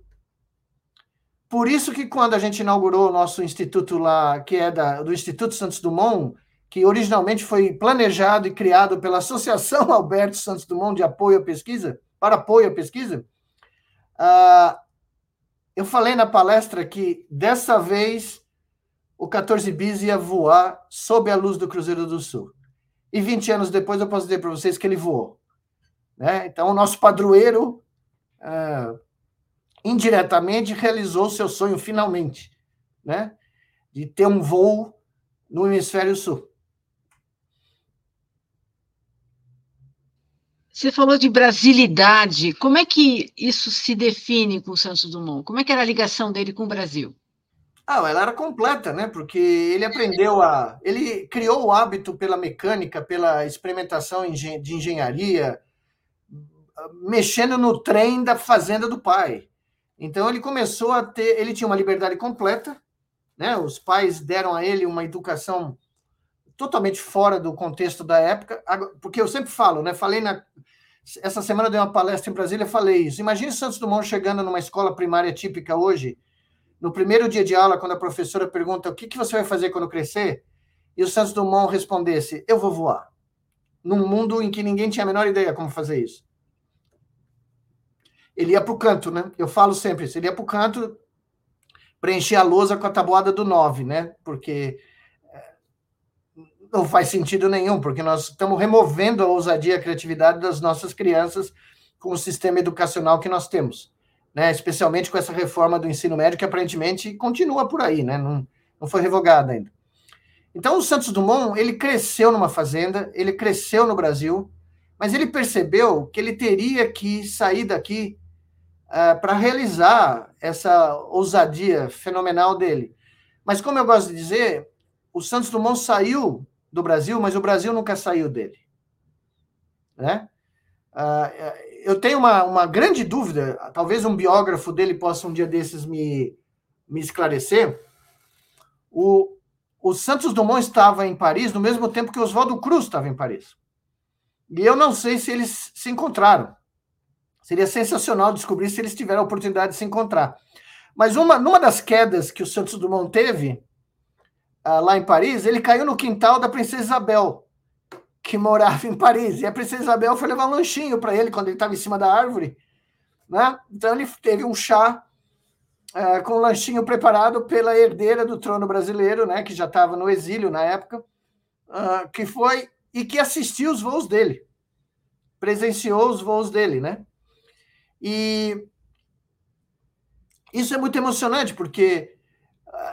Por 1.49 1.67
isso 1.67 1.93
que 1.93 2.05
quando 2.05 2.35
a 2.35 2.39
gente 2.39 2.61
inaugurou 2.61 3.09
o 3.09 3.13
nosso 3.13 3.43
instituto 3.43 3.97
lá, 3.97 4.39
que 4.39 4.55
é 4.55 4.71
da, 4.71 5.03
do 5.03 5.15
Instituto 5.15 5.55
Santos 5.55 5.81
Dumont, 5.81 6.37
que 6.69 6.85
originalmente 6.85 7.43
foi 7.43 7.73
planejado 7.73 8.47
e 8.47 8.55
criado 8.55 9.01
pela 9.01 9.17
Associação 9.17 9.89
Alberto 9.91 10.37
Santos 10.37 10.67
Dumont 10.67 10.95
de 10.95 11.03
apoio 11.03 11.39
à 11.39 11.43
pesquisa, 11.43 11.99
para 12.21 12.35
apoio 12.35 12.69
à 12.69 12.71
pesquisa, 12.71 13.25
uh, 14.21 14.77
eu 15.75 15.87
falei 15.87 16.15
na 16.15 16.27
palestra 16.27 16.85
que 16.85 17.27
dessa 17.31 17.79
vez 17.79 18.38
o 19.19 19.27
14 19.27 19.73
bis 19.73 20.03
ia 20.03 20.17
voar 20.17 20.81
sob 20.89 21.29
a 21.29 21.35
luz 21.35 21.59
do 21.59 21.67
Cruzeiro 21.67 22.07
do 22.07 22.21
Sul. 22.21 22.55
E 23.13 23.21
20 23.21 23.51
anos 23.51 23.71
depois 23.71 24.01
eu 24.01 24.09
posso 24.09 24.27
dizer 24.27 24.39
para 24.39 24.51
vocês 24.51 24.79
que 24.79 24.87
ele 24.87 24.95
voou. 24.95 25.41
Né? 26.17 26.47
Então, 26.47 26.69
o 26.69 26.75
nosso 26.75 27.01
padroeiro, 27.01 27.83
ah, 28.41 28.95
indiretamente, 29.85 30.73
realizou 30.73 31.29
seu 31.29 31.49
sonho 31.49 31.79
finalmente, 31.79 32.53
né? 33.05 33.37
de 33.93 34.07
ter 34.07 34.27
um 34.27 34.41
voo 34.41 34.95
no 35.51 35.67
hemisfério 35.67 36.15
sul. 36.15 36.49
Você 40.73 40.93
falou 40.93 41.19
de 41.19 41.29
brasilidade. 41.29 42.53
Como 42.53 42.79
é 42.79 42.85
que 42.85 43.33
isso 43.37 43.69
se 43.69 43.97
define 43.97 44.63
com 44.63 44.71
o 44.71 44.77
Santos 44.77 45.11
Dumont? 45.11 45.43
Como 45.43 45.59
é 45.59 45.65
que 45.65 45.73
era 45.73 45.81
a 45.81 45.85
ligação 45.85 46.31
dele 46.31 46.53
com 46.53 46.65
o 46.65 46.69
Brasil? 46.69 47.17
Ah, 47.90 48.07
ela 48.07 48.20
era 48.20 48.33
completa, 48.35 48.92
né? 48.92 49.09
Porque 49.09 49.38
ele 49.38 49.83
aprendeu 49.83 50.42
a. 50.42 50.79
Ele 50.83 51.27
criou 51.29 51.64
o 51.64 51.72
hábito 51.72 52.14
pela 52.14 52.37
mecânica, 52.37 53.01
pela 53.01 53.46
experimentação 53.46 54.31
de 54.31 54.74
engenharia, 54.74 55.59
mexendo 57.01 57.57
no 57.57 57.79
trem 57.83 58.22
da 58.22 58.37
fazenda 58.37 58.87
do 58.87 59.01
pai. 59.01 59.48
Então 59.98 60.29
ele 60.29 60.38
começou 60.38 60.92
a 60.92 61.03
ter, 61.03 61.40
ele 61.40 61.55
tinha 61.55 61.66
uma 61.66 61.77
liberdade 61.77 62.16
completa, 62.16 62.77
né? 63.38 63.57
Os 63.57 63.79
pais 63.79 64.20
deram 64.20 64.55
a 64.55 64.62
ele 64.62 64.85
uma 64.85 65.03
educação 65.03 65.79
totalmente 66.59 67.01
fora 67.01 67.40
do 67.40 67.55
contexto 67.55 68.05
da 68.05 68.18
época, 68.18 68.62
porque 69.01 69.18
eu 69.18 69.29
sempre 69.29 69.51
falo, 69.51 69.83
né? 69.83 69.94
Falei 69.94 70.20
na 70.20 70.44
essa 71.22 71.40
semana 71.40 71.68
eu 71.68 71.72
dei 71.72 71.81
uma 71.81 71.90
palestra 71.90 72.31
em 72.31 72.35
Brasília, 72.35 72.66
falei 72.66 73.07
isso. 73.07 73.18
Imagine 73.18 73.51
Santos 73.51 73.79
Dumont 73.79 74.07
chegando 74.07 74.42
numa 74.42 74.59
escola 74.59 74.94
primária 74.94 75.33
típica 75.33 75.74
hoje, 75.74 76.18
no 76.81 76.93
primeiro 76.93 77.29
dia 77.29 77.45
de 77.45 77.55
aula, 77.55 77.79
quando 77.79 77.93
a 77.93 77.99
professora 77.99 78.47
pergunta 78.47 78.88
o 78.88 78.95
que, 78.95 79.07
que 79.07 79.19
você 79.19 79.33
vai 79.37 79.45
fazer 79.45 79.71
quando 79.71 79.88
crescer, 79.88 80.45
e 80.97 81.03
o 81.03 81.09
Santos 81.09 81.33
Dumont 81.33 81.73
respondesse: 81.73 82.45
Eu 82.47 82.59
vou 82.59 82.73
voar. 82.73 83.09
Num 83.83 84.07
mundo 84.07 84.43
em 84.43 84.51
que 84.51 84.62
ninguém 84.62 84.91
tinha 84.91 85.05
a 85.05 85.07
menor 85.07 85.27
ideia 85.27 85.53
como 85.53 85.71
fazer 85.71 86.03
isso 86.03 86.29
ele 88.38 88.53
ia 88.53 88.61
para 88.61 88.73
o 88.73 88.79
canto, 88.79 89.11
né? 89.11 89.33
Eu 89.37 89.49
falo 89.49 89.75
sempre 89.75 90.05
isso, 90.05 90.17
ele 90.17 90.29
ia 90.29 90.33
para 90.33 90.43
o 90.43 90.47
canto 90.47 90.97
preencher 92.01 92.37
a 92.37 92.43
lousa 92.45 92.77
com 92.77 92.87
a 92.87 92.91
tabuada 92.91 93.33
do 93.33 93.45
9, 93.45 93.83
né? 93.83 94.14
Porque 94.23 94.79
eh, 95.35 95.55
não 96.73 96.88
faz 96.88 97.09
sentido 97.09 97.49
nenhum, 97.49 97.81
porque 97.81 98.01
nós 98.01 98.29
estamos 98.29 98.57
removendo 98.57 99.25
a 99.25 99.27
ousadia 99.27 99.75
e 99.75 99.77
a 99.77 99.83
criatividade 99.83 100.38
das 100.38 100.61
nossas 100.61 100.95
crianças 100.95 101.53
com 101.99 102.12
o 102.12 102.17
sistema 102.17 102.61
educacional 102.61 103.19
que 103.19 103.29
nós 103.29 103.49
temos, 103.49 103.93
né? 104.38 104.53
Especialmente 104.53 105.11
com 105.11 105.18
essa 105.18 105.33
reforma 105.33 105.81
do 105.81 105.88
ensino 105.88 106.16
médio 106.16 106.38
que 106.38 106.44
aparentemente 106.44 107.12
continua 107.14 107.66
por 107.66 107.83
aí, 107.83 108.05
né? 108.05 108.16
Não, 108.16 108.46
não 108.81 108.87
foi 108.87 109.03
revogada 109.03 109.51
ainda. 109.51 109.72
Então, 110.55 110.79
o 110.79 110.83
Santos 110.83 111.09
Dumont, 111.09 111.59
ele 111.59 111.72
cresceu 111.72 112.31
numa 112.31 112.48
fazenda, 112.48 113.11
ele 113.14 113.33
cresceu 113.33 113.85
no 113.85 113.96
Brasil, 113.96 114.48
mas 114.96 115.12
ele 115.12 115.27
percebeu 115.27 116.07
que 116.07 116.20
ele 116.20 116.37
teria 116.37 116.90
que 116.90 117.27
sair 117.27 117.64
daqui 117.64 118.16
uh, 118.87 119.20
para 119.20 119.33
realizar 119.33 120.33
essa 120.40 120.96
ousadia 120.96 121.90
fenomenal 121.90 122.57
dele. 122.57 122.94
Mas, 123.44 123.61
como 123.61 123.81
eu 123.81 123.85
gosto 123.85 124.11
de 124.11 124.16
dizer, 124.16 124.68
o 125.12 125.20
Santos 125.20 125.51
Dumont 125.51 125.81
saiu 125.81 126.46
do 126.72 126.81
Brasil, 126.81 127.20
mas 127.20 127.35
o 127.35 127.40
Brasil 127.40 127.72
nunca 127.72 127.96
saiu 127.96 128.29
dele. 128.29 128.59
Né? 129.96 130.29
Uh, 130.92 131.68
eu 131.88 131.98
tenho 131.98 132.18
uma, 132.18 132.44
uma 132.44 132.66
grande 132.66 133.03
dúvida, 133.03 133.55
talvez 133.72 134.05
um 134.05 134.14
biógrafo 134.14 134.70
dele 134.70 134.92
possa 134.92 135.27
um 135.27 135.33
dia 135.33 135.46
desses 135.46 135.87
me, 135.87 136.38
me 136.87 137.01
esclarecer. 137.01 137.83
O, 138.90 139.38
o 139.81 139.94
Santos 139.94 140.35
Dumont 140.35 140.61
estava 140.61 141.07
em 141.07 141.16
Paris 141.16 141.51
no 141.51 141.61
mesmo 141.61 141.88
tempo 141.88 142.12
que 142.12 142.20
Oswaldo 142.20 142.61
Cruz 142.61 142.85
estava 142.85 143.09
em 143.09 143.16
Paris. 143.16 143.57
E 144.51 144.61
eu 144.61 144.77
não 144.77 144.92
sei 144.92 145.18
se 145.18 145.31
eles 145.31 145.72
se 145.74 145.88
encontraram. 145.88 146.55
Seria 147.40 147.66
sensacional 147.66 148.35
descobrir 148.35 148.68
se 148.68 148.83
eles 148.83 148.94
tiveram 148.94 149.22
a 149.22 149.24
oportunidade 149.24 149.72
de 149.72 149.79
se 149.79 149.85
encontrar. 149.87 150.37
Mas 150.94 151.16
uma, 151.16 151.38
numa 151.38 151.59
das 151.59 151.81
quedas 151.81 152.31
que 152.31 152.42
o 152.42 152.46
Santos 152.46 152.79
Dumont 152.79 153.11
teve, 153.11 153.64
uh, 154.66 154.81
lá 154.83 154.98
em 154.98 155.07
Paris, 155.07 155.46
ele 155.46 155.59
caiu 155.59 155.87
no 155.87 155.96
quintal 155.96 156.38
da 156.38 156.51
Princesa 156.51 156.83
Isabel, 156.83 157.48
que 158.29 158.37
morava 158.37 158.87
em 158.87 158.95
Paris. 158.95 159.41
E 159.41 159.47
a 159.47 159.51
Princesa 159.51 159.85
Isabel 159.85 160.14
foi 160.14 160.29
levar 160.29 160.47
um 160.47 160.51
lanchinho 160.51 161.01
para 161.01 161.17
ele 161.17 161.31
quando 161.31 161.49
ele 161.49 161.57
estava 161.57 161.73
em 161.73 161.79
cima 161.79 161.99
da 161.99 162.12
árvore. 162.12 162.59
Né? 163.27 163.59
Então 163.71 163.95
ele 163.95 164.07
teve 164.21 164.45
um 164.45 164.55
chá 164.55 165.03
uh, 165.97 166.23
com 166.23 166.35
um 166.35 166.41
lanchinho 166.41 166.85
preparado 166.85 167.47
pela 167.47 167.75
herdeira 167.75 168.27
do 168.27 168.38
trono 168.38 168.67
brasileiro, 168.67 169.27
né, 169.27 169.43
que 169.43 169.55
já 169.55 169.64
estava 169.64 169.97
no 169.97 170.11
exílio 170.11 170.51
na 170.51 170.62
época, 170.62 170.99
uh, 170.99 172.07
que 172.12 172.27
foi 172.27 172.69
e 172.93 173.03
que 173.03 173.19
assistiu 173.19 173.71
os 173.71 173.81
voos 173.81 174.07
dele, 174.07 174.47
presenciou 175.41 176.11
os 176.11 176.21
voos 176.21 176.51
dele, 176.51 176.83
né? 176.83 177.07
E 178.01 178.62
isso 180.53 180.75
é 180.75 180.79
muito 180.79 180.99
emocionante, 180.99 181.55
porque 181.55 182.18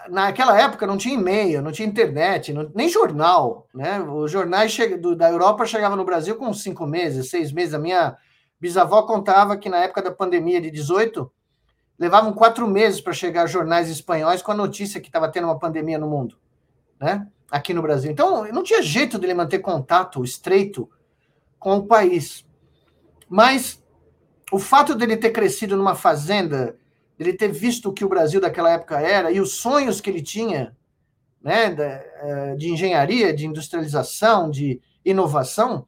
naquela 0.10 0.60
época 0.60 0.88
não 0.88 0.98
tinha 0.98 1.16
e-mail, 1.16 1.62
não 1.62 1.72
tinha 1.72 1.88
internet, 1.88 2.54
não, 2.54 2.72
nem 2.74 2.90
jornal, 2.90 3.68
né? 3.74 4.00
Os 4.02 4.32
jornais 4.32 4.72
che, 4.72 4.98
do, 4.98 5.16
da 5.16 5.30
Europa 5.30 5.66
chegavam 5.66 5.98
no 5.98 6.06
Brasil 6.06 6.36
com 6.36 6.54
cinco 6.54 6.86
meses, 6.86 7.30
seis 7.30 7.52
meses. 7.52 7.74
A 7.74 7.80
minha 7.80 8.18
bisavó 8.60 9.04
contava 9.04 9.58
que 9.58 9.70
na 9.70 9.78
época 9.78 10.02
da 10.02 10.12
pandemia 10.12 10.62
de 10.62 10.72
18, 10.72 11.32
levavam 11.98 12.34
quatro 12.34 12.68
meses 12.68 13.02
para 13.02 13.14
chegar 13.14 13.48
jornais 13.48 13.90
espanhóis 13.90 14.42
com 14.42 14.52
a 14.52 14.56
notícia 14.56 15.00
que 15.00 15.08
estava 15.08 15.30
tendo 15.30 15.46
uma 15.46 15.60
pandemia 15.60 15.98
no 15.98 16.10
mundo, 16.10 16.38
né? 17.00 17.28
Aqui 17.50 17.74
no 17.74 17.82
Brasil. 17.82 18.12
Então, 18.12 18.46
não 18.52 18.64
tinha 18.64 18.82
jeito 18.82 19.20
dele 19.20 19.34
manter 19.34 19.60
contato 19.60 20.24
estreito 20.24 20.90
com 21.60 21.78
o 21.78 21.86
país. 21.86 22.46
Mas 23.30 23.84
o 24.52 24.60
fato 24.60 24.96
dele 24.96 25.18
ter 25.18 25.32
crescido 25.32 25.76
numa 25.76 25.96
fazenda, 25.96 26.76
ele 27.18 27.34
ter 27.34 27.52
visto 27.52 27.90
o 27.90 27.94
que 27.94 28.06
o 28.06 28.10
Brasil 28.10 28.42
daquela 28.42 28.72
época 28.72 29.00
era 29.00 29.32
e 29.32 29.40
os 29.40 29.54
sonhos 29.54 30.02
que 30.02 30.10
ele 30.10 30.22
tinha, 30.22 30.76
né, 31.42 31.76
eh, 31.78 32.56
de 32.58 32.70
engenharia, 32.70 33.34
de 33.34 33.46
industrialização, 33.46 34.50
de 34.50 34.82
inovação, 35.04 35.86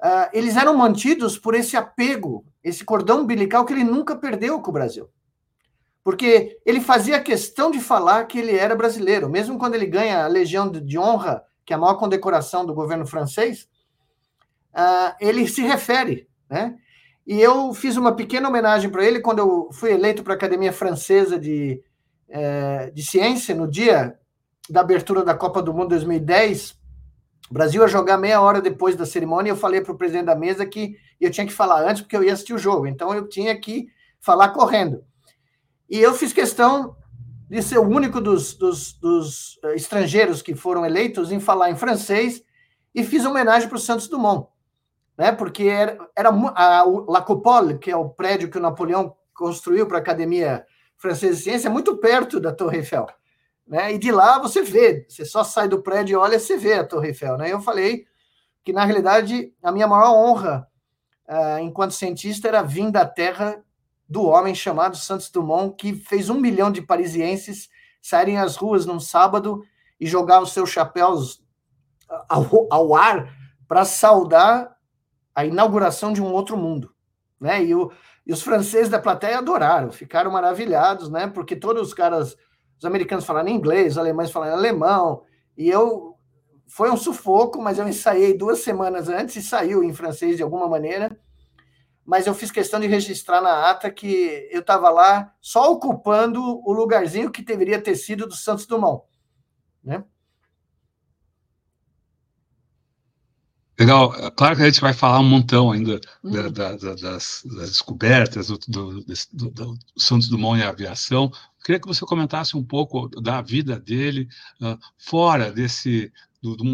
ah, 0.00 0.30
eles 0.32 0.56
eram 0.56 0.76
mantidos 0.76 1.38
por 1.38 1.54
esse 1.54 1.76
apego, 1.76 2.44
esse 2.62 2.84
cordão 2.84 3.22
umbilical 3.22 3.64
que 3.64 3.72
ele 3.72 3.84
nunca 3.84 4.14
perdeu 4.14 4.60
com 4.60 4.70
o 4.70 4.74
Brasil. 4.74 5.08
Porque 6.04 6.60
ele 6.64 6.80
fazia 6.80 7.20
questão 7.20 7.70
de 7.70 7.80
falar 7.80 8.26
que 8.26 8.38
ele 8.38 8.56
era 8.56 8.76
brasileiro, 8.76 9.28
mesmo 9.28 9.58
quando 9.58 9.74
ele 9.74 9.86
ganha 9.86 10.24
a 10.24 10.28
Legião 10.28 10.70
de 10.70 10.98
Honra, 10.98 11.42
que 11.64 11.72
é 11.72 11.76
a 11.76 11.78
maior 11.78 11.94
condecoração 11.94 12.64
do 12.64 12.74
governo 12.74 13.06
francês, 13.06 13.68
ah, 14.72 15.16
ele 15.20 15.48
se 15.48 15.62
refere, 15.62 16.28
né? 16.48 16.76
E 17.26 17.40
eu 17.40 17.74
fiz 17.74 17.96
uma 17.96 18.14
pequena 18.14 18.48
homenagem 18.48 18.88
para 18.88 19.04
ele 19.04 19.20
quando 19.20 19.40
eu 19.40 19.68
fui 19.72 19.90
eleito 19.90 20.22
para 20.22 20.34
a 20.34 20.36
Academia 20.36 20.72
Francesa 20.72 21.38
de, 21.38 21.82
é, 22.28 22.90
de 22.90 23.02
Ciência, 23.02 23.52
no 23.52 23.68
dia 23.68 24.16
da 24.70 24.80
abertura 24.80 25.24
da 25.24 25.34
Copa 25.34 25.60
do 25.60 25.74
Mundo 25.74 25.88
2010. 25.88 26.78
O 27.50 27.54
Brasil 27.54 27.82
ia 27.82 27.88
jogar 27.88 28.16
meia 28.16 28.40
hora 28.40 28.60
depois 28.60 28.94
da 28.94 29.04
cerimônia. 29.04 29.50
Eu 29.50 29.56
falei 29.56 29.80
para 29.80 29.92
o 29.92 29.98
presidente 29.98 30.26
da 30.26 30.36
mesa 30.36 30.64
que 30.64 30.96
eu 31.20 31.30
tinha 31.30 31.46
que 31.46 31.52
falar 31.52 31.82
antes, 31.88 32.02
porque 32.02 32.16
eu 32.16 32.22
ia 32.22 32.32
assistir 32.32 32.54
o 32.54 32.58
jogo. 32.58 32.86
Então 32.86 33.12
eu 33.12 33.28
tinha 33.28 33.58
que 33.58 33.88
falar 34.20 34.50
correndo. 34.50 35.04
E 35.90 35.98
eu 35.98 36.14
fiz 36.14 36.32
questão 36.32 36.96
de 37.48 37.60
ser 37.60 37.78
o 37.78 37.88
único 37.88 38.20
dos, 38.20 38.54
dos, 38.54 38.92
dos 38.92 39.58
eh, 39.64 39.74
estrangeiros 39.74 40.42
que 40.42 40.54
foram 40.54 40.84
eleitos 40.84 41.30
em 41.30 41.38
falar 41.38 41.70
em 41.70 41.76
francês 41.76 42.42
e 42.92 43.04
fiz 43.04 43.24
homenagem 43.24 43.68
para 43.68 43.76
o 43.76 43.80
Santos 43.80 44.08
Dumont 44.08 44.48
né? 45.16 45.32
Porque 45.32 45.64
era, 45.64 45.98
era 46.14 46.30
a, 46.30 46.84
La 47.08 47.22
Coupole, 47.22 47.78
que 47.78 47.90
é 47.90 47.96
o 47.96 48.08
prédio 48.08 48.50
que 48.50 48.58
o 48.58 48.62
Napoleão 48.62 49.16
construiu 49.34 49.86
para 49.86 49.98
a 49.98 50.00
Academia 50.00 50.64
Francesa 50.96 51.34
de 51.36 51.42
Ciência, 51.42 51.68
é 51.68 51.70
muito 51.70 51.96
perto 51.98 52.40
da 52.40 52.52
Torre 52.52 52.78
Eiffel, 52.78 53.06
né? 53.66 53.92
E 53.92 53.98
de 53.98 54.10
lá 54.10 54.38
você 54.38 54.62
vê, 54.62 55.06
você 55.08 55.24
só 55.24 55.44
sai 55.44 55.68
do 55.68 55.82
prédio 55.82 56.14
e 56.14 56.16
olha, 56.16 56.38
você 56.38 56.56
vê 56.56 56.74
a 56.74 56.84
Torre 56.84 57.08
Eiffel, 57.08 57.36
né? 57.36 57.52
Eu 57.52 57.60
falei 57.60 58.06
que 58.64 58.72
na 58.72 58.84
realidade 58.84 59.52
a 59.62 59.70
minha 59.70 59.86
maior 59.86 60.12
honra 60.12 60.66
uh, 61.28 61.58
enquanto 61.60 61.92
cientista 61.92 62.48
era 62.48 62.62
vir 62.62 62.90
da 62.90 63.04
terra 63.04 63.62
do 64.08 64.24
homem 64.24 64.54
chamado 64.54 64.96
Santos 64.96 65.30
Dumont, 65.30 65.74
que 65.76 65.94
fez 65.94 66.30
um 66.30 66.40
milhão 66.40 66.70
de 66.70 66.80
parisienses 66.80 67.68
saírem 68.00 68.38
às 68.38 68.56
ruas 68.56 68.86
num 68.86 69.00
sábado 69.00 69.62
e 69.98 70.06
jogar 70.06 70.40
os 70.40 70.52
seus 70.52 70.70
chapéus 70.70 71.42
ao, 72.28 72.46
ao 72.70 72.94
ar 72.94 73.34
para 73.66 73.84
saudar 73.84 74.75
a 75.36 75.44
inauguração 75.44 76.14
de 76.14 76.22
um 76.22 76.32
outro 76.32 76.56
mundo, 76.56 76.94
né? 77.38 77.62
E, 77.62 77.74
o, 77.74 77.92
e 78.26 78.32
os 78.32 78.40
franceses 78.42 78.88
da 78.88 78.98
plateia 78.98 79.36
adoraram, 79.36 79.92
ficaram 79.92 80.30
maravilhados, 80.30 81.10
né? 81.10 81.26
Porque 81.26 81.54
todos 81.54 81.88
os 81.88 81.92
caras, 81.92 82.34
os 82.78 82.84
americanos 82.86 83.26
falaram 83.26 83.50
inglês, 83.50 83.92
os 83.92 83.98
alemães 83.98 84.30
falaram 84.30 84.54
alemão, 84.54 85.24
e 85.54 85.68
eu 85.68 86.16
foi 86.66 86.90
um 86.90 86.96
sufoco, 86.96 87.60
mas 87.60 87.78
eu 87.78 87.86
ensaiei 87.86 88.36
duas 88.36 88.60
semanas 88.60 89.10
antes 89.10 89.36
e 89.36 89.42
saiu 89.42 89.84
em 89.84 89.92
francês 89.92 90.38
de 90.38 90.42
alguma 90.42 90.66
maneira. 90.66 91.14
Mas 92.02 92.26
eu 92.26 92.34
fiz 92.34 92.50
questão 92.50 92.80
de 92.80 92.86
registrar 92.86 93.42
na 93.42 93.68
ata 93.68 93.90
que 93.90 94.48
eu 94.50 94.60
estava 94.60 94.88
lá 94.88 95.34
só 95.40 95.70
ocupando 95.70 96.40
o 96.40 96.72
lugarzinho 96.72 97.30
que 97.30 97.42
deveria 97.42 97.80
ter 97.80 97.94
sido 97.94 98.26
do 98.26 98.34
Santos 98.34 98.66
Dumont, 98.66 99.04
né? 99.84 100.02
Legal. 103.78 104.10
Claro 104.32 104.56
que 104.56 104.62
a 104.62 104.66
gente 104.66 104.80
vai 104.80 104.94
falar 104.94 105.20
um 105.20 105.28
montão 105.28 105.70
ainda 105.70 106.00
uhum. 106.22 106.30
da, 106.30 106.48
da, 106.48 106.76
da, 106.76 106.94
das, 106.94 107.42
das, 107.44 107.68
descobertas 107.68 108.48
do, 108.48 108.58
do, 108.66 109.04
do, 109.32 109.50
do, 109.50 109.78
Santos 109.96 110.28
Dumont 110.28 110.58
e 110.58 110.62
a 110.62 110.70
aviação. 110.70 111.30
Queria 111.62 111.80
que 111.80 111.86
você 111.86 112.00
comentasse 112.06 112.56
um 112.56 112.64
pouco 112.64 113.08
da 113.20 113.42
vida 113.42 113.78
dele 113.78 114.28
uh, 114.62 114.78
fora 114.96 115.52
desse. 115.52 116.10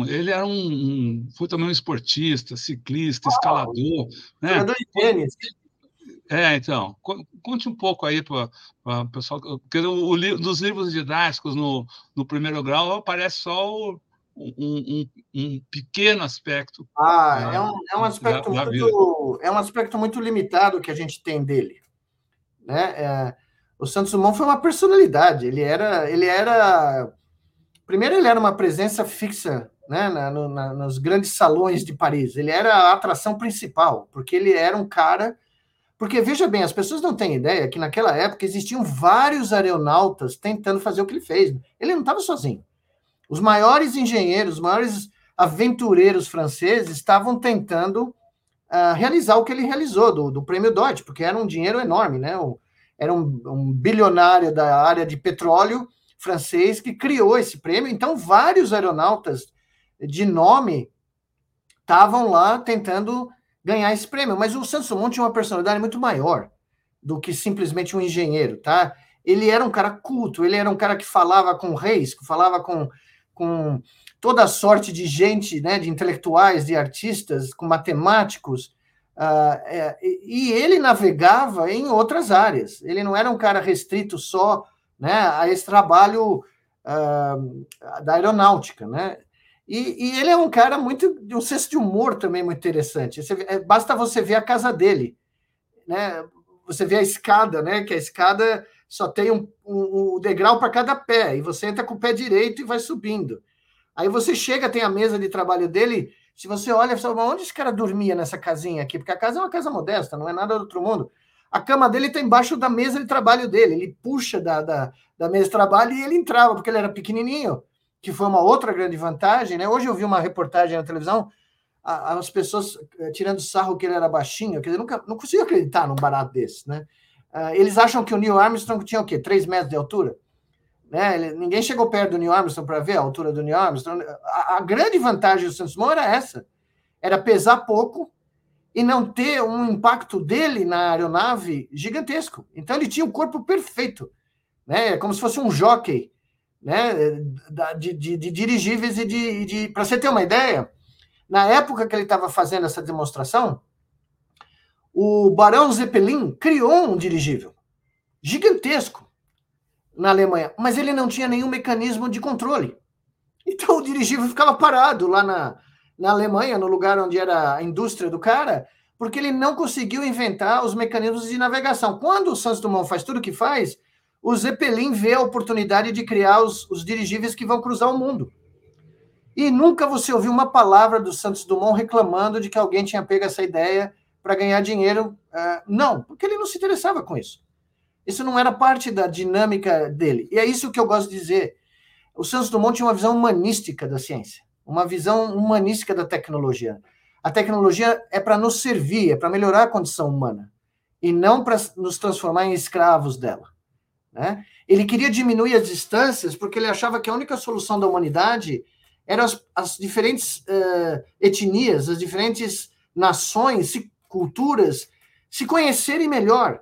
Ele 0.06 0.30
era 0.30 0.46
um, 0.46 0.52
um, 0.52 1.28
foi 1.36 1.48
também 1.48 1.66
um 1.66 1.70
esportista, 1.70 2.56
ciclista, 2.56 3.28
escalador. 3.28 4.08
Né? 4.40 4.50
Jogador 4.50 4.74
de 4.74 4.86
tênis. 4.92 5.36
É, 6.28 6.56
então, 6.56 6.96
conte 7.42 7.68
um 7.68 7.74
pouco 7.74 8.06
aí 8.06 8.22
para 8.22 8.48
o 8.84 9.08
pessoal, 9.08 9.40
porque 9.40 9.78
o, 9.78 10.10
o, 10.10 10.16
nos 10.16 10.60
livros 10.60 10.92
didáticos 10.92 11.54
no, 11.54 11.86
no 12.14 12.24
primeiro 12.24 12.62
grau 12.62 12.92
aparece 12.92 13.38
só 13.38 13.70
o 13.70 14.00
um, 14.36 14.54
um, 14.58 15.08
um, 15.34 15.62
pequeno 15.70 16.22
aspecto. 16.22 16.88
Ah, 16.98 17.50
é, 17.54 17.60
um, 17.60 17.72
é 17.92 17.96
um 17.96 18.04
aspecto 18.04 18.52
da, 18.52 18.64
muito, 18.64 19.38
da 19.40 19.46
é 19.46 19.50
um 19.50 19.58
aspecto 19.58 19.98
muito 19.98 20.20
limitado 20.20 20.80
que 20.80 20.90
a 20.90 20.94
gente 20.94 21.22
tem 21.22 21.44
dele, 21.44 21.80
né? 22.64 22.94
É, 22.96 23.36
o 23.78 23.86
Santos 23.86 24.12
Dumont 24.12 24.36
foi 24.36 24.46
uma 24.46 24.60
personalidade. 24.60 25.46
Ele 25.46 25.60
era, 25.60 26.10
ele 26.10 26.26
era, 26.26 27.12
primeiro 27.86 28.14
ele 28.14 28.28
era 28.28 28.38
uma 28.38 28.56
presença 28.56 29.04
fixa, 29.04 29.70
né? 29.88 30.08
Na, 30.08 30.30
no, 30.30 30.48
na, 30.48 30.72
nos 30.72 30.98
grandes 30.98 31.32
salões 31.32 31.84
de 31.84 31.92
Paris. 31.92 32.36
Ele 32.36 32.50
era 32.50 32.74
a 32.74 32.92
atração 32.92 33.36
principal, 33.36 34.08
porque 34.12 34.36
ele 34.36 34.52
era 34.52 34.76
um 34.76 34.88
cara 34.88 35.36
porque 36.02 36.20
veja 36.20 36.48
bem, 36.48 36.64
as 36.64 36.72
pessoas 36.72 37.00
não 37.00 37.14
têm 37.14 37.36
ideia 37.36 37.68
que 37.68 37.78
naquela 37.78 38.16
época 38.16 38.44
existiam 38.44 38.82
vários 38.82 39.52
aeronautas 39.52 40.36
tentando 40.36 40.80
fazer 40.80 41.00
o 41.00 41.06
que 41.06 41.12
ele 41.12 41.20
fez. 41.20 41.54
Ele 41.78 41.92
não 41.92 42.00
estava 42.00 42.18
sozinho. 42.18 42.64
Os 43.32 43.40
maiores 43.40 43.96
engenheiros, 43.96 44.56
os 44.56 44.60
maiores 44.60 45.08
aventureiros 45.34 46.28
franceses 46.28 46.94
estavam 46.94 47.40
tentando 47.40 48.14
uh, 48.70 48.94
realizar 48.94 49.36
o 49.36 49.42
que 49.42 49.50
ele 49.50 49.64
realizou 49.64 50.14
do, 50.14 50.30
do 50.30 50.42
prêmio 50.42 50.70
Dodge, 50.70 51.02
porque 51.02 51.24
era 51.24 51.38
um 51.38 51.46
dinheiro 51.46 51.80
enorme, 51.80 52.18
né? 52.18 52.36
O, 52.36 52.60
era 52.98 53.10
um, 53.10 53.40
um 53.46 53.72
bilionário 53.72 54.54
da 54.54 54.76
área 54.82 55.06
de 55.06 55.16
petróleo 55.16 55.88
francês 56.18 56.78
que 56.78 56.92
criou 56.92 57.38
esse 57.38 57.56
prêmio. 57.56 57.90
Então, 57.90 58.18
vários 58.18 58.70
aeronautas 58.70 59.46
de 59.98 60.26
nome 60.26 60.90
estavam 61.80 62.30
lá 62.30 62.58
tentando 62.58 63.30
ganhar 63.64 63.94
esse 63.94 64.06
prêmio. 64.06 64.38
Mas 64.38 64.54
o 64.54 64.62
Santos 64.62 64.90
Dumont 64.90 65.14
tinha 65.14 65.24
uma 65.24 65.32
personalidade 65.32 65.80
muito 65.80 65.98
maior 65.98 66.50
do 67.02 67.18
que 67.18 67.32
simplesmente 67.32 67.96
um 67.96 68.00
engenheiro, 68.02 68.58
tá? 68.58 68.94
Ele 69.24 69.48
era 69.48 69.64
um 69.64 69.70
cara 69.70 69.90
culto, 69.90 70.44
ele 70.44 70.56
era 70.56 70.68
um 70.68 70.76
cara 70.76 70.96
que 70.96 71.04
falava 71.06 71.54
com 71.54 71.74
reis, 71.74 72.12
que 72.12 72.26
falava 72.26 72.62
com 72.62 72.90
com 73.34 73.82
toda 74.20 74.46
sorte 74.46 74.92
de 74.92 75.06
gente, 75.06 75.60
né, 75.60 75.78
de 75.78 75.90
intelectuais, 75.90 76.66
de 76.66 76.76
artistas, 76.76 77.52
com 77.52 77.66
matemáticos, 77.66 78.74
uh, 79.16 79.58
é, 79.66 79.98
e 80.02 80.52
ele 80.52 80.78
navegava 80.78 81.70
em 81.70 81.86
outras 81.88 82.30
áreas. 82.30 82.80
Ele 82.82 83.02
não 83.02 83.16
era 83.16 83.30
um 83.30 83.38
cara 83.38 83.60
restrito 83.60 84.18
só 84.18 84.64
né, 84.98 85.12
a 85.12 85.48
esse 85.48 85.64
trabalho 85.64 86.44
uh, 86.84 88.02
da 88.04 88.14
aeronáutica, 88.14 88.86
né? 88.86 89.18
E, 89.66 90.10
e, 90.10 90.20
ele 90.20 90.30
é 90.30 90.36
um 90.36 90.50
cara 90.50 90.76
muito 90.76 91.18
de 91.20 91.34
um 91.34 91.40
senso 91.40 91.70
de 91.70 91.76
humor 91.76 92.16
também 92.16 92.42
muito 92.42 92.58
interessante. 92.58 93.22
Você, 93.22 93.46
é, 93.48 93.58
basta 93.58 93.94
você 93.94 94.20
ver 94.20 94.34
a 94.34 94.42
casa 94.42 94.72
dele, 94.72 95.16
né? 95.86 96.24
Você 96.66 96.84
vê 96.84 96.96
a 96.96 97.02
escada, 97.02 97.62
né? 97.62 97.82
Que 97.84 97.94
a 97.94 97.96
escada 97.96 98.66
só 98.92 99.08
tem 99.08 99.30
um, 99.30 99.48
um, 99.64 100.16
um 100.16 100.20
degrau 100.20 100.58
para 100.58 100.68
cada 100.68 100.94
pé 100.94 101.34
e 101.34 101.40
você 101.40 101.64
entra 101.66 101.82
com 101.82 101.94
o 101.94 101.98
pé 101.98 102.12
direito 102.12 102.60
e 102.60 102.64
vai 102.64 102.78
subindo. 102.78 103.42
Aí 103.96 104.06
você 104.06 104.34
chega, 104.34 104.68
tem 104.68 104.82
a 104.82 104.88
mesa 104.90 105.18
de 105.18 105.30
trabalho 105.30 105.66
dele. 105.66 106.12
Se 106.36 106.46
você 106.46 106.70
olha, 106.72 106.94
você 106.94 107.00
fala, 107.00 107.24
onde 107.24 107.40
esse 107.40 107.54
cara 107.54 107.72
dormia 107.72 108.14
nessa 108.14 108.36
casinha 108.36 108.82
aqui? 108.82 108.98
Porque 108.98 109.10
a 109.10 109.16
casa 109.16 109.38
é 109.38 109.42
uma 109.42 109.48
casa 109.48 109.70
modesta, 109.70 110.14
não 110.14 110.28
é 110.28 110.32
nada 110.34 110.56
do 110.56 110.64
outro 110.64 110.82
mundo. 110.82 111.10
A 111.50 111.58
cama 111.58 111.88
dele 111.88 112.08
está 112.08 112.20
embaixo 112.20 112.54
da 112.54 112.68
mesa 112.68 113.00
de 113.00 113.06
trabalho 113.06 113.48
dele. 113.48 113.76
Ele 113.76 113.96
puxa 114.02 114.38
da, 114.38 114.60
da, 114.60 114.92
da, 115.16 115.26
mesa 115.26 115.44
de 115.44 115.50
trabalho 115.52 115.94
e 115.94 116.04
ele 116.04 116.16
entrava, 116.16 116.54
porque 116.54 116.68
ele 116.68 116.76
era 116.76 116.90
pequenininho, 116.90 117.62
que 118.02 118.12
foi 118.12 118.26
uma 118.26 118.42
outra 118.42 118.74
grande 118.74 118.98
vantagem. 118.98 119.56
Né? 119.56 119.66
Hoje 119.66 119.86
eu 119.86 119.94
vi 119.94 120.04
uma 120.04 120.20
reportagem 120.20 120.76
na 120.76 120.84
televisão, 120.84 121.30
as 121.82 122.28
pessoas 122.28 122.76
eh, 122.98 123.10
tirando 123.10 123.40
sarro 123.40 123.78
que 123.78 123.86
ele 123.86 123.94
era 123.94 124.06
baixinho. 124.06 124.60
Quer 124.60 124.68
dizer, 124.68 124.78
nunca, 124.78 125.02
não 125.08 125.16
consigo 125.16 125.44
acreditar 125.44 125.88
num 125.88 125.94
barato 125.94 126.34
desse. 126.34 126.68
Né? 126.68 126.86
Ah, 127.32 127.56
eles 127.56 127.78
acham 127.78 128.04
que 128.04 128.14
o 128.14 128.18
Neil 128.18 128.38
Armstrong 128.38 128.84
tinha 128.84 129.00
o 129.00 129.06
quê? 129.06 129.18
Três 129.18 129.46
metros 129.46 129.70
de 129.70 129.76
altura? 129.76 130.16
Né? 130.90 131.32
Ninguém 131.32 131.62
chegou 131.62 131.88
perto 131.88 132.10
do 132.10 132.18
Neil 132.18 132.32
Armstrong 132.32 132.66
para 132.66 132.80
ver 132.80 132.98
a 132.98 133.00
altura 133.00 133.32
do 133.32 133.42
Neil 133.42 133.56
Armstrong. 133.56 134.04
A, 134.24 134.56
a 134.58 134.60
grande 134.60 134.98
vantagem 134.98 135.46
do 135.46 135.52
Santos 135.52 135.74
Dumont 135.74 135.92
era 135.92 136.04
essa: 136.04 136.46
era 137.00 137.16
pesar 137.16 137.64
pouco 137.64 138.12
e 138.74 138.82
não 138.82 139.10
ter 139.10 139.42
um 139.42 139.70
impacto 139.70 140.20
dele 140.20 140.66
na 140.66 140.90
aeronave 140.90 141.68
gigantesco. 141.72 142.46
Então 142.54 142.76
ele 142.76 142.86
tinha 142.86 143.06
um 143.06 143.10
corpo 143.10 143.42
perfeito, 143.42 144.10
né? 144.66 144.98
Como 144.98 145.14
se 145.14 145.20
fosse 145.20 145.40
um 145.40 145.50
jockey, 145.50 146.12
né? 146.60 146.92
De, 147.78 147.94
de, 147.94 148.16
de 148.18 148.30
dirigíveis 148.30 148.98
e 148.98 149.06
de, 149.06 149.44
de... 149.46 149.68
para 149.68 149.86
você 149.86 149.96
ter 149.96 150.08
uma 150.08 150.22
ideia, 150.22 150.70
na 151.28 151.46
época 151.46 151.86
que 151.86 151.96
ele 151.96 152.02
estava 152.02 152.28
fazendo 152.28 152.66
essa 152.66 152.82
demonstração, 152.82 153.62
o 154.92 155.30
Barão 155.30 155.72
Zeppelin 155.72 156.32
criou 156.32 156.90
um 156.90 156.96
dirigível 156.96 157.54
gigantesco 158.22 159.10
na 159.96 160.10
Alemanha, 160.10 160.52
mas 160.58 160.78
ele 160.78 160.92
não 160.92 161.08
tinha 161.08 161.26
nenhum 161.26 161.48
mecanismo 161.48 162.08
de 162.08 162.20
controle. 162.20 162.76
Então 163.46 163.78
o 163.78 163.82
dirigível 163.82 164.28
ficava 164.28 164.54
parado 164.54 165.08
lá 165.08 165.22
na, 165.22 165.56
na 165.98 166.10
Alemanha, 166.10 166.56
no 166.56 166.66
lugar 166.66 166.98
onde 166.98 167.18
era 167.18 167.56
a 167.56 167.62
indústria 167.62 168.08
do 168.08 168.18
cara, 168.18 168.66
porque 168.96 169.18
ele 169.18 169.32
não 169.32 169.56
conseguiu 169.56 170.04
inventar 170.04 170.64
os 170.64 170.74
mecanismos 170.74 171.28
de 171.28 171.36
navegação. 171.36 171.98
Quando 171.98 172.28
o 172.28 172.36
Santos 172.36 172.60
Dumont 172.60 172.88
faz 172.88 173.02
tudo 173.02 173.18
o 173.18 173.22
que 173.22 173.32
faz, 173.32 173.76
o 174.22 174.34
Zeppelin 174.36 174.92
vê 174.92 175.14
a 175.14 175.20
oportunidade 175.20 175.90
de 175.90 176.04
criar 176.04 176.40
os, 176.40 176.70
os 176.70 176.84
dirigíveis 176.84 177.34
que 177.34 177.44
vão 177.44 177.60
cruzar 177.60 177.92
o 177.92 177.98
mundo. 177.98 178.32
E 179.36 179.50
nunca 179.50 179.86
você 179.86 180.12
ouviu 180.12 180.30
uma 180.30 180.46
palavra 180.46 181.00
do 181.00 181.12
Santos 181.12 181.44
Dumont 181.44 181.76
reclamando 181.76 182.40
de 182.40 182.48
que 182.48 182.58
alguém 182.58 182.84
tinha 182.84 183.02
pego 183.02 183.24
essa 183.24 183.42
ideia 183.42 183.92
para 184.22 184.36
ganhar 184.36 184.60
dinheiro. 184.60 185.18
Uh, 185.32 185.62
não, 185.66 186.02
porque 186.02 186.26
ele 186.26 186.38
não 186.38 186.46
se 186.46 186.58
interessava 186.58 187.02
com 187.02 187.16
isso. 187.16 187.42
Isso 188.06 188.24
não 188.24 188.38
era 188.38 188.52
parte 188.52 188.90
da 188.90 189.06
dinâmica 189.06 189.88
dele. 189.88 190.28
E 190.30 190.38
é 190.38 190.44
isso 190.44 190.70
que 190.70 190.80
eu 190.80 190.86
gosto 190.86 191.10
de 191.10 191.18
dizer. 191.18 191.56
O 192.14 192.24
Santos 192.24 192.50
Dumont 192.50 192.76
tinha 192.76 192.86
uma 192.86 192.94
visão 192.94 193.16
humanística 193.16 193.86
da 193.86 193.98
ciência 193.98 194.42
uma 194.66 194.86
visão 194.86 195.36
humanística 195.36 195.94
da 195.94 196.04
tecnologia. 196.04 196.80
A 197.22 197.30
tecnologia 197.30 198.02
é 198.10 198.18
para 198.18 198.38
nos 198.38 198.60
servir, 198.60 199.12
é 199.12 199.16
para 199.16 199.30
melhorar 199.30 199.64
a 199.64 199.68
condição 199.68 200.08
humana, 200.08 200.50
e 201.00 201.12
não 201.12 201.44
para 201.44 201.56
nos 201.76 201.98
transformar 201.98 202.46
em 202.46 202.52
escravos 202.52 203.16
dela. 203.16 203.48
Né? 204.12 204.44
Ele 204.66 204.84
queria 204.84 205.10
diminuir 205.10 205.54
as 205.54 205.68
distâncias 205.68 206.34
porque 206.34 206.58
ele 206.58 206.66
achava 206.66 207.00
que 207.00 207.10
a 207.10 207.14
única 207.14 207.36
solução 207.36 207.78
da 207.78 207.86
humanidade 207.86 208.64
eram 209.06 209.24
as, 209.24 209.44
as 209.54 209.76
diferentes 209.76 210.38
uh, 210.38 211.02
etnias, 211.20 211.88
as 211.88 211.98
diferentes 211.98 212.70
nações, 212.94 213.70
se, 213.70 213.91
culturas, 214.12 214.90
se 215.30 215.46
conhecerem 215.46 216.06
melhor, 216.06 216.60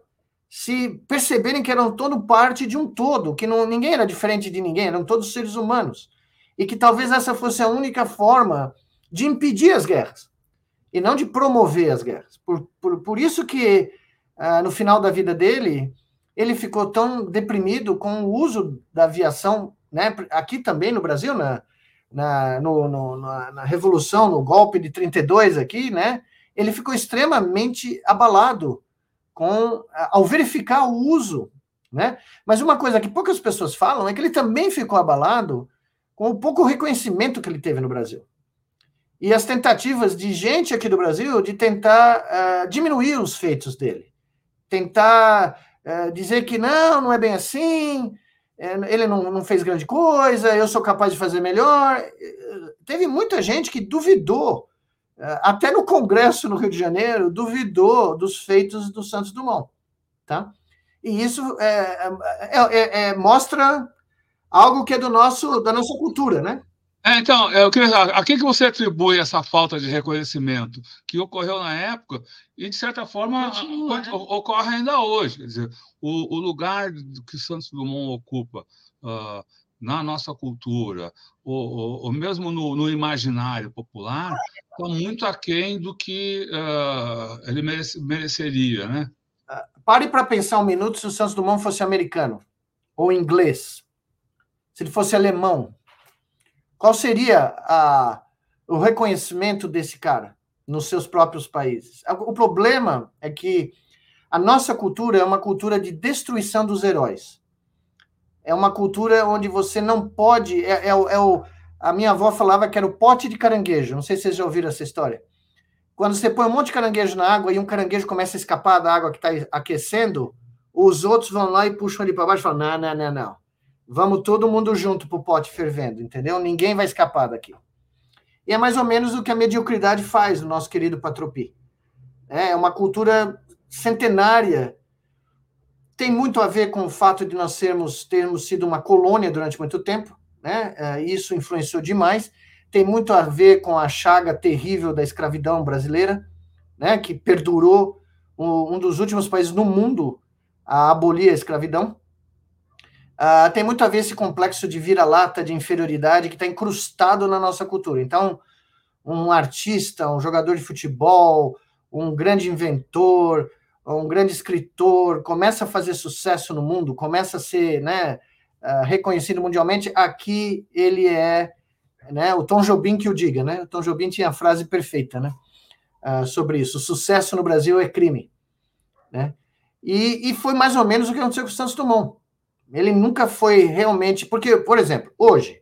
se 0.49 0.89
perceberem 1.09 1.65
que 1.65 1.71
eram 1.71 1.91
todo 1.91 2.23
parte 2.23 2.65
de 2.65 2.77
um 2.77 2.87
todo, 2.87 3.35
que 3.35 3.45
não, 3.45 3.67
ninguém 3.67 3.93
era 3.93 4.07
diferente 4.07 4.49
de 4.49 4.61
ninguém, 4.61 4.87
eram 4.87 5.05
todos 5.05 5.33
seres 5.33 5.57
humanos 5.57 6.09
e 6.57 6.65
que 6.65 6.77
talvez 6.77 7.11
essa 7.11 7.35
fosse 7.35 7.61
a 7.61 7.69
única 7.69 8.07
forma 8.07 8.73
de 9.11 9.27
impedir 9.27 9.73
as 9.73 9.85
guerras 9.85 10.31
e 10.93 11.01
não 11.01 11.17
de 11.17 11.27
promover 11.27 11.91
as 11.91 12.05
guerras. 12.05 12.41
Por, 12.47 12.69
por, 12.81 13.01
por 13.03 13.19
isso 13.19 13.45
que, 13.45 13.93
uh, 14.39 14.63
no 14.63 14.71
final 14.71 15.01
da 15.01 15.11
vida 15.11 15.35
dele, 15.35 15.93
ele 16.37 16.55
ficou 16.55 16.93
tão 16.93 17.29
deprimido 17.29 17.97
com 17.97 18.23
o 18.23 18.33
uso 18.33 18.81
da 18.93 19.05
aviação, 19.05 19.75
né, 19.91 20.15
aqui 20.31 20.61
também 20.61 20.93
no 20.93 21.01
Brasil, 21.01 21.35
na, 21.35 21.63
na, 22.13 22.61
no, 22.61 22.89
no, 22.89 23.17
na, 23.17 23.53
na 23.53 23.65
Revolução, 23.65 24.31
no 24.31 24.43
golpe 24.43 24.79
de 24.79 24.91
32 24.91 25.59
aqui, 25.59 25.91
né, 25.91 26.23
ele 26.55 26.73
ficou 26.73 26.93
extremamente 26.93 28.01
abalado 28.05 28.83
com 29.33 29.85
ao 30.11 30.25
verificar 30.25 30.87
o 30.87 30.93
uso, 30.93 31.51
né? 31.91 32.19
Mas 32.45 32.61
uma 32.61 32.77
coisa 32.77 33.01
que 33.01 33.09
poucas 33.09 33.41
pessoas 33.41 33.75
falam 33.75 34.09
é 34.09 34.13
que 34.13 34.21
ele 34.21 34.31
também 34.31 34.71
ficou 34.71 34.99
abalado 34.99 35.69
com 36.15 36.29
o 36.31 36.39
pouco 36.39 36.65
reconhecimento 36.65 37.41
que 37.41 37.49
ele 37.49 37.59
teve 37.59 37.81
no 37.81 37.89
Brasil. 37.89 38.23
E 39.21 39.35
as 39.35 39.45
tentativas 39.45 40.17
de 40.17 40.33
gente 40.33 40.73
aqui 40.73 40.89
do 40.89 40.97
Brasil 40.97 41.43
de 41.43 41.53
tentar 41.53 42.65
uh, 42.65 42.69
diminuir 42.69 43.21
os 43.21 43.37
feitos 43.37 43.77
dele. 43.77 44.11
Tentar 44.69 45.61
uh, 45.85 46.11
dizer 46.13 46.43
que 46.43 46.57
não, 46.57 47.03
não 47.03 47.13
é 47.13 47.19
bem 47.19 47.35
assim, 47.35 48.15
eh, 48.59 48.79
ele 48.89 49.07
não, 49.07 49.31
não 49.31 49.45
fez 49.45 49.63
grande 49.63 49.85
coisa, 49.85 50.57
eu 50.57 50.67
sou 50.67 50.81
capaz 50.81 51.13
de 51.13 51.19
fazer 51.19 51.41
melhor. 51.41 52.03
Teve 52.87 53.07
muita 53.07 53.43
gente 53.43 53.71
que 53.71 53.81
duvidou, 53.81 54.70
até 55.43 55.71
no 55.71 55.85
Congresso 55.85 56.49
no 56.49 56.57
Rio 56.57 56.71
de 56.71 56.79
Janeiro, 56.79 57.31
duvidou 57.31 58.17
dos 58.17 58.39
feitos 58.39 58.91
do 58.91 59.03
Santos 59.03 59.33
Dumont. 59.33 59.69
Tá? 60.27 60.53
E 61.03 61.23
isso 61.23 61.59
é, 61.61 62.11
é, 62.51 63.09
é, 63.09 63.17
mostra 63.17 63.89
algo 64.51 64.85
que 64.85 64.95
é 64.95 64.99
do 64.99 65.09
nosso, 65.09 65.61
da 65.61 65.73
nossa 65.73 65.97
cultura, 65.99 66.43
né? 66.43 66.63
É, 67.03 67.19
então, 67.19 67.51
eu 67.53 67.71
queria, 67.71 68.03
a 68.03 68.23
quem 68.23 68.37
que 68.37 68.43
você 68.43 68.67
atribui 68.67 69.19
essa 69.19 69.43
falta 69.43 69.81
de 69.81 69.89
reconhecimento 69.89 70.83
que 71.07 71.19
ocorreu 71.19 71.59
na 71.59 71.75
época 71.75 72.23
e, 72.59 72.69
de 72.69 72.77
certa 72.77 73.07
forma, 73.07 73.51
Continua, 73.51 74.01
né? 74.03 74.11
ocorre 74.13 74.77
ainda 74.77 75.01
hoje? 75.01 75.39
Quer 75.39 75.47
dizer, 75.47 75.71
o, 75.99 76.37
o, 76.37 76.39
lugar 76.39 76.93
que 77.27 77.39
Santos 77.39 77.71
Dumont 77.71 78.13
ocupa 78.13 78.67
uh, 79.03 79.43
na 79.81 80.03
nossa 80.03 80.35
cultura, 80.35 81.11
ou, 81.51 82.13
mesmo 82.13 82.51
no, 82.51 82.77
no, 82.77 82.89
imaginário 82.89 83.71
popular, 83.71 84.35
está 84.71 84.89
muito 84.89 85.27
aquém 85.27 85.81
do 85.81 85.95
que 85.95 86.49
uh, 86.53 87.49
ele 87.49 87.63
merece, 87.63 88.01
mereceria, 88.01 88.87
né? 88.87 89.11
Uh, 89.51 89.81
pare 89.85 90.09
para 90.09 90.25
pensar 90.25 90.59
um 90.59 90.65
minuto 90.65 90.99
se 90.99 91.07
o 91.07 91.11
Santos 91.11 91.35
Dumont 91.35 91.63
fosse 91.63 91.83
americano 91.83 92.41
ou 92.97 93.13
inglês 93.13 93.85
se 94.81 94.85
ele 94.85 94.91
fosse 94.91 95.15
alemão, 95.15 95.75
qual 96.79 96.95
seria 96.95 97.55
a, 97.59 98.23
o 98.67 98.79
reconhecimento 98.79 99.69
desse 99.69 99.99
cara 99.99 100.35
nos 100.67 100.87
seus 100.87 101.07
próprios 101.07 101.47
países? 101.47 102.03
O 102.09 102.33
problema 102.33 103.13
é 103.21 103.29
que 103.29 103.75
a 104.31 104.39
nossa 104.39 104.75
cultura 104.75 105.19
é 105.19 105.25
uma 105.25 105.39
cultura 105.39 105.79
de 105.79 105.93
destruição 105.93 106.65
dos 106.65 106.83
heróis. 106.83 107.40
É 108.51 108.55
uma 108.55 108.73
cultura 108.73 109.25
onde 109.29 109.47
você 109.47 109.81
não 109.81 110.09
pode. 110.09 110.65
É, 110.65 110.89
é, 110.89 110.89
é 110.89 111.19
o, 111.21 111.45
a 111.79 111.93
minha 111.93 112.11
avó 112.11 112.33
falava 112.33 112.69
que 112.69 112.77
era 112.77 112.85
o 112.85 112.93
pote 112.93 113.29
de 113.29 113.39
caranguejo. 113.39 113.95
Não 113.95 114.03
sei 114.03 114.17
se 114.17 114.23
vocês 114.23 114.35
já 114.35 114.45
ouviram 114.45 114.69
essa 114.69 114.83
história. 114.83 115.23
Quando 115.95 116.17
você 116.17 116.29
põe 116.29 116.47
um 116.47 116.51
monte 116.51 116.67
de 116.67 116.73
caranguejo 116.73 117.17
na 117.17 117.29
água 117.29 117.53
e 117.53 117.61
um 117.61 117.65
caranguejo 117.65 118.09
começa 118.09 118.37
a 118.37 118.41
escapar 118.41 118.81
da 118.81 118.93
água 118.93 119.13
que 119.13 119.25
está 119.25 119.47
aquecendo, 119.53 120.35
os 120.75 121.05
outros 121.05 121.31
vão 121.31 121.49
lá 121.49 121.65
e 121.65 121.77
puxam 121.77 122.05
ele 122.05 122.13
para 122.13 122.27
baixo 122.27 122.41
e 122.41 122.43
falam: 122.43 122.59
não, 122.59 122.79
não, 122.79 122.95
não, 122.97 123.13
não. 123.13 123.37
Vamos 123.87 124.23
todo 124.25 124.51
mundo 124.51 124.75
junto 124.75 125.07
para 125.07 125.19
o 125.19 125.23
pote 125.23 125.49
fervendo, 125.49 126.03
entendeu? 126.03 126.41
Ninguém 126.41 126.75
vai 126.75 126.87
escapar 126.87 127.29
daqui. 127.29 127.55
E 128.49 128.53
é 128.53 128.59
mais 128.59 128.77
ou 128.77 128.85
menos 128.85 129.15
o 129.15 129.23
que 129.23 129.31
a 129.31 129.37
mediocridade 129.37 130.03
faz 130.03 130.41
no 130.41 130.49
nosso 130.49 130.69
querido 130.69 130.99
Patropi. 130.99 131.55
É 132.29 132.57
uma 132.57 132.73
cultura 132.73 133.41
centenária. 133.69 134.75
Tem 136.01 136.11
muito 136.11 136.41
a 136.41 136.47
ver 136.47 136.69
com 136.69 136.87
o 136.87 136.89
fato 136.89 137.27
de 137.27 137.37
nós 137.37 137.53
sermos, 137.53 138.05
termos 138.05 138.49
sido 138.49 138.67
uma 138.67 138.81
colônia 138.81 139.31
durante 139.31 139.59
muito 139.59 139.79
tempo, 139.81 140.19
né? 140.43 140.75
É, 140.79 141.03
isso 141.03 141.35
influenciou 141.35 141.83
demais. 141.83 142.33
Tem 142.71 142.83
muito 142.83 143.13
a 143.13 143.21
ver 143.21 143.61
com 143.61 143.79
a 143.79 143.87
chaga 143.87 144.33
terrível 144.33 144.95
da 144.95 145.03
escravidão 145.03 145.63
brasileira, 145.63 146.27
né? 146.79 146.97
Que 146.97 147.13
perdurou 147.13 148.01
um 148.39 148.79
dos 148.79 148.99
últimos 148.99 149.29
países 149.29 149.53
no 149.53 149.63
mundo 149.63 150.19
a 150.65 150.91
abolir 150.91 151.29
a 151.29 151.35
escravidão. 151.35 151.95
Uh, 153.21 153.53
tem 153.53 153.63
muito 153.63 153.85
a 153.85 153.89
ver 153.89 153.99
esse 153.99 154.15
complexo 154.15 154.67
de 154.67 154.79
vira-lata, 154.79 155.45
de 155.45 155.53
inferioridade 155.53 156.31
que 156.31 156.35
está 156.35 156.47
incrustado 156.47 157.29
na 157.29 157.39
nossa 157.39 157.67
cultura. 157.67 158.01
Então, 158.01 158.41
um 159.05 159.31
artista, 159.31 160.11
um 160.11 160.19
jogador 160.19 160.57
de 160.57 160.63
futebol, 160.63 161.59
um 161.93 162.17
grande 162.17 162.49
inventor, 162.49 163.51
um 163.87 164.07
grande 164.07 164.33
escritor, 164.33 165.23
começa 165.23 165.65
a 165.65 165.69
fazer 165.69 165.95
sucesso 165.95 166.55
no 166.55 166.63
mundo, 166.63 166.95
começa 166.95 167.39
a 167.39 167.41
ser 167.41 167.81
né, 167.81 168.19
uh, 168.63 168.85
reconhecido 168.85 169.41
mundialmente, 169.41 169.91
aqui 169.95 170.67
ele 170.73 171.07
é 171.07 171.53
né? 172.11 172.35
O 172.35 172.45
Tom 172.45 172.63
Jobim 172.63 172.97
que 172.97 173.09
o 173.09 173.15
diga, 173.15 173.43
né? 173.43 173.63
O 173.63 173.67
Tom 173.67 173.81
Jobim 173.81 174.09
tinha 174.09 174.29
a 174.29 174.33
frase 174.33 174.65
perfeita, 174.65 175.21
né? 175.21 175.33
Uh, 176.03 176.27
sobre 176.27 176.59
isso. 176.59 176.79
Sucesso 176.79 177.37
no 177.37 177.43
Brasil 177.43 177.81
é 177.81 177.89
crime, 177.89 178.31
né? 179.13 179.35
E, 179.83 180.31
e 180.31 180.35
foi 180.35 180.55
mais 180.55 180.77
ou 180.77 180.85
menos 180.85 181.09
o 181.09 181.13
que 181.13 181.19
aconteceu 181.19 181.45
com 181.45 181.51
o 181.51 181.53
Santos 181.53 181.75
Dumont. 181.75 182.17
Ele 182.73 182.93
nunca 182.93 183.27
foi 183.27 183.65
realmente, 183.65 184.25
porque, 184.27 184.57
por 184.59 184.79
exemplo, 184.79 185.13
hoje 185.19 185.61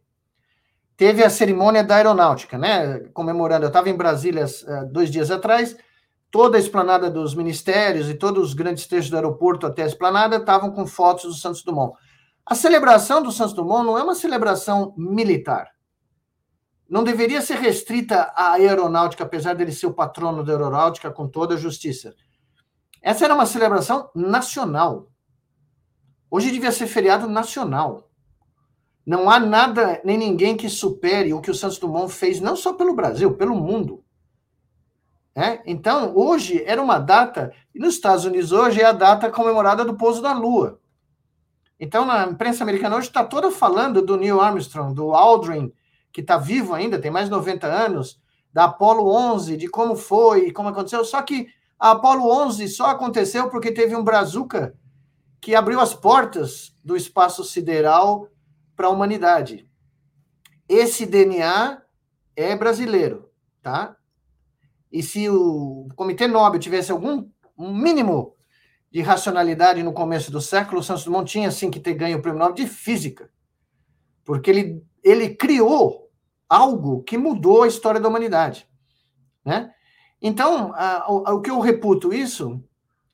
teve 0.97 1.25
a 1.25 1.31
cerimônia 1.31 1.83
da 1.83 1.97
aeronáutica, 1.97 2.59
né? 2.59 3.01
Comemorando. 3.13 3.65
Eu 3.65 3.69
estava 3.69 3.89
em 3.89 3.97
Brasília 3.97 4.45
uh, 4.45 4.93
dois 4.93 5.11
dias 5.11 5.31
atrás. 5.31 5.77
Toda 6.31 6.57
a 6.57 6.61
esplanada 6.61 7.11
dos 7.11 7.35
ministérios 7.35 8.09
e 8.09 8.15
todos 8.15 8.49
os 8.49 8.55
grandes 8.55 8.87
trechos 8.87 9.11
do 9.11 9.17
aeroporto 9.17 9.67
até 9.67 9.83
a 9.83 9.87
esplanada 9.87 10.37
estavam 10.37 10.71
com 10.71 10.87
fotos 10.87 11.25
do 11.25 11.35
Santos 11.35 11.63
Dumont. 11.63 11.95
A 12.45 12.55
celebração 12.55 13.23
do 13.23 13.33
Santos 13.33 13.55
Dumont 13.55 13.85
não 13.85 13.99
é 13.99 14.03
uma 14.03 14.15
celebração 14.15 14.95
militar 14.97 15.69
não 16.89 17.05
deveria 17.05 17.43
ser 17.43 17.59
restrita 17.59 18.33
à 18.35 18.53
aeronáutica, 18.53 19.23
apesar 19.23 19.55
dele 19.55 19.73
ser 19.73 19.87
o 19.87 19.93
patrono 19.93 20.43
da 20.43 20.53
aeronáutica 20.53 21.11
com 21.11 21.29
toda 21.29 21.55
a 21.55 21.59
justiça. 21.59 22.15
Essa 23.03 23.27
era 23.27 23.35
uma 23.35 23.45
celebração 23.45 24.11
nacional. 24.15 25.11
Hoje 26.31 26.51
devia 26.51 26.73
ser 26.73 26.87
feriado 26.87 27.29
nacional. 27.29 28.11
Não 29.05 29.29
há 29.31 29.39
nada 29.39 30.01
nem 30.05 30.17
ninguém 30.17 30.57
que 30.57 30.69
supere 30.69 31.33
o 31.33 31.41
que 31.41 31.51
o 31.51 31.55
Santos 31.55 31.79
Dumont 31.79 32.13
fez, 32.13 32.41
não 32.41 32.57
só 32.57 32.73
pelo 32.73 32.95
Brasil, 32.95 33.35
pelo 33.35 33.55
mundo. 33.55 34.03
É? 35.39 35.63
Então, 35.65 36.17
hoje 36.17 36.65
era 36.67 36.83
uma 36.83 36.99
data, 36.99 37.53
e 37.73 37.79
nos 37.79 37.95
Estados 37.95 38.25
Unidos 38.25 38.51
hoje 38.51 38.81
é 38.81 38.87
a 38.87 38.93
data 38.93 39.31
comemorada 39.31 39.85
do 39.85 39.95
pouso 39.95 40.21
da 40.21 40.33
Lua. 40.33 40.81
Então, 41.79 42.05
na 42.05 42.25
imprensa 42.25 42.65
americana 42.65 42.97
hoje 42.97 43.07
está 43.07 43.23
toda 43.23 43.49
falando 43.49 44.03
do 44.03 44.17
Neil 44.17 44.41
Armstrong, 44.41 44.93
do 44.93 45.15
Aldrin, 45.15 45.73
que 46.13 46.23
está 46.23 46.37
vivo 46.37 46.75
ainda, 46.75 47.01
tem 47.01 47.09
mais 47.09 47.27
de 47.27 47.31
90 47.31 47.69
anos, 47.69 48.21
da 48.53 48.65
Apollo 48.65 49.09
11, 49.09 49.57
de 49.57 49.69
como 49.69 49.95
foi 49.95 50.49
e 50.49 50.53
como 50.53 50.71
aconteceu. 50.71 51.05
Só 51.05 51.23
que 51.23 51.47
a 51.79 51.93
Apollo 51.93 52.29
11 52.29 52.67
só 52.67 52.87
aconteceu 52.87 53.49
porque 53.49 53.71
teve 53.71 53.95
um 53.95 54.03
brazuca 54.03 54.75
que 55.41 55.55
abriu 55.55 55.79
as 55.79 55.95
portas 55.95 56.75
do 56.85 56.97
espaço 56.97 57.45
sideral 57.45 58.27
para 58.75 58.89
a 58.89 58.91
humanidade. 58.91 59.71
Esse 60.69 61.07
DNA 61.07 61.81
é 62.35 62.57
brasileiro, 62.57 63.31
tá? 63.63 63.98
E 64.91 65.03
se 65.03 65.29
o 65.29 65.89
Comitê 65.95 66.27
Nobel 66.27 66.61
tivesse 66.61 66.91
algum 66.91 67.29
um 67.57 67.75
mínimo 67.75 68.35
de 68.91 69.03
racionalidade 69.03 69.83
no 69.83 69.93
começo 69.93 70.31
do 70.31 70.41
século, 70.41 70.81
o 70.81 70.83
Santos 70.83 71.05
Dumont 71.05 71.31
tinha 71.31 71.51
sim 71.51 71.71
que 71.71 71.81
ter 71.81 71.95
ganho 71.95 72.19
o 72.19 72.23
prêmio 72.23 72.39
Nobel 72.39 72.55
de 72.55 72.67
Física, 72.67 73.31
porque 74.25 74.51
ele 74.51 74.83
ele 75.03 75.35
criou 75.35 76.11
algo 76.49 77.03
que 77.03 77.17
mudou 77.17 77.63
a 77.63 77.69
história 77.69 78.01
da 78.01 78.09
humanidade, 78.09 78.69
né? 79.45 79.71
Então, 80.21 80.73
a, 80.75 81.05
a, 81.05 81.35
o 81.35 81.41
que 81.41 81.51
eu 81.51 81.61
reputo 81.61 82.13
isso 82.13 82.63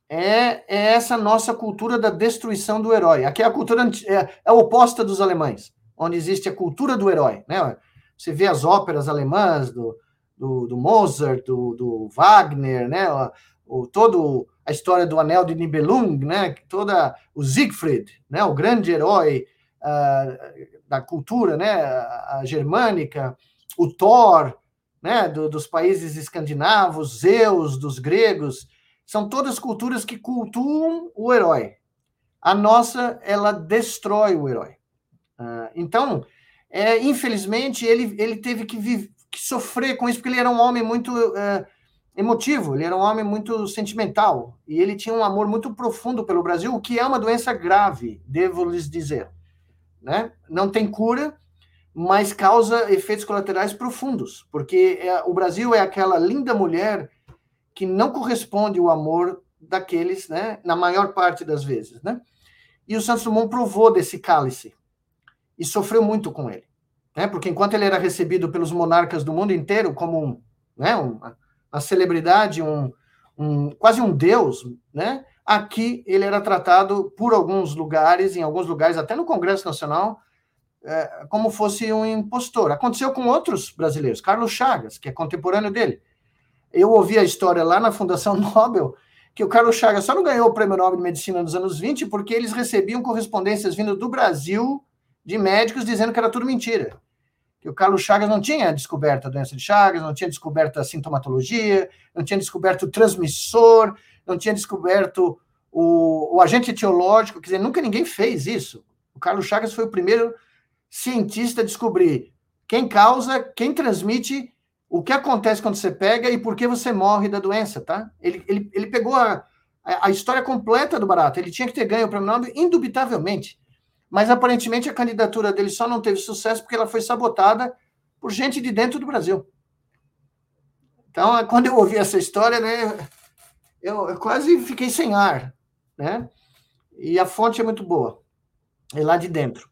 é, 0.09 0.65
é, 0.69 0.95
essa 0.95 1.17
nossa 1.17 1.53
cultura 1.53 1.99
da 1.99 2.11
destruição 2.11 2.81
do 2.81 2.93
herói. 2.95 3.25
Aqui 3.25 3.43
é 3.43 3.47
a 3.47 3.51
cultura 3.51 3.91
é, 4.07 4.29
é 4.45 4.53
oposta 4.53 5.05
dos 5.05 5.21
alemães, 5.21 5.73
onde 5.97 6.17
existe 6.17 6.49
a 6.49 6.55
cultura 6.55 6.97
do 6.97 7.11
herói, 7.11 7.45
né? 7.49 7.77
Você 8.17 8.33
vê 8.33 8.47
as 8.47 8.65
óperas 8.65 9.09
alemãs 9.09 9.73
do, 9.73 9.97
do, 10.37 10.67
do 10.67 10.77
Mozart, 10.77 11.45
do, 11.45 11.75
do, 11.75 12.09
Wagner, 12.15 12.89
né? 12.89 13.09
O, 13.13 13.31
o, 13.67 13.87
todo 13.87 14.47
a 14.67 14.73
história 14.73 15.07
do 15.07 15.21
Anel 15.21 15.45
de 15.45 15.55
Nibelung, 15.55 16.19
né? 16.25 16.55
Toda 16.69 17.15
o 17.35 17.43
Siegfried, 17.45 18.11
né? 18.29 18.43
O 18.45 18.55
grande 18.55 18.93
herói 18.93 19.47
uh, 19.85 20.79
da 20.89 21.01
cultura, 21.01 21.57
né, 21.57 21.73
a 21.73 22.43
germânica, 22.45 23.37
o 23.77 23.93
Thor, 23.93 24.57
né, 25.03 25.29
do, 25.29 25.49
dos 25.49 25.67
países 25.67 26.17
escandinavos, 26.17 27.21
Zeus, 27.21 27.79
dos 27.79 27.99
gregos, 27.99 28.67
são 29.05 29.29
todas 29.29 29.59
culturas 29.59 30.05
que 30.05 30.17
cultuam 30.17 31.11
o 31.15 31.33
herói. 31.33 31.75
A 32.41 32.55
nossa, 32.55 33.19
ela 33.23 33.53
destrói 33.53 34.35
o 34.35 34.49
herói. 34.49 34.77
Uh, 35.39 35.69
então, 35.75 36.25
é, 36.71 36.99
infelizmente, 37.03 37.85
ele, 37.85 38.15
ele 38.19 38.37
teve 38.37 38.65
que, 38.65 38.79
viver, 38.79 39.11
que, 39.35 39.43
sofrer 39.43 39.97
com 39.97 40.09
isso, 40.09 40.19
porque 40.19 40.29
ele 40.31 40.41
era 40.41 40.51
um 40.51 40.61
homem 40.61 40.83
muito 40.83 41.11
uh, 41.13 41.67
emotivo, 42.17 42.75
ele 42.75 42.85
era 42.85 42.97
um 42.97 43.01
homem 43.01 43.25
muito 43.25 43.67
sentimental, 43.67 44.59
e 44.67 44.81
ele 44.81 44.97
tinha 44.97 45.15
um 45.15 45.25
amor 45.25 45.47
muito 45.47 45.75
profundo 45.75 46.25
pelo 46.25 46.43
Brasil, 46.43 46.75
o 46.75 46.81
que 46.81 46.99
é 46.99 47.07
uma 47.07 47.19
doença 47.19 47.53
grave, 47.53 48.23
devo 48.27 48.65
lhes 48.65 48.89
dizer 48.89 49.29
né? 50.05 50.33
Não 50.49 50.69
tem 50.69 50.87
cura, 50.87 51.37
mas 51.93 52.33
causa 52.33 52.93
efeitos 52.93 53.25
colaterais 53.25 53.73
profundos, 53.73 54.47
porque 54.53 54.99
é, 55.01 55.23
o 55.25 55.33
Brasil 55.33 55.75
é 55.75 55.81
aquela 55.81 56.19
linda 56.19 56.55
mulher 56.55 57.11
que 57.75 57.87
não 57.87 58.13
corresponde 58.13 58.79
ao 58.79 58.91
amor 58.91 59.43
daqueles, 59.59 60.29
né? 60.29 60.61
Na 60.63 60.77
maior 60.77 61.15
parte 61.15 61.45
das 61.45 61.65
vezes, 61.65 62.03
né? 62.03 62.21
E 62.87 62.97
o 62.97 63.01
Santos 63.01 63.25
Dumont 63.25 63.49
provou 63.49 63.91
desse 63.91 64.19
cálice 64.19 64.75
e 65.59 65.65
sofreu 65.65 66.03
muito 66.03 66.31
com 66.31 66.51
ele, 66.51 66.65
né? 67.17 67.27
Porque 67.27 67.49
enquanto 67.49 67.75
ele 67.75 67.85
era 67.85 67.99
recebido 67.99 68.51
pelos 68.51 68.73
monarcas 68.73 69.23
do 69.23 69.33
mundo 69.33 69.53
inteiro 69.53 69.95
como 69.95 70.25
um, 70.25 70.43
né, 70.77 70.97
uma, 70.97 71.37
uma 71.73 71.81
celebridade, 71.81 72.63
um, 72.63 72.93
um 73.39 73.71
quase 73.71 74.01
um 74.01 74.13
deus, 74.13 74.65
né? 74.93 75.25
Aqui 75.45 76.03
ele 76.07 76.25
era 76.25 76.41
tratado 76.41 77.13
por 77.17 77.35
alguns 77.35 77.75
lugares, 77.75 78.35
em 78.35 78.43
alguns 78.43 78.67
lugares, 78.67 78.97
até 78.97 79.15
no 79.15 79.27
Congresso 79.27 79.67
Nacional, 79.67 80.19
é, 80.83 81.27
como 81.29 81.51
fosse 81.51 81.93
um 81.93 82.05
impostor. 82.05 82.73
Aconteceu 82.73 83.13
com 83.13 83.27
outros 83.27 83.71
brasileiros, 83.71 84.23
Carlos 84.23 84.53
Chagas, 84.53 84.97
que 84.97 85.09
é 85.09 85.13
contemporâneo 85.13 85.71
dele. 85.71 86.01
Eu 86.73 86.91
ouvi 86.91 87.19
a 87.19 87.23
história 87.23 87.63
lá 87.63 87.79
na 87.79 87.93
Fundação 87.93 88.35
Nobel, 88.41 88.97
que 89.35 89.45
o 89.45 89.49
Carlos 89.49 89.77
Chagas 89.77 90.05
só 90.05 90.15
não 90.15 90.23
ganhou 90.23 90.49
o 90.49 90.55
Prêmio 90.55 90.79
Nobel 90.79 90.97
de 90.97 91.03
Medicina 91.03 91.43
nos 91.43 91.55
anos 91.55 91.79
20 91.79 92.07
porque 92.07 92.33
eles 92.33 92.53
recebiam 92.53 93.03
correspondências 93.03 93.75
vindo 93.75 93.95
do 93.95 94.09
Brasil 94.09 94.83
de 95.25 95.39
médicos 95.39 95.85
dizendo 95.85 96.13
que 96.13 96.19
era 96.19 96.31
tudo 96.31 96.47
mentira. 96.47 96.99
Que 97.61 97.69
o 97.69 97.75
Carlos 97.75 98.03
Chagas 98.03 98.29
não 98.29 98.41
tinha 98.41 98.73
descoberto 98.73 99.27
a 99.27 99.31
doença 99.31 99.57
de 99.57 99.63
Chagas, 99.63 100.03
não 100.03 100.13
tinha 100.13 100.29
descoberto 100.29 100.79
a 100.79 100.85
sintomatologia, 100.85 101.89
não 102.15 102.23
tinha 102.23 102.39
descoberto 102.39 102.83
o 102.83 102.91
transmissor, 102.91 103.97
não 104.27 104.37
tinha 104.37 104.53
descoberto 104.53 105.39
o, 105.73 106.37
o 106.37 106.41
agente 106.41 106.71
etiológico, 106.71 107.41
quer 107.41 107.47
dizer, 107.47 107.59
nunca 107.59 107.81
ninguém 107.81 108.05
fez 108.05 108.47
isso. 108.47 108.85
O 109.15 109.19
Carlos 109.19 109.47
Chagas 109.47 109.73
foi 109.73 109.85
o 109.85 109.91
primeiro 109.91 110.35
cientista 110.91 111.63
a 111.63 111.65
descobrir 111.65 112.33
quem 112.67 112.89
causa, 112.89 113.43
quem 113.43 113.73
transmite, 113.73 114.53
o 114.89 115.03
que 115.03 115.13
acontece 115.13 115.61
quando 115.61 115.75
você 115.75 115.91
pega 115.91 116.31
e 116.31 116.39
por 116.39 116.55
que 116.55 116.69
você 116.69 116.93
morre 116.93 117.29
da 117.29 117.41
doença, 117.41 117.81
tá? 117.81 118.11
Ele, 118.21 118.45
ele, 118.47 118.71
ele 118.73 118.87
pegou 118.87 119.15
a, 119.17 119.45
a, 119.85 120.11
história 120.11 120.43
completa 120.43 121.01
do 121.01 121.07
barato. 121.07 121.41
Ele 121.41 121.51
tinha 121.51 121.67
que 121.67 121.75
ter 121.75 121.85
ganho 121.85 122.07
o 122.07 122.09
prêmio 122.09 122.27
Nobel, 122.27 122.53
indubitavelmente. 122.55 123.59
Mas 124.15 124.31
aparentemente 124.31 124.89
a 124.89 124.95
candidatura 124.95 125.53
dele 125.53 125.69
só 125.69 125.89
não 125.89 126.01
teve 126.01 126.19
sucesso 126.19 126.63
porque 126.63 126.77
ela 126.77 126.87
foi 126.87 127.01
sabotada 127.01 127.75
por 128.21 128.31
gente 128.31 128.61
de 128.61 128.71
dentro 128.71 129.01
do 129.01 129.07
Brasil. 129.07 129.45
Então, 131.11 131.45
quando 131.49 131.67
eu 131.67 131.77
ouvi 131.77 131.97
essa 131.97 132.17
história, 132.17 132.61
né, 132.61 133.09
eu, 133.83 134.09
eu 134.09 134.17
quase 134.21 134.57
fiquei 134.61 134.89
sem 134.89 135.15
ar, 135.15 135.53
né? 135.99 136.29
E 136.97 137.19
a 137.19 137.27
fonte 137.27 137.61
é 137.61 137.65
muito 137.65 137.83
boa, 137.83 138.23
é 138.95 139.03
lá 139.03 139.17
de 139.17 139.27
dentro. 139.27 139.69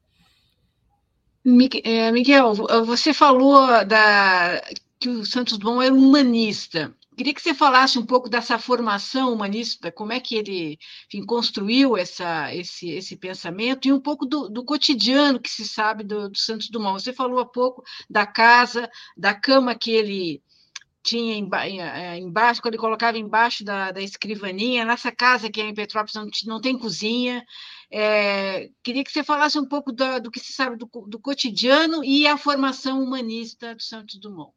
É, 1.84 2.10
Miguel, 2.10 2.52
você 2.84 3.14
falou 3.14 3.84
da, 3.84 4.60
que 4.98 5.08
o 5.08 5.24
Santos 5.24 5.56
Dumont 5.56 5.86
era 5.86 5.94
humanista. 5.94 6.92
Queria 7.22 7.34
que 7.34 7.40
você 7.40 7.54
falasse 7.54 8.00
um 8.00 8.04
pouco 8.04 8.28
dessa 8.28 8.58
formação 8.58 9.32
humanista, 9.32 9.92
como 9.92 10.12
é 10.12 10.18
que 10.18 10.34
ele 10.34 10.76
enfim, 11.06 11.24
construiu 11.24 11.96
essa, 11.96 12.52
esse, 12.52 12.90
esse 12.90 13.16
pensamento 13.16 13.86
e 13.86 13.92
um 13.92 14.00
pouco 14.00 14.26
do, 14.26 14.48
do 14.48 14.64
cotidiano 14.64 15.38
que 15.38 15.48
se 15.48 15.64
sabe 15.64 16.02
do, 16.02 16.28
do 16.28 16.36
Santos 16.36 16.68
Dumont. 16.68 17.00
Você 17.00 17.12
falou 17.12 17.38
há 17.38 17.46
pouco 17.46 17.84
da 18.10 18.26
casa, 18.26 18.90
da 19.16 19.32
cama 19.32 19.72
que 19.76 19.92
ele 19.92 20.42
tinha 21.00 21.36
eh, 21.36 22.18
embaixo, 22.18 22.60
quando 22.60 22.74
ele 22.74 22.80
colocava 22.80 23.16
embaixo 23.16 23.64
da, 23.64 23.92
da 23.92 24.02
escrivaninha, 24.02 24.84
nessa 24.84 25.12
casa 25.12 25.48
que 25.48 25.60
é 25.60 25.68
em 25.68 25.74
Petrópolis 25.74 26.14
não, 26.16 26.54
não 26.54 26.60
tem 26.60 26.76
cozinha. 26.76 27.44
É, 27.88 28.68
queria 28.82 29.04
que 29.04 29.12
você 29.12 29.22
falasse 29.22 29.56
um 29.60 29.68
pouco 29.68 29.92
do, 29.92 30.22
do 30.22 30.30
que 30.32 30.40
se 30.40 30.52
sabe 30.52 30.76
do, 30.76 30.90
do, 31.06 31.20
cotidiano 31.20 32.02
e 32.04 32.26
a 32.26 32.36
formação 32.36 33.00
humanista 33.00 33.76
do 33.76 33.82
Santos 33.82 34.18
Dumont. 34.18 34.52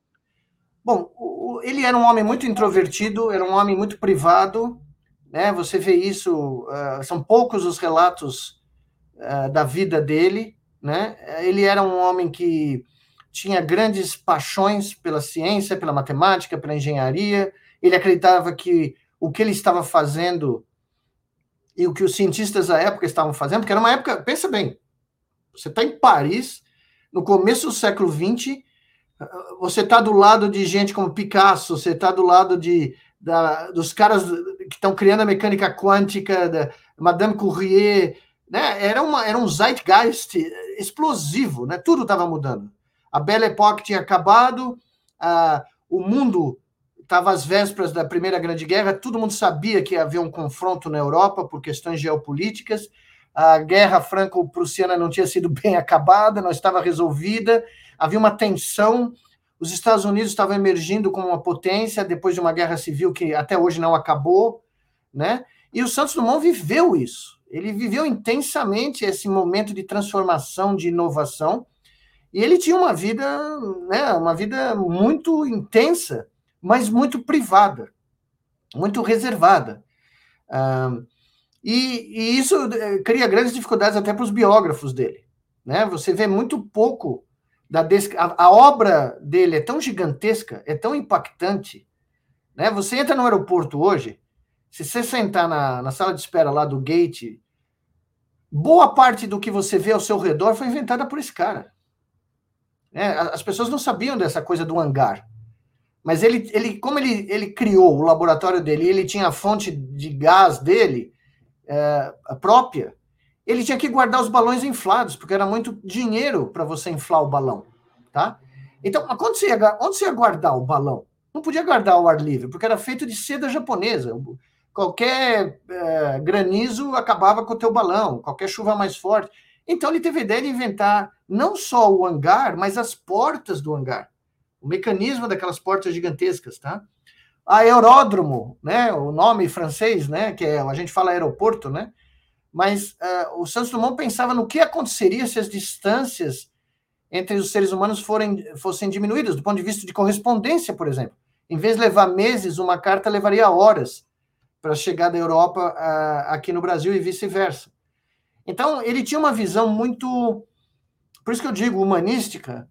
Bom, 0.86 1.12
o, 1.18 1.62
ele 1.64 1.84
era 1.84 1.98
um 1.98 2.04
homem 2.04 2.24
muito 2.24 2.46
introvertido, 2.46 3.32
era 3.32 3.44
um 3.44 3.54
homem 3.54 3.76
muito 3.76 3.98
privado, 3.98 4.80
né? 5.32 5.52
Você 5.54 5.80
vê 5.80 5.96
isso, 5.96 6.68
uh, 6.70 7.04
são 7.04 7.24
poucos 7.24 7.66
os 7.66 7.80
relatos 7.80 8.62
uh, 9.16 9.52
da 9.52 9.64
vida 9.64 10.00
dele, 10.00 10.56
né? 10.80 11.18
Ele 11.40 11.64
era 11.64 11.82
um 11.82 11.98
homem 11.98 12.30
que 12.30 12.86
tinha 13.32 13.62
grandes 13.62 14.16
paixões 14.16 14.94
pela 14.94 15.22
ciência, 15.22 15.76
pela 15.76 15.92
matemática, 15.92 16.56
pela 16.56 16.76
engenharia. 16.76 17.52
Ele 17.82 17.96
acreditava 17.96 18.54
que 18.54 18.96
o 19.20 19.32
que 19.32 19.42
ele 19.42 19.52
estava 19.52 19.82
fazendo 19.82 20.64
e 21.76 21.88
o 21.88 21.96
que 21.96 22.04
os 22.04 22.16
cientistas 22.16 22.68
da 22.68 22.80
época 22.80 23.08
estavam 23.08 23.34
fazendo, 23.34 23.62
porque 23.62 23.74
era 23.74 23.82
uma 23.82 23.92
época, 23.92 24.22
pensa 24.22 24.48
bem, 24.48 24.80
você 25.52 25.68
está 25.68 25.84
em 25.84 25.98
Paris, 25.98 26.62
no 27.12 27.24
começo 27.24 27.66
do 27.66 27.74
século 27.74 28.12
XX, 28.12 28.64
Você 29.60 29.82
está 29.82 30.02
do 30.02 30.12
lado 30.12 30.50
de 30.50 30.66
gente 30.66 30.94
como 30.94 31.14
Picasso, 31.14 31.78
você 31.78 31.92
está 31.92 32.12
do 32.12 32.24
lado 32.24 32.58
de, 32.58 32.96
da, 33.20 33.72
dos 33.72 33.94
caras 33.94 34.24
que 34.70 34.76
estão 34.76 34.94
criando 34.94 35.22
a 35.22 35.26
mecânica 35.26 35.74
quântica, 35.74 36.50
da 36.50 36.72
Madame 36.98 37.36
Courrier, 37.36 38.18
né? 38.50 38.86
Era, 38.86 39.02
uma, 39.02 39.26
era 39.26 39.38
um 39.38 39.48
zeitgeist 39.48 40.36
explosivo, 40.78 41.66
né? 41.66 41.78
Tudo 41.78 42.02
estava 42.02 42.28
mudando. 42.28 42.70
A 43.12 43.20
Belle 43.20 43.46
Époque 43.46 43.84
tinha 43.84 44.00
acabado, 44.00 44.78
a, 45.20 45.64
o 45.90 46.02
mundo 46.02 46.60
estava 47.02 47.32
às 47.32 47.46
vésperas 47.46 47.92
da 47.92 48.04
Primeira 48.04 48.40
Grande 48.40 48.66
Guerra, 48.66 48.94
todo 48.94 49.20
mundo 49.20 49.32
sabia 49.32 49.82
que 49.82 49.96
havia 49.96 50.22
um 50.22 50.30
confronto 50.30 50.90
na 50.90 50.98
Europa 50.98 51.48
por 51.48 51.62
questões 51.62 52.02
geopolíticas, 52.02 52.90
a 53.34 53.60
guerra 53.60 54.02
franco-prussiana 54.02 54.98
não 54.98 55.10
tinha 55.10 55.28
sido 55.28 55.48
bem 55.62 55.76
acabada, 55.76 56.42
não 56.42 56.52
estava 56.52 56.82
resolvida, 56.82 57.64
havia 57.98 58.20
uma 58.20 58.32
tensão, 58.32 59.14
os 59.60 59.72
Estados 59.72 60.06
Unidos 60.06 60.32
estavam 60.32 60.56
emergindo 60.56 61.12
como 61.12 61.28
uma 61.28 61.42
potência 61.42 62.04
depois 62.04 62.36
de 62.36 62.42
uma 62.42 62.52
guerra 62.52 62.78
civil 62.78 63.14
que 63.14 63.34
até 63.34 63.58
hoje 63.58 63.80
não 63.80 63.96
acabou, 63.96 64.64
né? 65.14 65.46
E 65.74 65.84
o 65.84 65.88
Santos 65.88 66.14
Dumont 66.14 66.42
viveu 66.42 66.96
isso. 66.96 67.40
Ele 67.50 67.72
viveu 67.74 68.06
intensamente 68.06 69.06
esse 69.06 69.28
momento 69.28 69.74
de 69.74 69.84
transformação, 69.84 70.76
de 70.76 70.88
inovação, 70.88 71.66
e 72.34 72.44
ele 72.44 72.58
tinha 72.58 72.76
uma 72.76 72.94
vida, 72.94 73.26
né, 73.90 74.14
uma 74.14 74.34
vida 74.34 74.76
muito 74.76 75.46
intensa, 75.46 76.28
mas 76.62 76.90
muito 76.90 77.24
privada, 77.24 77.94
muito 78.74 79.02
reservada. 79.02 79.84
e, 81.64 81.74
e, 81.74 82.38
isso 82.38 82.56
eh, 82.74 83.00
cria 83.00 83.28
grandes 83.28 83.54
dificuldades 83.54 83.98
até 83.98 84.14
para 84.14 84.24
os 84.24 84.32
biógrafos 84.32 84.94
dele. 84.94 85.26
Né? 85.66 85.86
Você 85.88 86.14
vê 86.14 86.28
muito 86.28 86.62
pouco 86.62 87.25
da 87.70 87.82
a, 87.82 88.46
a, 88.46 88.52
obra 88.52 89.18
dele 89.22 89.58
é 89.58 89.62
tão 89.62 89.82
gigantesca, 89.82 90.64
é 90.66 90.76
tão 90.76 90.96
impactante. 90.96 91.88
Né? 92.56 92.70
Você 92.72 92.98
entra 92.98 93.16
no 93.16 93.24
aeroporto 93.24 93.82
hoje, 93.82 94.20
se 94.70 94.84
você 94.84 95.04
sentar 95.04 95.48
na, 95.48 95.82
na 95.82 95.92
sala 95.92 96.14
de 96.14 96.20
espera 96.20 96.52
lá 96.52 96.66
do 96.66 96.80
gate, 96.80 97.40
boa 98.52 98.94
parte 98.94 99.26
do 99.26 99.40
que 99.40 99.50
você 99.50 99.78
vê 99.78 99.92
ao 99.92 100.00
seu 100.00 100.18
redor 100.18 100.56
foi 100.56 100.68
inventada 100.68 101.06
por 101.06 101.18
esse 101.18 101.34
cara. 101.34 101.72
É, 102.94 103.08
as 103.08 103.44
pessoas 103.44 103.68
não 103.68 103.78
sabiam 103.78 104.18
dessa 104.18 104.42
coisa 104.42 104.64
do 104.64 104.80
hangar. 104.80 105.28
Mas 106.04 106.24
ele, 106.24 106.50
ele 106.54 106.78
como 106.78 107.00
ele, 107.00 107.26
ele 107.30 107.48
criou 107.52 107.98
o 107.98 108.04
laboratório 108.04 108.64
dele, 108.64 108.88
ele 108.88 109.06
tinha 109.06 109.28
a 109.28 109.32
fonte 109.32 109.72
de 109.72 110.10
gás 110.10 110.60
dele 110.60 111.14
é, 111.68 112.14
própria, 112.40 112.96
ele 113.46 113.64
tinha 113.64 113.78
que 113.78 113.88
guardar 113.88 114.22
os 114.22 114.28
balões 114.28 114.64
inflados, 114.64 115.16
porque 115.16 115.34
era 115.34 115.46
muito 115.46 115.80
dinheiro 115.84 116.48
para 116.48 116.64
você 116.64 116.90
inflar 116.90 117.22
o 117.22 117.28
balão, 117.28 117.66
tá? 118.12 118.40
Então, 118.84 119.06
onde 119.10 119.40
você, 119.40 119.48
ia, 119.50 119.78
onde 119.82 119.98
você 119.98 120.06
ia 120.06 120.12
guardar 120.12 120.58
o 120.58 120.62
balão? 120.62 121.06
Não 121.34 121.42
podia 121.42 121.64
guardar 121.64 121.96
ao 121.96 122.08
ar 122.08 122.22
livre, 122.22 122.48
porque 122.48 122.66
era 122.66 122.78
feito 122.78 123.06
de 123.06 123.16
seda 123.16 123.50
japonesa. 123.50 124.16
Qualquer 124.74 125.60
é, 125.70 126.20
granizo 126.20 126.96
acabava 126.96 127.46
com 127.46 127.54
o 127.54 127.58
teu 127.58 127.72
balão, 127.72 128.20
qualquer 128.20 128.48
chuva 128.48 128.76
mais 128.76 128.96
forte. 128.96 129.32
Então, 129.68 129.90
ele 129.90 130.00
teve 130.00 130.20
a 130.20 130.24
ideia 130.24 130.42
de 130.42 130.48
inventar 130.48 131.12
não 131.28 131.56
só 131.56 131.92
o 131.92 132.06
hangar, 132.06 132.56
mas 132.56 132.78
as 132.78 132.94
portas 132.94 133.62
do 133.62 133.74
hangar 133.76 134.10
o 134.66 134.68
mecanismo 134.68 135.28
daquelas 135.28 135.60
portas 135.60 135.94
gigantescas, 135.94 136.58
tá? 136.58 136.82
Aeródromo, 137.46 138.58
né? 138.64 138.92
O 138.92 139.12
nome 139.12 139.48
francês, 139.48 140.08
né? 140.08 140.34
Que 140.34 140.44
é, 140.44 140.60
a 140.60 140.74
gente 140.74 140.92
fala 140.92 141.12
aeroporto, 141.12 141.70
né? 141.70 141.94
Mas 142.56 142.92
uh, 142.92 143.42
o 143.42 143.46
Santos 143.46 143.70
Dumont 143.70 143.98
pensava 143.98 144.34
no 144.34 144.48
que 144.48 144.62
aconteceria 144.62 145.28
se 145.28 145.38
as 145.38 145.50
distâncias 145.50 146.50
entre 147.12 147.36
os 147.36 147.52
seres 147.52 147.74
humanos 147.74 148.00
forem, 148.00 148.46
fossem 148.56 148.90
diminuídas, 148.90 149.36
do 149.36 149.44
ponto 149.44 149.58
de 149.58 149.62
vista 149.62 149.86
de 149.86 149.92
correspondência, 149.92 150.74
por 150.74 150.88
exemplo. 150.88 151.18
Em 151.50 151.58
vez 151.58 151.76
de 151.76 151.82
levar 151.82 152.08
meses, 152.08 152.58
uma 152.58 152.78
carta 152.78 153.10
levaria 153.10 153.50
horas 153.50 154.06
para 154.62 154.74
chegar 154.74 155.10
da 155.10 155.18
Europa 155.18 155.76
uh, 155.78 156.34
aqui 156.34 156.54
no 156.54 156.62
Brasil 156.62 156.96
e 156.96 157.00
vice-versa. 157.00 157.70
Então, 158.48 158.82
ele 158.82 159.04
tinha 159.04 159.20
uma 159.20 159.34
visão 159.34 159.68
muito, 159.68 160.48
por 161.26 161.34
isso 161.34 161.42
que 161.42 161.50
eu 161.50 161.52
digo 161.52 161.82
humanística, 161.82 162.70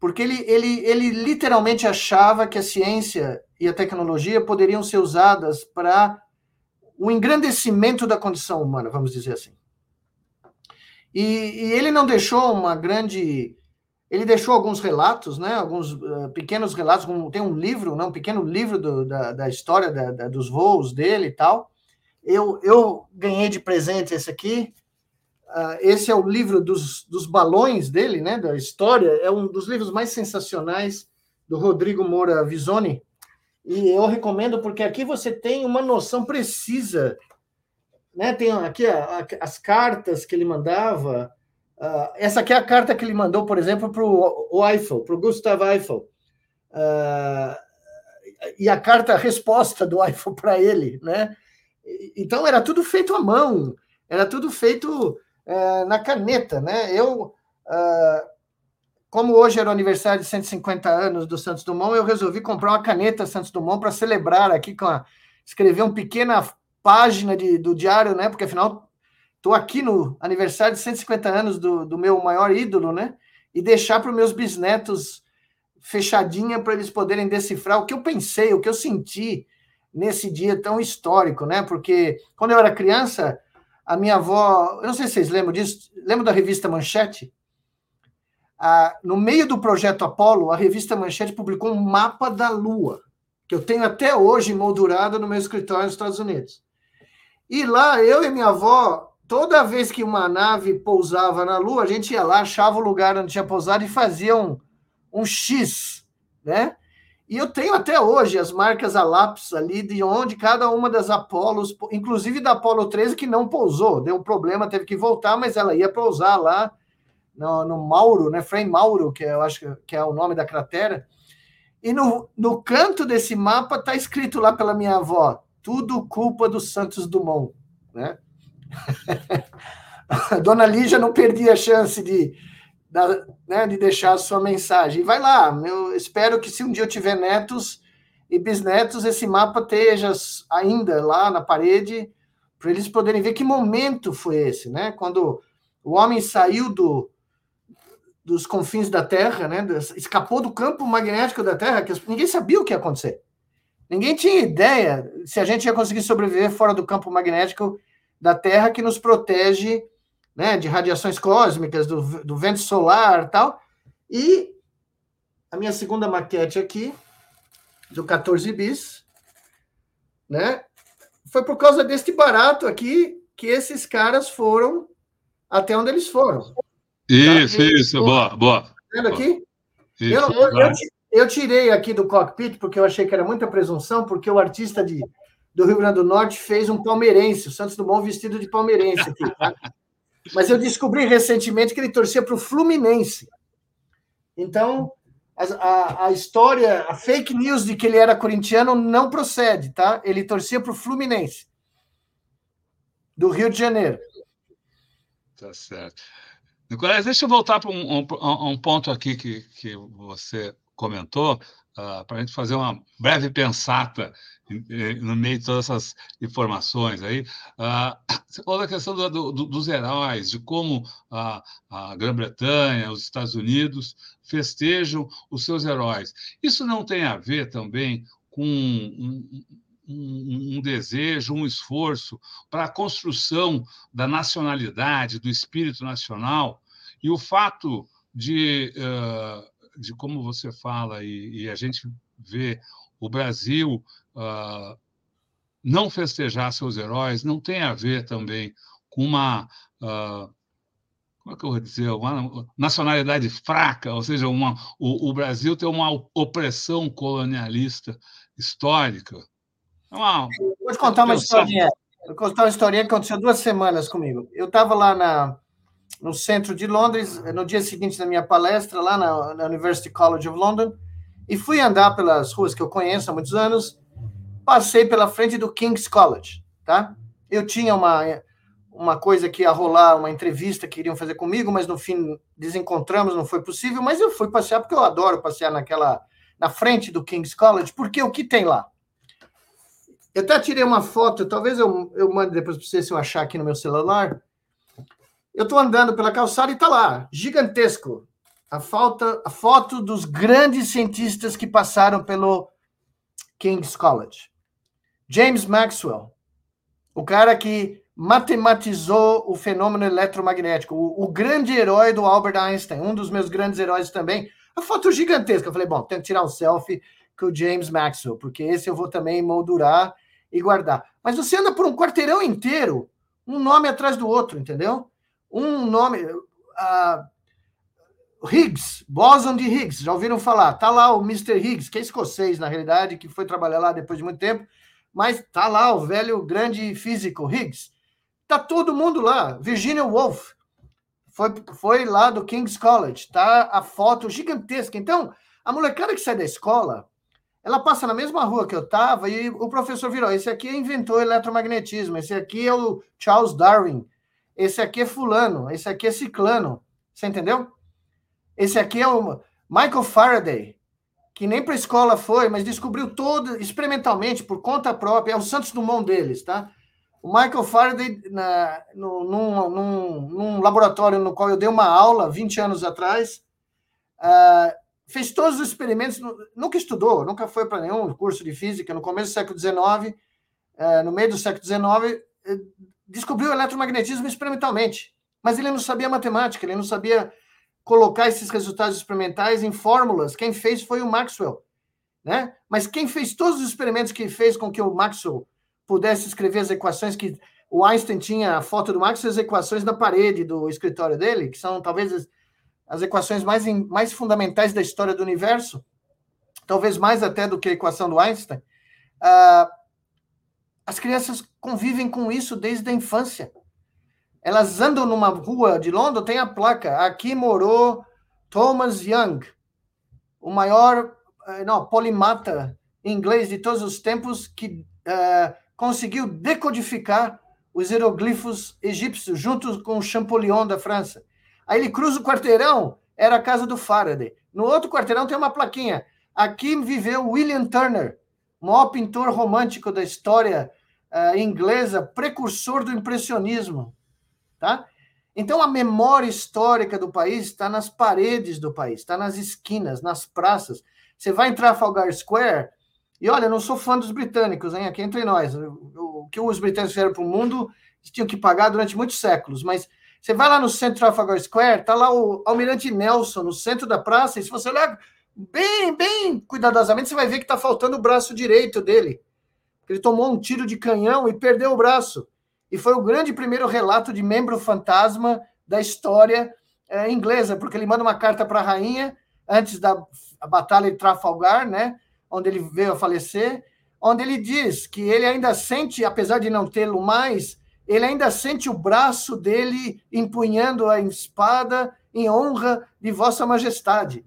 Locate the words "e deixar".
73.54-74.00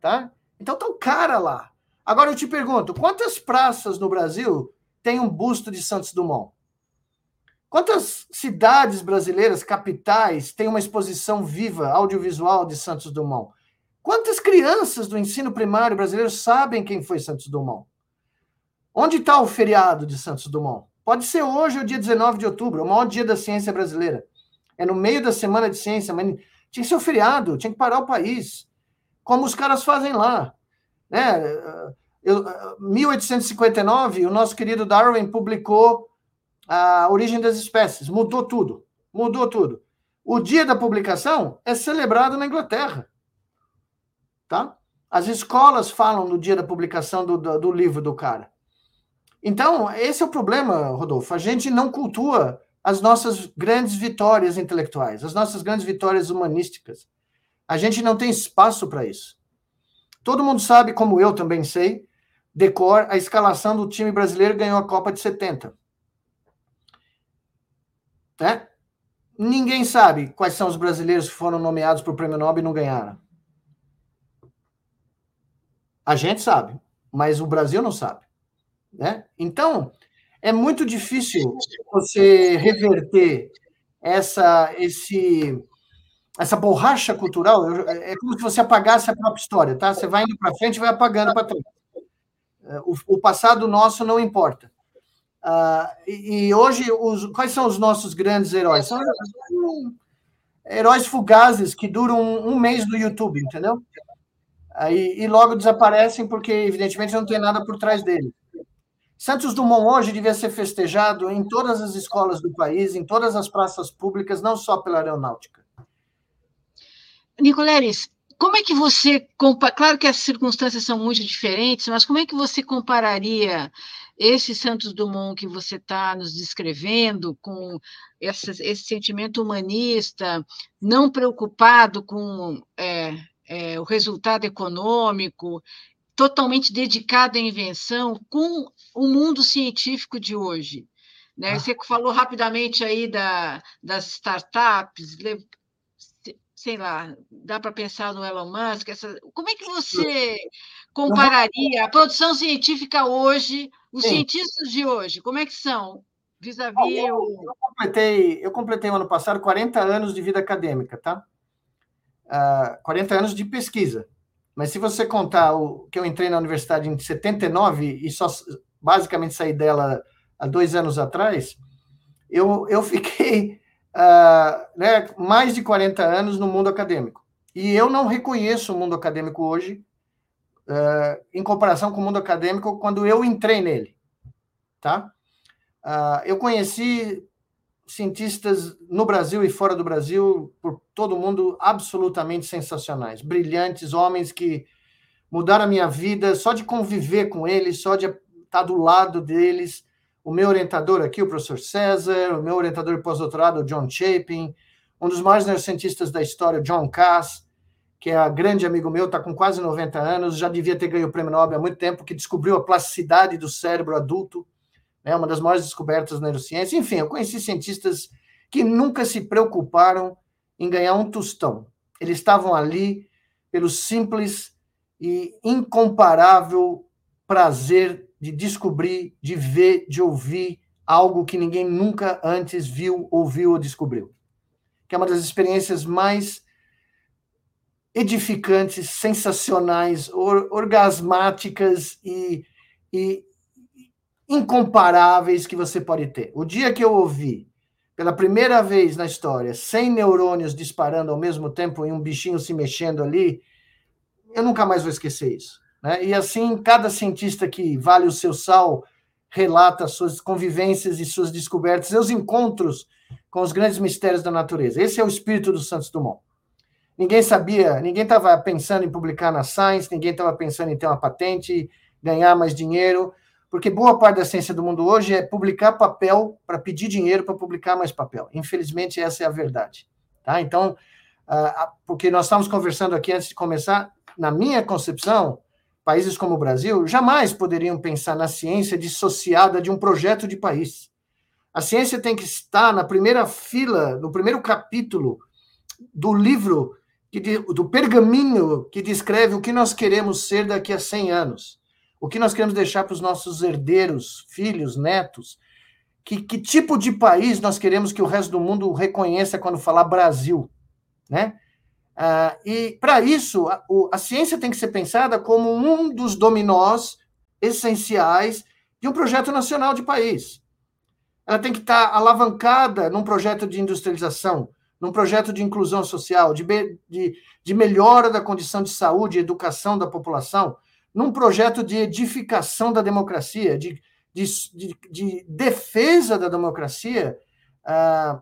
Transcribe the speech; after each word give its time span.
tá? 0.00 0.30
Então 0.60 0.76
tá 0.76 0.86
um 0.86 0.98
cara 0.98 1.38
lá. 1.38 1.72
Agora 2.04 2.30
eu 2.30 2.36
te 2.36 2.46
pergunto, 2.46 2.94
quantas 2.94 3.38
praças 3.38 3.98
no 3.98 4.08
Brasil 4.08 4.72
tem 5.02 5.18
um 5.18 5.28
busto 5.28 5.70
de 5.70 5.82
Santos 5.82 6.12
Dumont? 6.12 6.52
Quantas 7.68 8.26
cidades 8.30 9.00
brasileiras, 9.00 9.64
capitais, 9.64 10.52
têm 10.52 10.68
uma 10.68 10.78
exposição 10.78 11.44
viva, 11.44 11.88
audiovisual 11.88 12.66
de 12.66 12.76
Santos 12.76 13.10
Dumont? 13.10 13.50
Quantas 14.02 14.38
crianças 14.38 15.08
do 15.08 15.16
ensino 15.16 15.52
primário 15.52 15.96
brasileiro 15.96 16.30
sabem 16.30 16.84
quem 16.84 17.02
foi 17.02 17.18
Santos 17.18 17.46
Dumont? 17.46 17.88
Onde 18.94 19.16
está 19.16 19.40
o 19.40 19.46
feriado 19.46 20.04
de 20.04 20.18
Santos 20.18 20.48
Dumont? 20.48 20.86
Pode 21.04 21.24
ser 21.24 21.42
hoje, 21.42 21.78
o 21.78 21.84
dia 21.84 21.98
19 21.98 22.38
de 22.38 22.46
outubro, 22.46 22.82
o 22.82 22.88
maior 22.88 23.06
dia 23.06 23.24
da 23.24 23.36
ciência 23.36 23.72
brasileira. 23.72 24.24
É 24.78 24.86
no 24.86 24.94
meio 24.94 25.22
da 25.22 25.32
semana 25.32 25.68
de 25.68 25.76
ciência, 25.76 26.14
mas 26.14 26.26
tinha 26.70 26.82
que 26.82 26.88
ser 26.88 26.94
o 26.94 27.00
feriado, 27.00 27.58
tinha 27.58 27.72
que 27.72 27.78
parar 27.78 27.98
o 27.98 28.06
país, 28.06 28.68
como 29.24 29.44
os 29.44 29.54
caras 29.54 29.84
fazem 29.84 30.12
lá. 30.12 30.54
Né? 31.10 31.42
Eu, 32.22 32.44
1859, 32.78 34.26
o 34.26 34.30
nosso 34.30 34.54
querido 34.54 34.86
Darwin 34.86 35.26
publicou 35.26 36.08
a 36.68 37.08
origem 37.10 37.40
das 37.40 37.56
espécies, 37.56 38.08
mudou 38.08 38.44
tudo, 38.44 38.84
mudou 39.12 39.48
tudo. 39.48 39.82
O 40.24 40.38
dia 40.38 40.64
da 40.64 40.76
publicação 40.76 41.58
é 41.64 41.74
celebrado 41.74 42.36
na 42.36 42.46
Inglaterra, 42.46 43.08
tá? 44.48 44.78
As 45.10 45.26
escolas 45.26 45.90
falam 45.90 46.28
no 46.28 46.38
dia 46.38 46.54
da 46.54 46.62
publicação 46.62 47.26
do, 47.26 47.36
do, 47.36 47.58
do 47.58 47.72
livro 47.72 48.00
do 48.00 48.14
cara. 48.14 48.51
Então, 49.42 49.90
esse 49.90 50.22
é 50.22 50.26
o 50.26 50.30
problema, 50.30 50.88
Rodolfo. 50.88 51.34
A 51.34 51.38
gente 51.38 51.68
não 51.70 51.90
cultua 51.90 52.62
as 52.82 53.00
nossas 53.00 53.46
grandes 53.56 53.94
vitórias 53.94 54.56
intelectuais, 54.56 55.24
as 55.24 55.34
nossas 55.34 55.62
grandes 55.62 55.84
vitórias 55.84 56.30
humanísticas. 56.30 57.08
A 57.66 57.76
gente 57.76 58.02
não 58.02 58.16
tem 58.16 58.30
espaço 58.30 58.88
para 58.88 59.04
isso. 59.04 59.36
Todo 60.22 60.44
mundo 60.44 60.60
sabe, 60.60 60.92
como 60.92 61.20
eu 61.20 61.32
também 61.32 61.64
sei, 61.64 62.06
decor, 62.54 63.06
a 63.08 63.16
escalação 63.16 63.76
do 63.76 63.88
time 63.88 64.12
brasileiro 64.12 64.56
ganhou 64.56 64.78
a 64.78 64.86
Copa 64.86 65.12
de 65.12 65.20
70. 65.20 65.74
Né? 68.40 68.68
Ninguém 69.38 69.84
sabe 69.84 70.28
quais 70.28 70.54
são 70.54 70.68
os 70.68 70.76
brasileiros 70.76 71.28
que 71.28 71.34
foram 71.34 71.58
nomeados 71.58 72.02
para 72.02 72.12
o 72.12 72.16
Prêmio 72.16 72.38
Nobel 72.38 72.60
e 72.60 72.64
não 72.64 72.72
ganharam. 72.72 73.18
A 76.04 76.16
gente 76.16 76.42
sabe, 76.42 76.80
mas 77.12 77.40
o 77.40 77.46
Brasil 77.46 77.80
não 77.80 77.92
sabe. 77.92 78.26
Né? 78.92 79.24
Então, 79.38 79.90
é 80.40 80.52
muito 80.52 80.84
difícil 80.84 81.56
você 81.90 82.56
reverter 82.56 83.50
essa, 84.00 84.74
esse, 84.76 85.58
essa 86.38 86.56
borracha 86.56 87.14
cultural. 87.14 87.70
É 87.86 88.16
como 88.16 88.34
se 88.34 88.42
você 88.42 88.60
apagasse 88.60 89.10
a 89.10 89.16
própria 89.16 89.40
história, 89.40 89.76
tá? 89.76 89.94
Você 89.94 90.06
vai 90.06 90.24
indo 90.24 90.36
para 90.36 90.54
frente 90.56 90.76
e 90.76 90.80
vai 90.80 90.88
apagando 90.88 91.32
para 91.32 91.44
trás. 91.44 91.62
É, 92.64 92.80
o, 92.80 92.94
o, 93.06 93.18
passado 93.18 93.66
nosso 93.66 94.04
não 94.04 94.20
importa. 94.20 94.70
E, 96.06 96.46
e, 96.48 96.54
hoje, 96.54 96.90
os, 96.92 97.26
quais 97.32 97.52
são 97.52 97.66
os 97.66 97.78
nossos 97.78 98.14
grandes 98.14 98.52
heróis? 98.52 98.86
São 98.86 99.00
heróis 100.64 101.06
fugazes 101.06 101.74
que 101.74 101.88
duram 101.88 102.20
um, 102.20 102.50
um 102.50 102.58
mês 102.58 102.86
no 102.88 102.96
YouTube, 102.96 103.40
entendeu? 103.40 103.82
Aí, 104.74 105.20
e 105.20 105.26
logo 105.26 105.56
desaparecem 105.56 106.26
porque, 106.26 106.52
evidentemente, 106.52 107.12
não 107.12 107.26
tem 107.26 107.38
nada 107.38 107.64
por 107.64 107.78
trás 107.78 108.02
deles. 108.02 108.32
Santos 109.22 109.54
Dumont 109.54 109.86
hoje 109.86 110.10
devia 110.10 110.34
ser 110.34 110.50
festejado 110.50 111.30
em 111.30 111.46
todas 111.46 111.80
as 111.80 111.94
escolas 111.94 112.42
do 112.42 112.52
país, 112.52 112.96
em 112.96 113.06
todas 113.06 113.36
as 113.36 113.48
praças 113.48 113.88
públicas, 113.88 114.42
não 114.42 114.56
só 114.56 114.78
pela 114.78 114.98
aeronáutica. 114.98 115.64
Nicoleles, 117.40 118.10
como 118.36 118.56
é 118.56 118.64
que 118.64 118.74
você. 118.74 119.24
Claro 119.76 119.96
que 119.96 120.08
as 120.08 120.16
circunstâncias 120.16 120.82
são 120.82 120.98
muito 120.98 121.22
diferentes, 121.22 121.86
mas 121.86 122.04
como 122.04 122.18
é 122.18 122.26
que 122.26 122.34
você 122.34 122.64
compararia 122.64 123.70
esse 124.18 124.56
Santos 124.56 124.92
Dumont 124.92 125.38
que 125.38 125.46
você 125.46 125.76
está 125.76 126.16
nos 126.16 126.34
descrevendo, 126.34 127.38
com 127.40 127.78
esse, 128.20 128.50
esse, 128.50 128.82
sentimento 128.82 129.40
humanista, 129.40 130.44
não 130.80 131.08
preocupado 131.08 132.02
com 132.02 132.60
é, 132.76 133.14
é, 133.48 133.78
o 133.78 133.84
resultado 133.84 134.44
econômico, 134.44 135.62
totalmente 136.14 136.72
dedicado 136.72 137.38
à 137.38 137.40
invenção 137.40 138.20
com 138.28 138.66
o 138.94 139.08
mundo 139.08 139.42
científico 139.42 140.20
de 140.20 140.36
hoje. 140.36 140.86
Né? 141.36 141.52
Ah. 141.52 141.58
Você 141.58 141.74
falou 141.86 142.12
rapidamente 142.12 142.84
aí 142.84 143.08
da, 143.08 143.62
das 143.82 144.08
startups, 144.08 145.16
sei 146.54 146.76
lá, 146.76 147.16
dá 147.30 147.58
para 147.58 147.72
pensar 147.72 148.14
no 148.14 148.24
Elon 148.24 148.52
Musk. 148.52 148.88
Essa, 148.88 149.18
como 149.34 149.48
é 149.48 149.54
que 149.54 149.64
você 149.64 150.36
compararia 150.92 151.84
a 151.84 151.88
produção 151.88 152.34
científica 152.34 153.06
hoje, 153.06 153.70
os 153.90 154.02
Sim. 154.02 154.10
cientistas 154.10 154.70
de 154.70 154.86
hoje, 154.86 155.20
como 155.20 155.38
é 155.38 155.46
que 155.46 155.54
são? 155.54 156.04
Vis-à-vis 156.38 156.96
eu, 156.98 157.04
eu, 157.06 157.56
completei, 157.60 158.44
eu 158.44 158.50
completei 158.50 158.90
ano 158.90 159.08
passado 159.08 159.40
40 159.40 159.80
anos 159.80 160.12
de 160.12 160.20
vida 160.20 160.40
acadêmica, 160.40 160.96
tá? 160.96 161.24
Uh, 162.26 162.30
ah, 162.30 162.80
40 162.82 163.14
anos 163.16 163.34
de 163.34 163.44
pesquisa. 163.44 164.08
Mas 164.54 164.70
se 164.70 164.78
você 164.78 165.06
contar 165.06 165.54
o 165.54 165.88
que 165.90 165.98
eu 165.98 166.04
entrei 166.04 166.28
na 166.28 166.38
universidade 166.38 166.88
em 166.88 166.98
79 166.98 168.00
e 168.02 168.10
só 168.10 168.26
basicamente 168.80 169.34
saí 169.34 169.52
dela 169.52 170.02
há 170.38 170.46
dois 170.46 170.74
anos 170.74 170.98
atrás, 170.98 171.56
eu, 172.28 172.66
eu 172.68 172.82
fiquei 172.82 173.60
uh, 173.94 174.66
né, 174.76 175.08
mais 175.16 175.54
de 175.54 175.62
40 175.62 176.02
anos 176.04 176.38
no 176.38 176.46
mundo 176.46 176.68
acadêmico. 176.68 177.22
E 177.54 177.72
eu 177.72 177.90
não 177.90 178.06
reconheço 178.06 178.74
o 178.74 178.78
mundo 178.78 178.94
acadêmico 178.94 179.44
hoje 179.44 179.84
uh, 180.68 181.24
em 181.32 181.42
comparação 181.42 181.92
com 181.92 182.00
o 182.00 182.04
mundo 182.04 182.18
acadêmico 182.18 182.78
quando 182.78 183.06
eu 183.06 183.24
entrei 183.24 183.60
nele. 183.60 183.94
Tá? 184.80 185.10
Uh, 185.84 186.24
eu 186.24 186.36
conheci 186.38 187.22
cientistas 187.86 188.76
no 188.88 189.04
Brasil 189.04 189.44
e 189.44 189.48
fora 189.48 189.74
do 189.74 189.84
Brasil, 189.84 190.54
por 190.60 190.80
todo 190.94 191.16
mundo, 191.16 191.56
absolutamente 191.60 192.46
sensacionais, 192.46 193.22
brilhantes, 193.22 193.92
homens 193.92 194.32
que 194.32 194.64
mudaram 195.30 195.64
a 195.64 195.68
minha 195.68 195.88
vida 195.88 196.34
só 196.34 196.52
de 196.52 196.64
conviver 196.64 197.26
com 197.26 197.46
eles, 197.48 197.80
só 197.80 197.96
de 197.96 198.12
estar 198.44 198.62
do 198.62 198.76
lado 198.76 199.20
deles. 199.20 199.84
O 200.22 200.32
meu 200.32 200.48
orientador 200.48 201.00
aqui, 201.00 201.22
o 201.22 201.28
professor 201.28 201.58
César, 201.58 202.38
o 202.38 202.42
meu 202.42 202.54
orientador 202.56 202.96
de 202.96 203.02
pós-doutorado, 203.02 203.60
o 203.60 203.64
John 203.64 203.88
Chapin, 203.88 204.54
um 205.00 205.08
dos 205.08 205.20
maiores 205.20 205.46
neurocientistas 205.46 206.12
da 206.12 206.22
história, 206.22 206.60
o 206.60 206.62
John 206.62 206.88
Cass, 206.88 207.44
que 207.98 208.10
é 208.10 208.30
grande 208.30 208.66
amigo 208.66 208.90
meu, 208.90 209.06
está 209.06 209.18
com 209.18 209.34
quase 209.34 209.60
90 209.60 209.98
anos, 209.98 210.36
já 210.36 210.48
devia 210.48 210.76
ter 210.76 210.88
ganho 210.88 211.08
o 211.08 211.12
prêmio 211.12 211.32
Nobel 211.32 211.58
há 211.58 211.60
muito 211.60 211.76
tempo, 211.76 212.04
que 212.04 212.14
descobriu 212.14 212.56
a 212.56 212.64
plasticidade 212.64 213.36
do 213.36 213.48
cérebro 213.48 213.96
adulto 213.96 214.46
né, 215.04 215.14
uma 215.16 215.26
das 215.26 215.40
maiores 215.40 215.64
descobertas 215.64 216.20
da 216.20 216.26
neurociência. 216.26 216.76
Enfim, 216.76 216.96
eu 216.96 217.08
conheci 217.08 217.40
cientistas 217.40 218.08
que 218.50 218.62
nunca 218.62 219.04
se 219.04 219.20
preocuparam 219.22 220.16
em 220.58 220.68
ganhar 220.68 220.94
um 220.94 221.10
tostão. 221.10 221.66
Eles 222.00 222.18
estavam 222.18 222.54
ali 222.54 223.08
pelo 223.50 223.68
simples 223.68 224.52
e 225.00 225.34
incomparável 225.42 226.86
prazer 227.26 228.08
de 228.20 228.30
descobrir, 228.30 229.16
de 229.20 229.34
ver, 229.34 229.86
de 229.88 230.00
ouvir 230.00 230.60
algo 230.86 231.24
que 231.24 231.38
ninguém 231.38 231.68
nunca 231.68 232.20
antes 232.22 232.66
viu, 232.66 233.08
ouviu 233.10 233.52
ou 233.52 233.58
descobriu. 233.58 234.14
Que 234.86 234.94
é 234.94 234.98
uma 234.98 235.06
das 235.06 235.18
experiências 235.18 235.84
mais 235.84 236.42
edificantes, 237.94 238.90
sensacionais, 238.90 240.08
or, 240.12 240.48
orgasmáticas 240.50 241.98
e, 242.04 242.44
e 242.92 243.24
incomparáveis 244.32 245.46
que 245.46 245.54
você 245.54 245.80
pode 245.80 246.06
ter. 246.08 246.32
O 246.34 246.44
dia 246.44 246.72
que 246.72 246.82
eu 246.82 246.92
ouvi, 246.92 247.46
pela 247.94 248.12
primeira 248.12 248.62
vez 248.62 248.96
na 248.96 249.04
história, 249.04 249.52
100 249.52 249.90
neurônios 249.90 250.54
disparando 250.54 251.12
ao 251.12 251.18
mesmo 251.18 251.50
tempo 251.50 251.84
e 251.84 251.92
um 251.92 252.00
bichinho 252.00 252.38
se 252.38 252.54
mexendo 252.54 253.02
ali, 253.02 253.42
eu 254.34 254.42
nunca 254.42 254.64
mais 254.64 254.82
vou 254.82 254.90
esquecer 254.90 255.36
isso. 255.36 255.60
Né? 255.82 256.04
E 256.04 256.14
assim, 256.14 256.56
cada 256.56 256.88
cientista 256.88 257.46
que 257.46 257.76
vale 257.76 258.06
o 258.06 258.12
seu 258.12 258.32
sal 258.32 258.82
relata 259.28 259.86
suas 259.86 260.20
convivências 260.20 260.98
e 260.98 261.04
suas 261.04 261.30
descobertas, 261.30 261.88
seus 261.88 262.10
encontros 262.10 262.86
com 263.30 263.40
os 263.42 263.52
grandes 263.52 263.78
mistérios 263.78 264.22
da 264.22 264.30
natureza. 264.30 264.82
Esse 264.82 265.00
é 265.00 265.04
o 265.04 265.08
espírito 265.08 265.52
do 265.52 265.58
Santos 265.58 265.90
Dumont. 265.90 266.20
Ninguém 266.96 267.22
sabia, 267.22 267.80
ninguém 267.80 268.02
estava 268.02 268.36
pensando 268.38 268.84
em 268.84 268.90
publicar 268.90 269.32
na 269.32 269.42
Science, 269.42 269.88
ninguém 269.90 270.10
estava 270.10 270.32
pensando 270.34 270.70
em 270.70 270.76
ter 270.76 270.86
uma 270.86 270.98
patente, 270.98 271.70
ganhar 272.02 272.36
mais 272.36 272.54
dinheiro, 272.54 273.12
porque 273.52 273.68
boa 273.68 273.98
parte 273.98 274.16
da 274.16 274.24
ciência 274.24 274.54
do 274.54 274.62
mundo 274.62 274.86
hoje 274.86 275.14
é 275.14 275.20
publicar 275.20 275.72
papel 275.72 276.40
para 276.46 276.58
pedir 276.58 276.88
dinheiro 276.88 277.22
para 277.22 277.34
publicar 277.34 277.76
mais 277.76 277.92
papel. 277.92 278.26
Infelizmente, 278.32 278.98
essa 278.98 279.24
é 279.24 279.26
a 279.26 279.30
verdade. 279.30 279.86
Tá? 280.24 280.40
Então, 280.40 280.74
porque 281.86 282.10
nós 282.10 282.24
estamos 282.24 282.48
conversando 282.48 282.96
aqui 282.96 283.12
antes 283.12 283.28
de 283.28 283.34
começar, 283.34 283.92
na 284.16 284.30
minha 284.30 284.62
concepção, 284.62 285.38
países 285.84 286.16
como 286.16 286.34
o 286.34 286.38
Brasil 286.38 286.86
jamais 286.86 287.34
poderiam 287.34 287.78
pensar 287.78 288.16
na 288.16 288.26
ciência 288.26 288.78
dissociada 288.78 289.60
de 289.60 289.70
um 289.70 289.76
projeto 289.76 290.26
de 290.26 290.36
país. 290.38 290.90
A 291.52 291.60
ciência 291.60 292.00
tem 292.00 292.16
que 292.16 292.24
estar 292.24 292.72
na 292.72 292.84
primeira 292.84 293.26
fila, 293.26 293.96
no 293.96 294.10
primeiro 294.10 294.40
capítulo 294.40 295.18
do 295.92 296.14
livro, 296.14 296.74
que, 297.10 297.20
do 297.20 297.68
pergaminho 297.68 298.64
que 298.70 298.80
descreve 298.80 299.34
o 299.34 299.42
que 299.42 299.52
nós 299.52 299.74
queremos 299.74 300.26
ser 300.26 300.46
daqui 300.46 300.72
a 300.72 300.78
100 300.78 301.10
anos, 301.10 301.60
o 302.02 302.08
que 302.08 302.18
nós 302.18 302.34
queremos 302.34 302.52
deixar 302.52 302.82
para 302.82 302.94
os 302.94 303.00
nossos 303.00 303.44
herdeiros, 303.44 304.26
filhos, 304.28 304.76
netos, 304.76 305.38
que, 306.04 306.20
que 306.20 306.36
tipo 306.36 306.76
de 306.76 306.90
país 306.90 307.40
nós 307.40 307.60
queremos 307.60 307.92
que 307.92 308.02
o 308.02 308.06
resto 308.06 308.32
do 308.32 308.40
mundo 308.40 308.72
reconheça 308.72 309.38
quando 309.38 309.56
falar 309.56 309.84
Brasil, 309.84 310.50
né? 311.08 311.38
Ah, 311.96 312.36
e, 312.44 312.76
para 312.80 313.00
isso, 313.00 313.46
a, 313.46 313.62
a, 313.92 313.98
ciência 313.98 314.36
tem 314.36 314.50
que 314.50 314.56
ser 314.56 314.68
pensada 314.72 315.16
como 315.16 315.54
um 315.54 315.94
dos 315.94 316.16
dominós 316.16 316.98
essenciais 317.40 318.44
de 318.80 318.88
um 318.88 318.92
projeto 318.92 319.30
nacional 319.30 319.72
de 319.72 319.84
país. 319.84 320.42
Ela 321.24 321.38
tem 321.38 321.52
que 321.52 321.60
estar 321.60 321.94
alavancada 321.94 322.90
num 322.90 323.04
projeto 323.04 323.46
de 323.46 323.60
industrialização, 323.60 324.48
num 324.80 324.90
projeto 324.90 325.32
de 325.32 325.40
inclusão 325.40 325.84
social, 325.84 326.34
de, 326.34 326.42
de, 326.88 327.14
de 327.44 327.54
melhora 327.54 328.10
da 328.10 328.20
condição 328.20 328.60
de 328.60 328.70
saúde 328.70 329.18
e 329.18 329.20
educação 329.20 329.78
da 329.78 329.86
população, 329.86 330.56
num 330.94 331.12
projeto 331.12 331.62
de 331.62 331.76
edificação 331.76 332.72
da 332.72 332.82
democracia, 332.82 333.58
de, 333.58 333.80
de, 334.12 334.24
de, 334.54 334.76
de 334.90 335.24
defesa 335.28 336.18
da 336.18 336.28
democracia, 336.28 337.18
ah, 337.64 338.20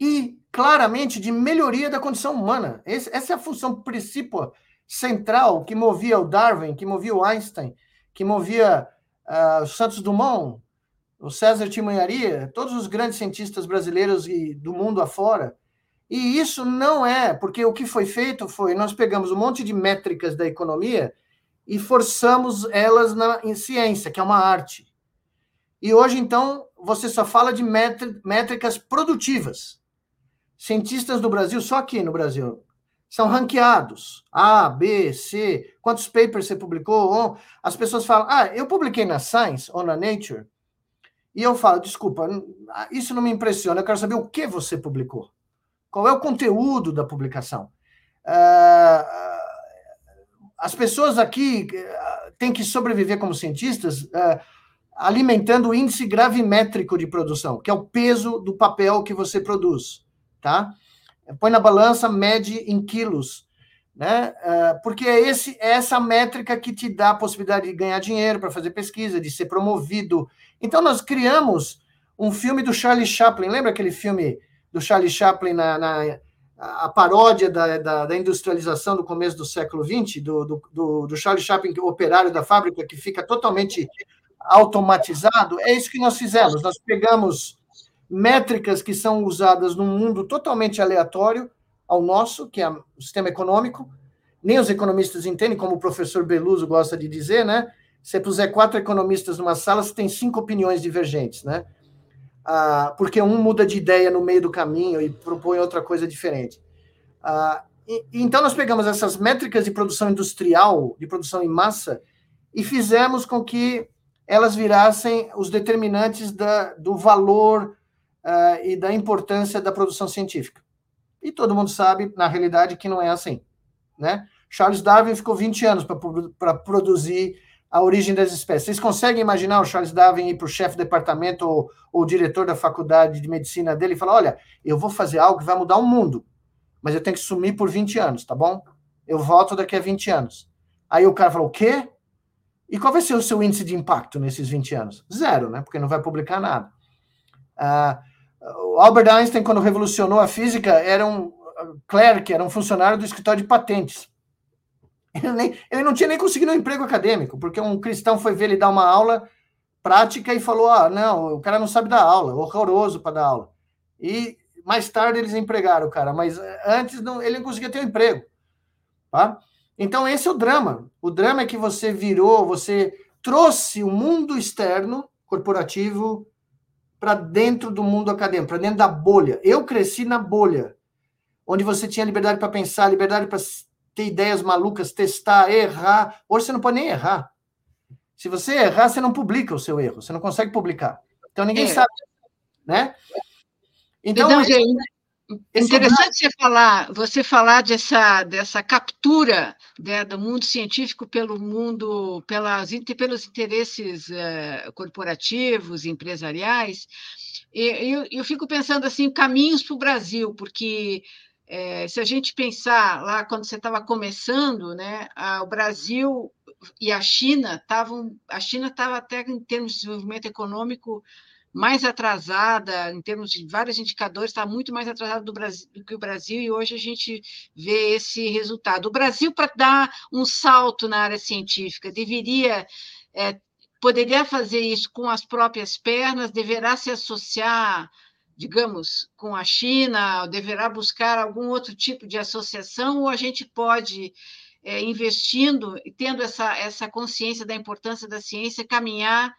e 0.00 0.38
claramente 0.52 1.20
de 1.20 1.32
melhoria 1.32 1.90
da 1.90 2.00
condição 2.00 2.34
humana. 2.34 2.82
Esse, 2.86 3.14
essa 3.14 3.32
é 3.32 3.36
a 3.36 3.38
função 3.38 3.82
principal, 3.82 4.52
central, 4.86 5.64
que 5.64 5.74
movia 5.74 6.18
o 6.18 6.24
Darwin, 6.24 6.74
que 6.74 6.86
movia 6.86 7.14
o 7.14 7.24
Einstein, 7.24 7.74
que 8.14 8.24
movia 8.24 8.88
uh, 9.28 9.66
Santos 9.66 10.00
Dumont, 10.00 10.62
o 11.20 11.30
César 11.30 11.68
Timanharia, 11.68 12.50
todos 12.54 12.74
os 12.74 12.86
grandes 12.86 13.18
cientistas 13.18 13.66
brasileiros 13.66 14.26
e 14.28 14.54
do 14.54 14.72
mundo 14.72 15.02
afora. 15.02 15.56
E 16.08 16.38
isso 16.38 16.64
não 16.64 17.04
é, 17.04 17.34
porque 17.34 17.64
o 17.64 17.72
que 17.72 17.84
foi 17.84 18.06
feito 18.06 18.48
foi, 18.48 18.74
nós 18.74 18.94
pegamos 18.94 19.30
um 19.30 19.36
monte 19.36 19.62
de 19.62 19.74
métricas 19.74 20.34
da 20.36 20.46
economia 20.46 21.12
e 21.68 21.78
forçamos 21.78 22.64
elas 22.70 23.14
na, 23.14 23.40
em 23.44 23.54
ciência, 23.54 24.10
que 24.10 24.18
é 24.18 24.22
uma 24.22 24.38
arte. 24.38 24.88
E 25.80 25.92
hoje, 25.92 26.18
então, 26.18 26.66
você 26.76 27.08
só 27.10 27.24
fala 27.24 27.52
de 27.52 27.62
métricas 27.62 28.78
produtivas 28.78 29.78
cientistas 30.56 31.20
do 31.20 31.30
Brasil, 31.30 31.60
só 31.60 31.76
aqui 31.76 32.02
no 32.02 32.10
Brasil, 32.10 32.64
são 33.08 33.28
ranqueados. 33.28 34.24
A, 34.32 34.68
B, 34.68 35.12
C, 35.12 35.74
quantos 35.80 36.08
papers 36.08 36.46
você 36.46 36.56
publicou? 36.56 37.38
As 37.62 37.76
pessoas 37.76 38.04
falam, 38.04 38.26
ah, 38.28 38.46
eu 38.48 38.66
publiquei 38.66 39.04
na 39.04 39.18
Science 39.20 39.70
ou 39.72 39.84
na 39.84 39.96
Nature. 39.96 40.46
E 41.34 41.42
eu 41.42 41.54
falo, 41.54 41.80
desculpa, 41.80 42.26
isso 42.90 43.14
não 43.14 43.22
me 43.22 43.30
impressiona, 43.30 43.80
eu 43.80 43.84
quero 43.84 43.98
saber 43.98 44.14
o 44.14 44.26
que 44.26 44.46
você 44.46 44.76
publicou. 44.76 45.30
Qual 45.90 46.08
é 46.08 46.12
o 46.12 46.18
conteúdo 46.20 46.92
da 46.92 47.04
publicação? 47.04 47.70
Uh, 48.26 49.27
as 50.58 50.74
pessoas 50.74 51.18
aqui 51.18 51.68
uh, 51.72 52.32
têm 52.38 52.52
que 52.52 52.64
sobreviver 52.64 53.18
como 53.18 53.34
cientistas 53.34 54.02
uh, 54.02 54.40
alimentando 54.96 55.68
o 55.68 55.74
índice 55.74 56.06
gravimétrico 56.06 56.98
de 56.98 57.06
produção, 57.06 57.60
que 57.60 57.70
é 57.70 57.74
o 57.74 57.84
peso 57.84 58.38
do 58.38 58.54
papel 58.54 59.02
que 59.02 59.14
você 59.14 59.40
produz 59.40 60.06
tá? 60.40 60.72
Põe 61.38 61.50
na 61.50 61.60
balança, 61.60 62.08
mede 62.08 62.58
em 62.70 62.84
quilos, 62.84 63.46
né? 63.94 64.32
Uh, 64.42 64.82
porque 64.82 65.06
é, 65.06 65.28
esse, 65.28 65.56
é 65.60 65.72
essa 65.72 66.00
métrica 66.00 66.56
que 66.56 66.72
te 66.72 66.88
dá 66.88 67.10
a 67.10 67.14
possibilidade 67.14 67.66
de 67.66 67.74
ganhar 67.74 67.98
dinheiro 67.98 68.40
para 68.40 68.50
fazer 68.50 68.70
pesquisa, 68.70 69.20
de 69.20 69.30
ser 69.30 69.46
promovido. 69.46 70.28
Então, 70.60 70.80
nós 70.80 71.02
criamos 71.02 71.80
um 72.18 72.32
filme 72.32 72.62
do 72.62 72.72
Charlie 72.72 73.06
Chaplin. 73.06 73.48
Lembra 73.48 73.70
aquele 73.70 73.90
filme 73.90 74.38
do 74.72 74.80
Charlie 74.80 75.10
Chaplin 75.10 75.52
na, 75.52 75.78
na 75.78 76.18
a 76.58 76.88
paródia 76.88 77.48
da, 77.48 77.78
da, 77.78 78.06
da, 78.06 78.16
industrialização 78.16 78.96
do 78.96 79.04
começo 79.04 79.36
do 79.36 79.44
século 79.44 79.84
XX, 79.84 80.20
do, 80.20 80.60
do, 80.72 81.06
do 81.06 81.16
Charlie 81.16 81.42
Chaplin, 81.42 81.72
o 81.78 81.86
operário 81.86 82.32
da 82.32 82.42
fábrica, 82.42 82.84
que 82.84 82.96
fica 82.96 83.22
totalmente 83.22 83.88
automatizado? 84.40 85.60
É 85.60 85.72
isso 85.72 85.90
que 85.90 86.00
nós 86.00 86.18
fizemos. 86.18 86.60
Nós 86.60 86.76
pegamos 86.84 87.56
métricas 88.10 88.82
que 88.82 88.92
são 88.92 89.22
usadas 89.24 89.76
num 89.76 89.86
mundo 89.86 90.24
totalmente 90.24 90.82
aleatório 90.82 91.48
ao 91.86 92.02
nosso, 92.02 92.48
que 92.48 92.60
é 92.60 92.68
o 92.68 92.84
sistema 92.98 93.28
econômico. 93.28 93.88
Nem 94.42 94.58
os 94.58 94.68
economistas 94.68 95.26
entendem, 95.26 95.56
como 95.56 95.76
o 95.76 95.80
professor 95.80 96.24
Beluso 96.24 96.66
gosta 96.66 96.96
de 96.96 97.06
dizer, 97.06 97.44
né? 97.44 97.72
Se 98.02 98.18
puser 98.18 98.50
quatro 98.50 98.78
economistas 98.78 99.38
numa 99.38 99.54
sala, 99.54 99.82
você 99.82 99.94
tem 99.94 100.08
cinco 100.08 100.40
opiniões 100.40 100.82
divergentes, 100.82 101.44
né? 101.44 101.64
Ah, 102.50 102.94
porque 102.96 103.20
um 103.20 103.36
muda 103.42 103.66
de 103.66 103.76
ideia 103.76 104.10
no 104.10 104.22
meio 104.22 104.40
do 104.40 104.50
caminho 104.50 105.02
e 105.02 105.10
propõe 105.10 105.58
outra 105.58 105.82
coisa 105.82 106.08
diferente. 106.08 106.58
Ah, 107.22 107.62
e, 107.86 108.06
então, 108.10 108.40
nós 108.40 108.54
pegamos 108.54 108.86
essas 108.86 109.18
métricas 109.18 109.66
de 109.66 109.70
produção 109.70 110.08
industrial, 110.08 110.96
de 110.98 111.06
produção 111.06 111.42
em 111.42 111.48
massa, 111.48 112.00
e 112.54 112.64
fizemos 112.64 113.26
com 113.26 113.44
que 113.44 113.86
elas 114.26 114.54
virassem 114.54 115.30
os 115.36 115.50
determinantes 115.50 116.32
da, 116.32 116.72
do 116.72 116.96
valor 116.96 117.76
uh, 118.24 118.64
e 118.64 118.76
da 118.76 118.94
importância 118.94 119.60
da 119.60 119.70
produção 119.70 120.08
científica. 120.08 120.62
E 121.22 121.30
todo 121.30 121.54
mundo 121.54 121.68
sabe, 121.68 122.10
na 122.16 122.28
realidade, 122.28 122.78
que 122.78 122.88
não 122.88 123.02
é 123.02 123.10
assim. 123.10 123.42
Né? 123.98 124.26
Charles 124.48 124.80
Darwin 124.80 125.14
ficou 125.14 125.34
20 125.34 125.66
anos 125.66 125.84
para 126.38 126.54
produzir 126.54 127.36
a 127.70 127.82
origem 127.82 128.14
das 128.14 128.32
espécies. 128.32 128.64
Vocês 128.64 128.80
conseguem 128.80 129.20
imaginar 129.20 129.60
o 129.60 129.64
Charles 129.64 129.92
Darwin 129.92 130.28
ir 130.28 130.36
para 130.36 130.46
o 130.46 130.48
chefe 130.48 130.76
do 130.76 130.82
departamento 130.82 131.46
ou, 131.46 131.70
ou 131.92 132.06
diretor 132.06 132.46
da 132.46 132.56
faculdade 132.56 133.20
de 133.20 133.28
medicina 133.28 133.76
dele 133.76 133.94
e 133.94 133.96
falar: 133.96 134.14
olha, 134.14 134.38
eu 134.64 134.78
vou 134.78 134.90
fazer 134.90 135.18
algo 135.18 135.38
que 135.38 135.44
vai 135.44 135.56
mudar 135.56 135.76
o 135.76 135.86
mundo, 135.86 136.24
mas 136.82 136.94
eu 136.94 137.00
tenho 137.02 137.14
que 137.14 137.22
sumir 137.22 137.56
por 137.56 137.68
20 137.68 137.98
anos, 137.98 138.24
tá 138.24 138.34
bom? 138.34 138.62
Eu 139.06 139.18
volto 139.18 139.54
daqui 139.54 139.76
a 139.76 139.80
20 139.80 140.10
anos. 140.10 140.50
Aí 140.88 141.06
o 141.06 141.14
cara 141.14 141.30
falou: 141.30 141.48
o 141.48 141.50
quê? 141.50 141.88
E 142.68 142.78
qual 142.78 142.92
vai 142.92 143.02
ser 143.02 143.14
o 143.14 143.22
seu 143.22 143.42
índice 143.42 143.64
de 143.64 143.74
impacto 143.74 144.18
nesses 144.20 144.48
20 144.48 144.74
anos? 144.74 145.04
Zero, 145.12 145.48
né? 145.48 145.62
Porque 145.62 145.78
não 145.78 145.88
vai 145.88 146.02
publicar 146.02 146.38
nada. 146.40 146.70
Ah, 147.56 148.00
Albert 148.76 149.08
Einstein, 149.08 149.42
quando 149.42 149.60
revolucionou 149.60 150.20
a 150.20 150.28
física, 150.28 150.72
era 150.72 151.04
um 151.06 151.32
clerk, 151.86 152.32
era 152.32 152.44
um 152.44 152.50
funcionário 152.50 152.98
do 152.98 153.04
escritório 153.04 153.42
de 153.42 153.48
patentes. 153.48 154.08
Ele, 155.22 155.32
nem, 155.32 155.58
ele 155.70 155.82
não 155.82 155.94
tinha 155.94 156.08
nem 156.08 156.18
conseguido 156.18 156.52
um 156.52 156.54
emprego 156.54 156.84
acadêmico, 156.84 157.38
porque 157.38 157.60
um 157.60 157.80
cristão 157.80 158.18
foi 158.18 158.34
ver 158.34 158.44
ele 158.44 158.56
dar 158.56 158.68
uma 158.68 158.86
aula 158.86 159.28
prática 159.82 160.34
e 160.34 160.38
falou: 160.38 160.68
ah, 160.68 160.88
não, 160.88 161.34
o 161.34 161.40
cara 161.40 161.58
não 161.58 161.66
sabe 161.66 161.88
dar 161.88 162.02
aula, 162.02 162.34
horroroso 162.34 163.00
para 163.00 163.12
dar 163.12 163.24
aula. 163.24 163.50
E 163.98 164.36
mais 164.64 164.88
tarde 164.90 165.18
eles 165.18 165.34
empregaram 165.34 165.86
o 165.86 165.90
cara, 165.90 166.12
mas 166.12 166.38
antes 166.64 167.00
não, 167.00 167.22
ele 167.22 167.38
não 167.38 167.44
conseguia 167.44 167.70
ter 167.70 167.80
um 167.80 167.84
emprego. 167.84 168.22
Tá? 169.10 169.38
Então, 169.78 170.06
esse 170.06 170.28
é 170.28 170.30
o 170.30 170.34
drama. 170.34 170.90
O 171.00 171.10
drama 171.10 171.42
é 171.42 171.46
que 171.46 171.56
você 171.56 171.92
virou, 171.92 172.46
você 172.46 172.92
trouxe 173.22 173.82
o 173.82 173.90
mundo 173.90 174.36
externo, 174.36 175.08
corporativo, 175.24 176.26
para 177.00 177.14
dentro 177.14 177.70
do 177.70 177.82
mundo 177.82 178.10
acadêmico, 178.10 178.48
para 178.48 178.58
dentro 178.58 178.78
da 178.78 178.88
bolha. 178.88 179.40
Eu 179.42 179.64
cresci 179.64 180.04
na 180.04 180.18
bolha, 180.18 180.76
onde 181.46 181.62
você 181.62 181.86
tinha 181.86 182.04
liberdade 182.04 182.38
para 182.38 182.48
pensar, 182.48 182.88
liberdade 182.88 183.26
para 183.26 183.38
ter 183.98 184.06
ideias 184.06 184.40
malucas, 184.42 184.92
testar, 184.92 185.50
errar. 185.50 186.22
Hoje 186.28 186.46
você 186.46 186.52
não 186.52 186.60
pode 186.60 186.76
nem 186.76 186.86
errar. 186.86 187.32
Se 188.16 188.28
você 188.28 188.54
errar, 188.54 188.88
você 188.88 189.00
não 189.00 189.12
publica 189.12 189.52
o 189.52 189.58
seu 189.58 189.80
erro, 189.80 190.00
você 190.00 190.12
não 190.12 190.20
consegue 190.20 190.52
publicar. 190.52 191.00
Então 191.32 191.44
ninguém 191.44 191.64
é. 191.64 191.68
sabe, 191.74 191.92
né? 192.64 192.94
Então, 194.04 194.30
então 194.30 194.44
gente, 194.44 194.76
é 195.52 195.60
interessante 195.60 196.16
você 196.16 196.28
falar, 196.38 196.92
você 196.92 197.24
falar 197.24 197.62
dessa, 197.64 198.22
dessa 198.22 198.62
captura 198.62 199.56
né, 199.76 200.04
do 200.04 200.16
mundo 200.16 200.44
científico 200.44 201.04
pelo 201.04 201.36
mundo, 201.36 202.22
pelas, 202.24 202.70
pelos 202.96 203.26
interesses 203.26 204.08
uh, 204.10 204.72
corporativos, 204.74 205.84
empresariais. 205.84 206.86
E 207.52 207.92
eu, 207.92 208.06
eu, 208.12 208.24
fico 208.24 208.46
pensando 208.46 208.86
assim, 208.86 209.10
caminhos 209.10 209.64
para 209.64 209.74
o 209.74 209.78
Brasil, 209.78 210.34
porque 210.34 211.02
é, 211.48 211.88
se 211.88 211.98
a 211.98 212.04
gente 212.04 212.34
pensar 212.34 213.02
lá 213.02 213.24
quando 213.24 213.44
você 213.44 213.56
estava 213.56 213.80
começando, 213.80 214.74
né, 214.74 215.08
a, 215.16 215.42
o 215.42 215.46
Brasil 215.46 216.30
e 216.80 216.92
a 216.92 217.00
China 217.00 217.54
estavam, 217.54 218.14
a 218.28 218.38
China 218.38 218.66
estava 218.68 218.98
até 218.98 219.22
em 219.22 219.40
termos 219.40 219.72
de 219.72 219.78
desenvolvimento 219.78 220.26
econômico 220.26 221.02
mais 221.52 221.84
atrasada, 221.84 222.92
em 222.92 223.00
termos 223.00 223.30
de 223.30 223.46
vários 223.46 223.78
indicadores, 223.78 224.30
está 224.30 224.44
muito 224.44 224.72
mais 224.72 224.86
atrasada 224.86 225.22
do, 225.22 225.32
do 225.32 225.84
que 225.84 225.94
o 225.94 225.98
Brasil, 225.98 226.40
e 226.40 226.50
hoje 226.50 226.74
a 226.74 226.78
gente 226.78 227.22
vê 227.56 227.94
esse 227.94 228.28
resultado. 228.28 228.86
O 228.86 228.92
Brasil, 228.92 229.32
para 229.32 229.50
dar 229.56 229.90
um 230.12 230.26
salto 230.26 230.86
na 230.86 230.98
área 230.98 231.18
científica, 231.18 231.90
deveria. 231.90 232.66
É, 233.14 233.40
poderia 233.80 234.24
fazer 234.24 234.60
isso 234.60 234.90
com 234.92 235.08
as 235.08 235.24
próprias 235.24 235.78
pernas, 235.78 236.30
deverá 236.30 236.76
se 236.76 236.90
associar 236.90 237.88
digamos, 238.38 239.10
com 239.16 239.34
a 239.34 239.42
China, 239.42 240.24
deverá 240.26 240.68
buscar 240.68 241.18
algum 241.18 241.48
outro 241.48 241.74
tipo 241.74 242.06
de 242.06 242.16
associação, 242.16 243.00
ou 243.00 243.08
a 243.08 243.16
gente 243.16 243.44
pode, 243.44 244.12
é, 244.62 244.80
investindo 244.80 245.76
e 245.84 245.90
tendo 245.90 246.22
essa, 246.22 246.56
essa 246.56 246.88
consciência 246.88 247.44
da 247.44 247.54
importância 247.54 248.06
da 248.06 248.20
ciência, 248.20 248.64
caminhar 248.64 249.34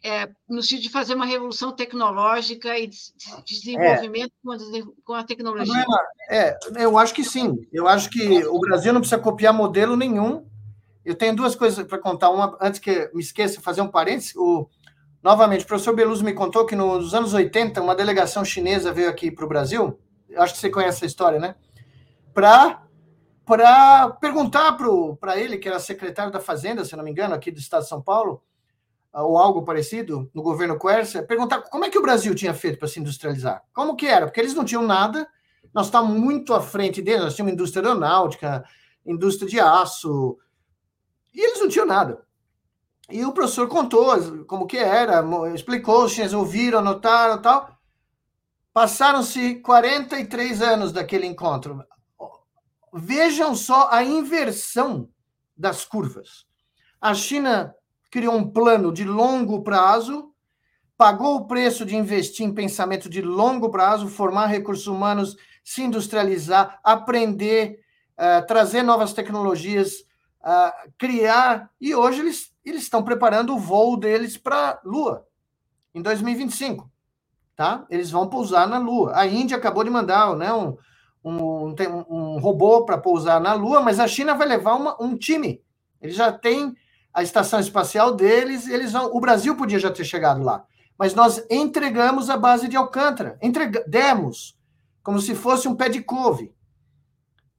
é, 0.00 0.28
no 0.48 0.62
sentido 0.62 0.82
de 0.82 0.90
fazer 0.90 1.14
uma 1.14 1.26
revolução 1.26 1.72
tecnológica 1.72 2.78
e 2.78 2.86
de 2.86 2.96
desenvolvimento 3.44 4.30
é. 4.30 4.44
com, 4.44 4.52
a, 4.52 4.58
com, 5.04 5.14
a, 5.14 5.24
tecnologia? 5.24 5.84
É, 6.30 6.56
eu 6.76 6.96
acho 6.96 7.12
que 7.12 7.24
sim. 7.24 7.66
Eu 7.72 7.88
acho 7.88 8.08
que 8.08 8.44
o 8.46 8.60
Brasil 8.60 8.92
não 8.92 9.00
precisa 9.00 9.20
copiar 9.20 9.52
modelo 9.52 9.96
nenhum. 9.96 10.46
Eu 11.04 11.16
tenho 11.16 11.34
duas 11.34 11.56
coisas 11.56 11.84
para 11.84 11.98
contar. 11.98 12.30
Uma, 12.30 12.56
antes 12.60 12.78
que 12.78 13.10
me 13.12 13.20
esqueça, 13.20 13.60
fazer 13.60 13.80
um 13.80 13.88
parênteses. 13.88 14.36
O, 14.36 14.68
Novamente, 15.26 15.64
o 15.64 15.66
professor 15.66 15.92
Beluso 15.92 16.22
me 16.22 16.32
contou 16.32 16.64
que 16.64 16.76
nos 16.76 17.12
anos 17.12 17.34
80, 17.34 17.82
uma 17.82 17.96
delegação 17.96 18.44
chinesa 18.44 18.92
veio 18.92 19.10
aqui 19.10 19.28
para 19.28 19.44
o 19.44 19.48
Brasil, 19.48 19.98
acho 20.36 20.54
que 20.54 20.60
você 20.60 20.70
conhece 20.70 20.98
essa 20.98 21.06
história, 21.06 21.40
né? 21.40 21.56
Para 22.32 22.80
perguntar 24.20 24.76
para 25.18 25.36
ele, 25.36 25.58
que 25.58 25.66
era 25.66 25.80
secretário 25.80 26.30
da 26.30 26.38
Fazenda, 26.38 26.84
se 26.84 26.94
não 26.94 27.02
me 27.02 27.10
engano, 27.10 27.34
aqui 27.34 27.50
do 27.50 27.58
estado 27.58 27.82
de 27.82 27.88
São 27.88 28.00
Paulo, 28.00 28.40
ou 29.12 29.36
algo 29.36 29.64
parecido, 29.64 30.30
no 30.32 30.44
governo 30.44 30.78
Quercia, 30.78 31.24
perguntar 31.24 31.62
como 31.62 31.84
é 31.84 31.90
que 31.90 31.98
o 31.98 32.02
Brasil 32.02 32.32
tinha 32.32 32.54
feito 32.54 32.78
para 32.78 32.86
se 32.86 33.00
industrializar. 33.00 33.64
Como 33.72 33.96
que 33.96 34.06
era? 34.06 34.26
Porque 34.26 34.38
eles 34.38 34.54
não 34.54 34.64
tinham 34.64 34.84
nada, 34.84 35.26
nós 35.74 35.86
estávamos 35.86 36.20
muito 36.20 36.54
à 36.54 36.60
frente 36.62 37.02
deles, 37.02 37.24
nós 37.24 37.34
tínhamos 37.34 37.52
indústria 37.52 37.82
aeronáutica, 37.82 38.64
indústria 39.04 39.50
de 39.50 39.58
aço, 39.58 40.38
e 41.34 41.40
eles 41.44 41.58
não 41.58 41.68
tinham 41.68 41.84
nada. 41.84 42.24
E 43.08 43.24
o 43.24 43.32
professor 43.32 43.68
contou 43.68 44.06
como 44.46 44.66
que 44.66 44.76
era, 44.76 45.24
explicou, 45.54 46.04
os 46.04 46.12
chineses 46.12 46.34
ouviram, 46.34 46.80
anotaram 46.80 47.40
tal. 47.40 47.76
Passaram-se 48.72 49.56
43 49.56 50.60
anos 50.60 50.92
daquele 50.92 51.26
encontro. 51.26 51.84
Vejam 52.92 53.54
só 53.54 53.88
a 53.90 54.02
inversão 54.02 55.08
das 55.56 55.84
curvas. 55.84 56.46
A 57.00 57.14
China 57.14 57.74
criou 58.10 58.34
um 58.34 58.50
plano 58.50 58.92
de 58.92 59.04
longo 59.04 59.62
prazo, 59.62 60.32
pagou 60.96 61.36
o 61.36 61.46
preço 61.46 61.84
de 61.84 61.94
investir 61.94 62.44
em 62.44 62.54
pensamento 62.54 63.08
de 63.08 63.22
longo 63.22 63.70
prazo, 63.70 64.08
formar 64.08 64.46
recursos 64.46 64.86
humanos, 64.86 65.36
se 65.62 65.82
industrializar, 65.82 66.80
aprender, 66.82 67.78
uh, 68.18 68.46
trazer 68.46 68.82
novas 68.82 69.12
tecnologias, 69.12 70.05
uh, 70.46 70.92
criar, 70.96 71.68
e 71.80 71.94
hoje 71.94 72.20
eles 72.20 72.54
eles 72.64 72.82
estão 72.82 73.02
preparando 73.04 73.54
o 73.54 73.58
voo 73.58 73.96
deles 73.96 74.36
para 74.36 74.70
a 74.70 74.80
Lua 74.84 75.24
em 75.94 76.02
2025, 76.02 76.90
tá? 77.54 77.86
Eles 77.88 78.10
vão 78.10 78.28
pousar 78.28 78.66
na 78.66 78.78
Lua. 78.78 79.16
A 79.16 79.24
Índia 79.24 79.56
acabou 79.56 79.84
de 79.84 79.90
mandar, 79.90 80.34
né, 80.34 80.52
um, 80.52 80.76
um, 81.24 81.74
um 82.10 82.38
robô 82.38 82.84
para 82.84 82.98
pousar 82.98 83.40
na 83.40 83.54
Lua, 83.54 83.80
mas 83.80 84.00
a 84.00 84.08
China 84.08 84.34
vai 84.34 84.48
levar 84.48 84.74
uma, 84.74 85.00
um 85.00 85.16
time. 85.16 85.62
Eles 86.02 86.16
já 86.16 86.32
têm 86.32 86.74
a 87.14 87.22
estação 87.22 87.60
espacial 87.60 88.14
deles, 88.14 88.66
eles 88.66 88.92
vão. 88.92 89.14
O 89.14 89.20
Brasil 89.20 89.56
podia 89.56 89.78
já 89.78 89.92
ter 89.92 90.04
chegado 90.04 90.42
lá, 90.42 90.64
mas 90.98 91.14
nós 91.14 91.44
entregamos 91.48 92.28
a 92.28 92.36
base 92.36 92.66
de 92.66 92.76
Alcântara, 92.76 93.38
entregamos, 93.40 93.88
demos 93.88 94.58
como 95.04 95.20
se 95.20 95.36
fosse 95.36 95.68
um 95.68 95.76
pé 95.76 95.88
de 95.88 96.02
couve 96.02 96.52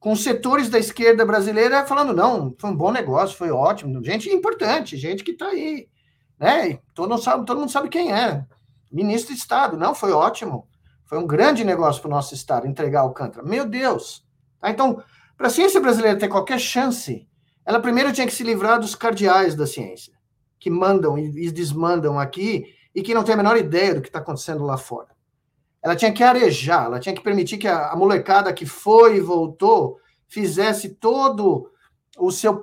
com 0.07 0.15
setores 0.15 0.69
da 0.69 0.79
esquerda 0.79 1.25
brasileira 1.25 1.85
falando, 1.85 2.13
não, 2.13 2.55
foi 2.57 2.69
um 2.69 2.75
bom 2.77 2.93
negócio, 2.93 3.35
foi 3.35 3.51
ótimo, 3.51 4.01
gente 4.01 4.29
importante, 4.29 4.95
gente 4.95 5.21
que 5.21 5.31
está 5.31 5.47
aí, 5.47 5.89
né? 6.39 6.79
Todo 6.95 7.09
mundo, 7.09 7.21
sabe, 7.21 7.45
todo 7.45 7.59
mundo 7.59 7.69
sabe 7.69 7.89
quem 7.89 8.13
é. 8.13 8.45
Ministro 8.89 9.33
de 9.33 9.39
Estado, 9.41 9.75
não, 9.75 9.93
foi 9.93 10.13
ótimo. 10.13 10.65
Foi 11.03 11.17
um 11.17 11.27
grande 11.27 11.65
negócio 11.65 12.01
para 12.01 12.07
o 12.07 12.11
nosso 12.11 12.33
Estado 12.33 12.65
entregar 12.65 13.01
Alcântara. 13.01 13.45
Meu 13.45 13.65
Deus! 13.65 14.25
Tá? 14.61 14.69
Então, 14.69 15.03
para 15.35 15.47
a 15.47 15.49
ciência 15.49 15.81
brasileira 15.81 16.17
ter 16.17 16.29
qualquer 16.29 16.57
chance, 16.57 17.27
ela 17.65 17.81
primeiro 17.81 18.13
tinha 18.13 18.27
que 18.27 18.33
se 18.33 18.45
livrar 18.45 18.79
dos 18.79 18.95
cardeais 18.95 19.55
da 19.55 19.67
ciência, 19.67 20.13
que 20.57 20.69
mandam 20.69 21.17
e 21.17 21.51
desmandam 21.51 22.17
aqui 22.17 22.63
e 22.95 23.01
que 23.01 23.13
não 23.13 23.25
tem 23.25 23.33
a 23.33 23.37
menor 23.37 23.57
ideia 23.57 23.93
do 23.93 24.01
que 24.01 24.07
está 24.07 24.19
acontecendo 24.19 24.63
lá 24.63 24.77
fora 24.77 25.16
ela 25.87 25.95
tinha 25.95 26.11
que 26.11 26.21
arejar, 26.21 26.85
ela 26.85 26.99
tinha 26.99 27.15
que 27.15 27.23
permitir 27.23 27.57
que 27.57 27.67
a, 27.67 27.91
a 27.91 27.95
molecada 27.95 28.51
que 28.51 28.65
foi 28.65 29.15
e 29.15 29.21
voltou 29.21 29.97
fizesse 30.27 30.89
todo 30.89 31.71
o 32.17 32.29
seu 32.29 32.57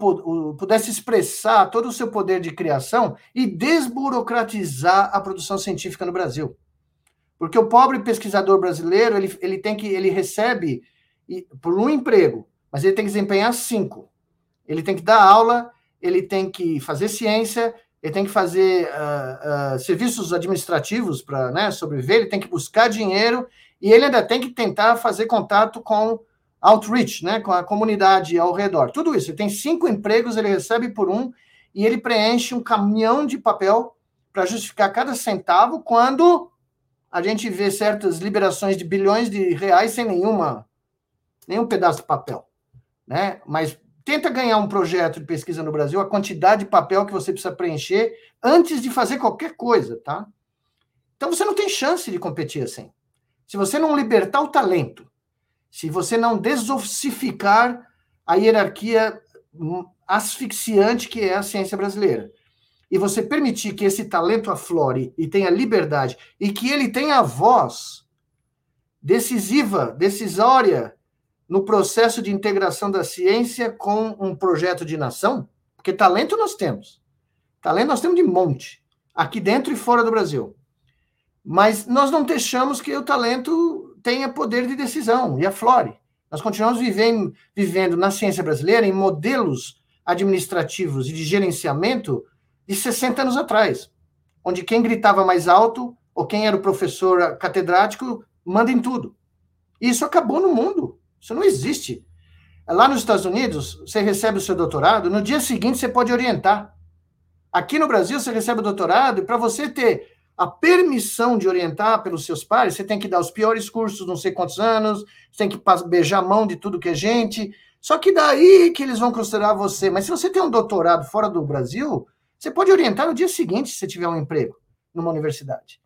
pudesse 0.58 0.90
expressar 0.90 1.70
todo 1.70 1.88
o 1.88 1.92
seu 1.92 2.10
poder 2.10 2.38
de 2.38 2.50
criação 2.50 3.16
e 3.34 3.46
desburocratizar 3.46 5.08
a 5.10 5.20
produção 5.20 5.56
científica 5.56 6.04
no 6.04 6.12
Brasil. 6.12 6.54
Porque 7.38 7.58
o 7.58 7.68
pobre 7.68 8.00
pesquisador 8.00 8.60
brasileiro, 8.60 9.16
ele, 9.16 9.38
ele 9.40 9.58
tem 9.58 9.74
que 9.74 9.86
ele 9.86 10.10
recebe 10.10 10.82
por 11.62 11.78
um 11.78 11.88
emprego, 11.88 12.46
mas 12.70 12.84
ele 12.84 12.92
tem 12.92 13.06
que 13.06 13.10
desempenhar 13.12 13.54
cinco. 13.54 14.10
Ele 14.66 14.82
tem 14.82 14.96
que 14.96 15.02
dar 15.02 15.22
aula, 15.22 15.70
ele 16.00 16.22
tem 16.22 16.50
que 16.50 16.78
fazer 16.78 17.08
ciência, 17.08 17.74
ele 18.04 18.12
tem 18.12 18.24
que 18.26 18.30
fazer 18.30 18.86
uh, 18.90 19.76
uh, 19.76 19.78
serviços 19.78 20.30
administrativos 20.34 21.22
para 21.22 21.50
né, 21.50 21.70
sobreviver, 21.70 22.16
ele 22.16 22.26
tem 22.26 22.38
que 22.38 22.46
buscar 22.46 22.86
dinheiro 22.86 23.48
e 23.80 23.90
ele 23.90 24.04
ainda 24.04 24.22
tem 24.22 24.42
que 24.42 24.50
tentar 24.50 24.96
fazer 24.96 25.24
contato 25.24 25.80
com 25.80 26.20
outreach, 26.60 27.24
né, 27.24 27.40
com 27.40 27.50
a 27.50 27.64
comunidade 27.64 28.38
ao 28.38 28.52
redor. 28.52 28.90
Tudo 28.90 29.16
isso. 29.16 29.30
Ele 29.30 29.38
tem 29.38 29.48
cinco 29.48 29.88
empregos, 29.88 30.36
ele 30.36 30.48
recebe 30.48 30.90
por 30.90 31.08
um 31.08 31.32
e 31.74 31.86
ele 31.86 31.96
preenche 31.96 32.54
um 32.54 32.62
caminhão 32.62 33.24
de 33.24 33.38
papel 33.38 33.96
para 34.34 34.44
justificar 34.44 34.92
cada 34.92 35.14
centavo 35.14 35.80
quando 35.80 36.50
a 37.10 37.22
gente 37.22 37.48
vê 37.48 37.70
certas 37.70 38.18
liberações 38.18 38.76
de 38.76 38.84
bilhões 38.84 39.30
de 39.30 39.54
reais 39.54 39.92
sem 39.92 40.04
nenhuma 40.04 40.66
nenhum 41.48 41.66
pedaço 41.66 42.00
de 42.00 42.06
papel, 42.06 42.46
né? 43.06 43.40
Mas 43.46 43.78
tenta 44.04 44.28
ganhar 44.28 44.58
um 44.58 44.68
projeto 44.68 45.18
de 45.18 45.26
pesquisa 45.26 45.62
no 45.62 45.72
Brasil, 45.72 45.98
a 45.98 46.08
quantidade 46.08 46.64
de 46.64 46.70
papel 46.70 47.06
que 47.06 47.12
você 47.12 47.32
precisa 47.32 47.54
preencher 47.54 48.12
antes 48.42 48.82
de 48.82 48.90
fazer 48.90 49.18
qualquer 49.18 49.56
coisa, 49.56 49.96
tá? 50.04 50.26
Então 51.16 51.32
você 51.32 51.44
não 51.44 51.54
tem 51.54 51.68
chance 51.68 52.10
de 52.10 52.18
competir 52.18 52.62
assim. 52.62 52.92
Se 53.46 53.56
você 53.56 53.78
não 53.78 53.96
libertar 53.96 54.42
o 54.42 54.48
talento, 54.48 55.10
se 55.70 55.88
você 55.88 56.16
não 56.16 56.36
desossificar 56.36 57.86
a 58.26 58.34
hierarquia 58.34 59.20
asfixiante 60.06 61.08
que 61.08 61.20
é 61.20 61.34
a 61.34 61.42
ciência 61.42 61.76
brasileira, 61.76 62.30
e 62.90 62.98
você 62.98 63.22
permitir 63.22 63.74
que 63.74 63.84
esse 63.84 64.04
talento 64.04 64.50
aflore 64.50 65.12
e 65.16 65.26
tenha 65.26 65.50
liberdade, 65.50 66.16
e 66.38 66.52
que 66.52 66.70
ele 66.70 66.90
tenha 66.90 67.22
voz 67.22 68.04
decisiva, 69.02 69.86
decisória 69.92 70.94
no 71.54 71.64
processo 71.64 72.20
de 72.20 72.32
integração 72.32 72.90
da 72.90 73.04
ciência 73.04 73.70
com 73.70 74.16
um 74.18 74.34
projeto 74.34 74.84
de 74.84 74.96
nação? 74.96 75.48
Porque 75.76 75.92
talento 75.92 76.36
nós 76.36 76.56
temos. 76.56 77.00
Talento 77.62 77.86
nós 77.86 78.00
temos 78.00 78.16
de 78.16 78.24
monte, 78.24 78.82
aqui 79.14 79.38
dentro 79.38 79.72
e 79.72 79.76
fora 79.76 80.02
do 80.02 80.10
Brasil. 80.10 80.56
Mas 81.44 81.86
nós 81.86 82.10
não 82.10 82.24
deixamos 82.24 82.80
que 82.80 82.96
o 82.96 83.04
talento 83.04 83.96
tenha 84.02 84.28
poder 84.28 84.66
de 84.66 84.74
decisão 84.74 85.38
e 85.38 85.46
aflore. 85.46 85.96
Nós 86.28 86.42
continuamos 86.42 86.80
vivendo, 86.80 87.32
vivendo 87.54 87.96
na 87.96 88.10
ciência 88.10 88.42
brasileira 88.42 88.84
em 88.84 88.92
modelos 88.92 89.80
administrativos 90.04 91.08
e 91.08 91.12
de 91.12 91.22
gerenciamento 91.22 92.24
de 92.66 92.74
60 92.74 93.22
anos 93.22 93.36
atrás, 93.36 93.88
onde 94.44 94.64
quem 94.64 94.82
gritava 94.82 95.24
mais 95.24 95.46
alto 95.46 95.96
ou 96.12 96.26
quem 96.26 96.48
era 96.48 96.56
o 96.56 96.62
professor 96.62 97.38
catedrático 97.38 98.24
manda 98.44 98.72
em 98.72 98.82
tudo. 98.82 99.14
Isso 99.80 100.04
acabou 100.04 100.40
no 100.40 100.52
mundo. 100.52 100.98
Isso 101.24 101.34
não 101.34 101.42
existe. 101.42 102.04
Lá 102.68 102.86
nos 102.86 102.98
Estados 102.98 103.24
Unidos, 103.24 103.76
você 103.76 104.02
recebe 104.02 104.36
o 104.36 104.40
seu 104.42 104.54
doutorado, 104.54 105.08
no 105.08 105.22
dia 105.22 105.40
seguinte 105.40 105.78
você 105.78 105.88
pode 105.88 106.12
orientar. 106.12 106.76
Aqui 107.50 107.78
no 107.78 107.88
Brasil, 107.88 108.20
você 108.20 108.30
recebe 108.30 108.60
o 108.60 108.62
doutorado, 108.62 109.22
e 109.22 109.24
para 109.24 109.38
você 109.38 109.66
ter 109.66 110.06
a 110.36 110.46
permissão 110.46 111.38
de 111.38 111.48
orientar 111.48 112.02
pelos 112.02 112.26
seus 112.26 112.44
pares, 112.44 112.74
você 112.74 112.84
tem 112.84 112.98
que 112.98 113.08
dar 113.08 113.20
os 113.20 113.30
piores 113.30 113.70
cursos, 113.70 114.06
não 114.06 114.16
sei 114.16 114.32
quantos 114.32 114.58
anos, 114.58 115.02
você 115.32 115.38
tem 115.38 115.48
que 115.48 115.58
beijar 115.88 116.18
a 116.18 116.22
mão 116.22 116.46
de 116.46 116.56
tudo 116.56 116.78
que 116.78 116.90
é 116.90 116.94
gente. 116.94 117.54
Só 117.80 117.96
que 117.96 118.12
daí 118.12 118.70
que 118.72 118.82
eles 118.82 118.98
vão 118.98 119.10
considerar 119.10 119.54
você. 119.54 119.88
Mas 119.88 120.04
se 120.04 120.10
você 120.10 120.28
tem 120.28 120.42
um 120.42 120.50
doutorado 120.50 121.06
fora 121.06 121.30
do 121.30 121.40
Brasil, 121.40 122.06
você 122.38 122.50
pode 122.50 122.70
orientar 122.70 123.06
no 123.06 123.14
dia 123.14 123.28
seguinte, 123.28 123.70
se 123.70 123.78
você 123.78 123.86
tiver 123.86 124.08
um 124.08 124.18
emprego 124.18 124.56
numa 124.92 125.10
universidade. 125.10 125.80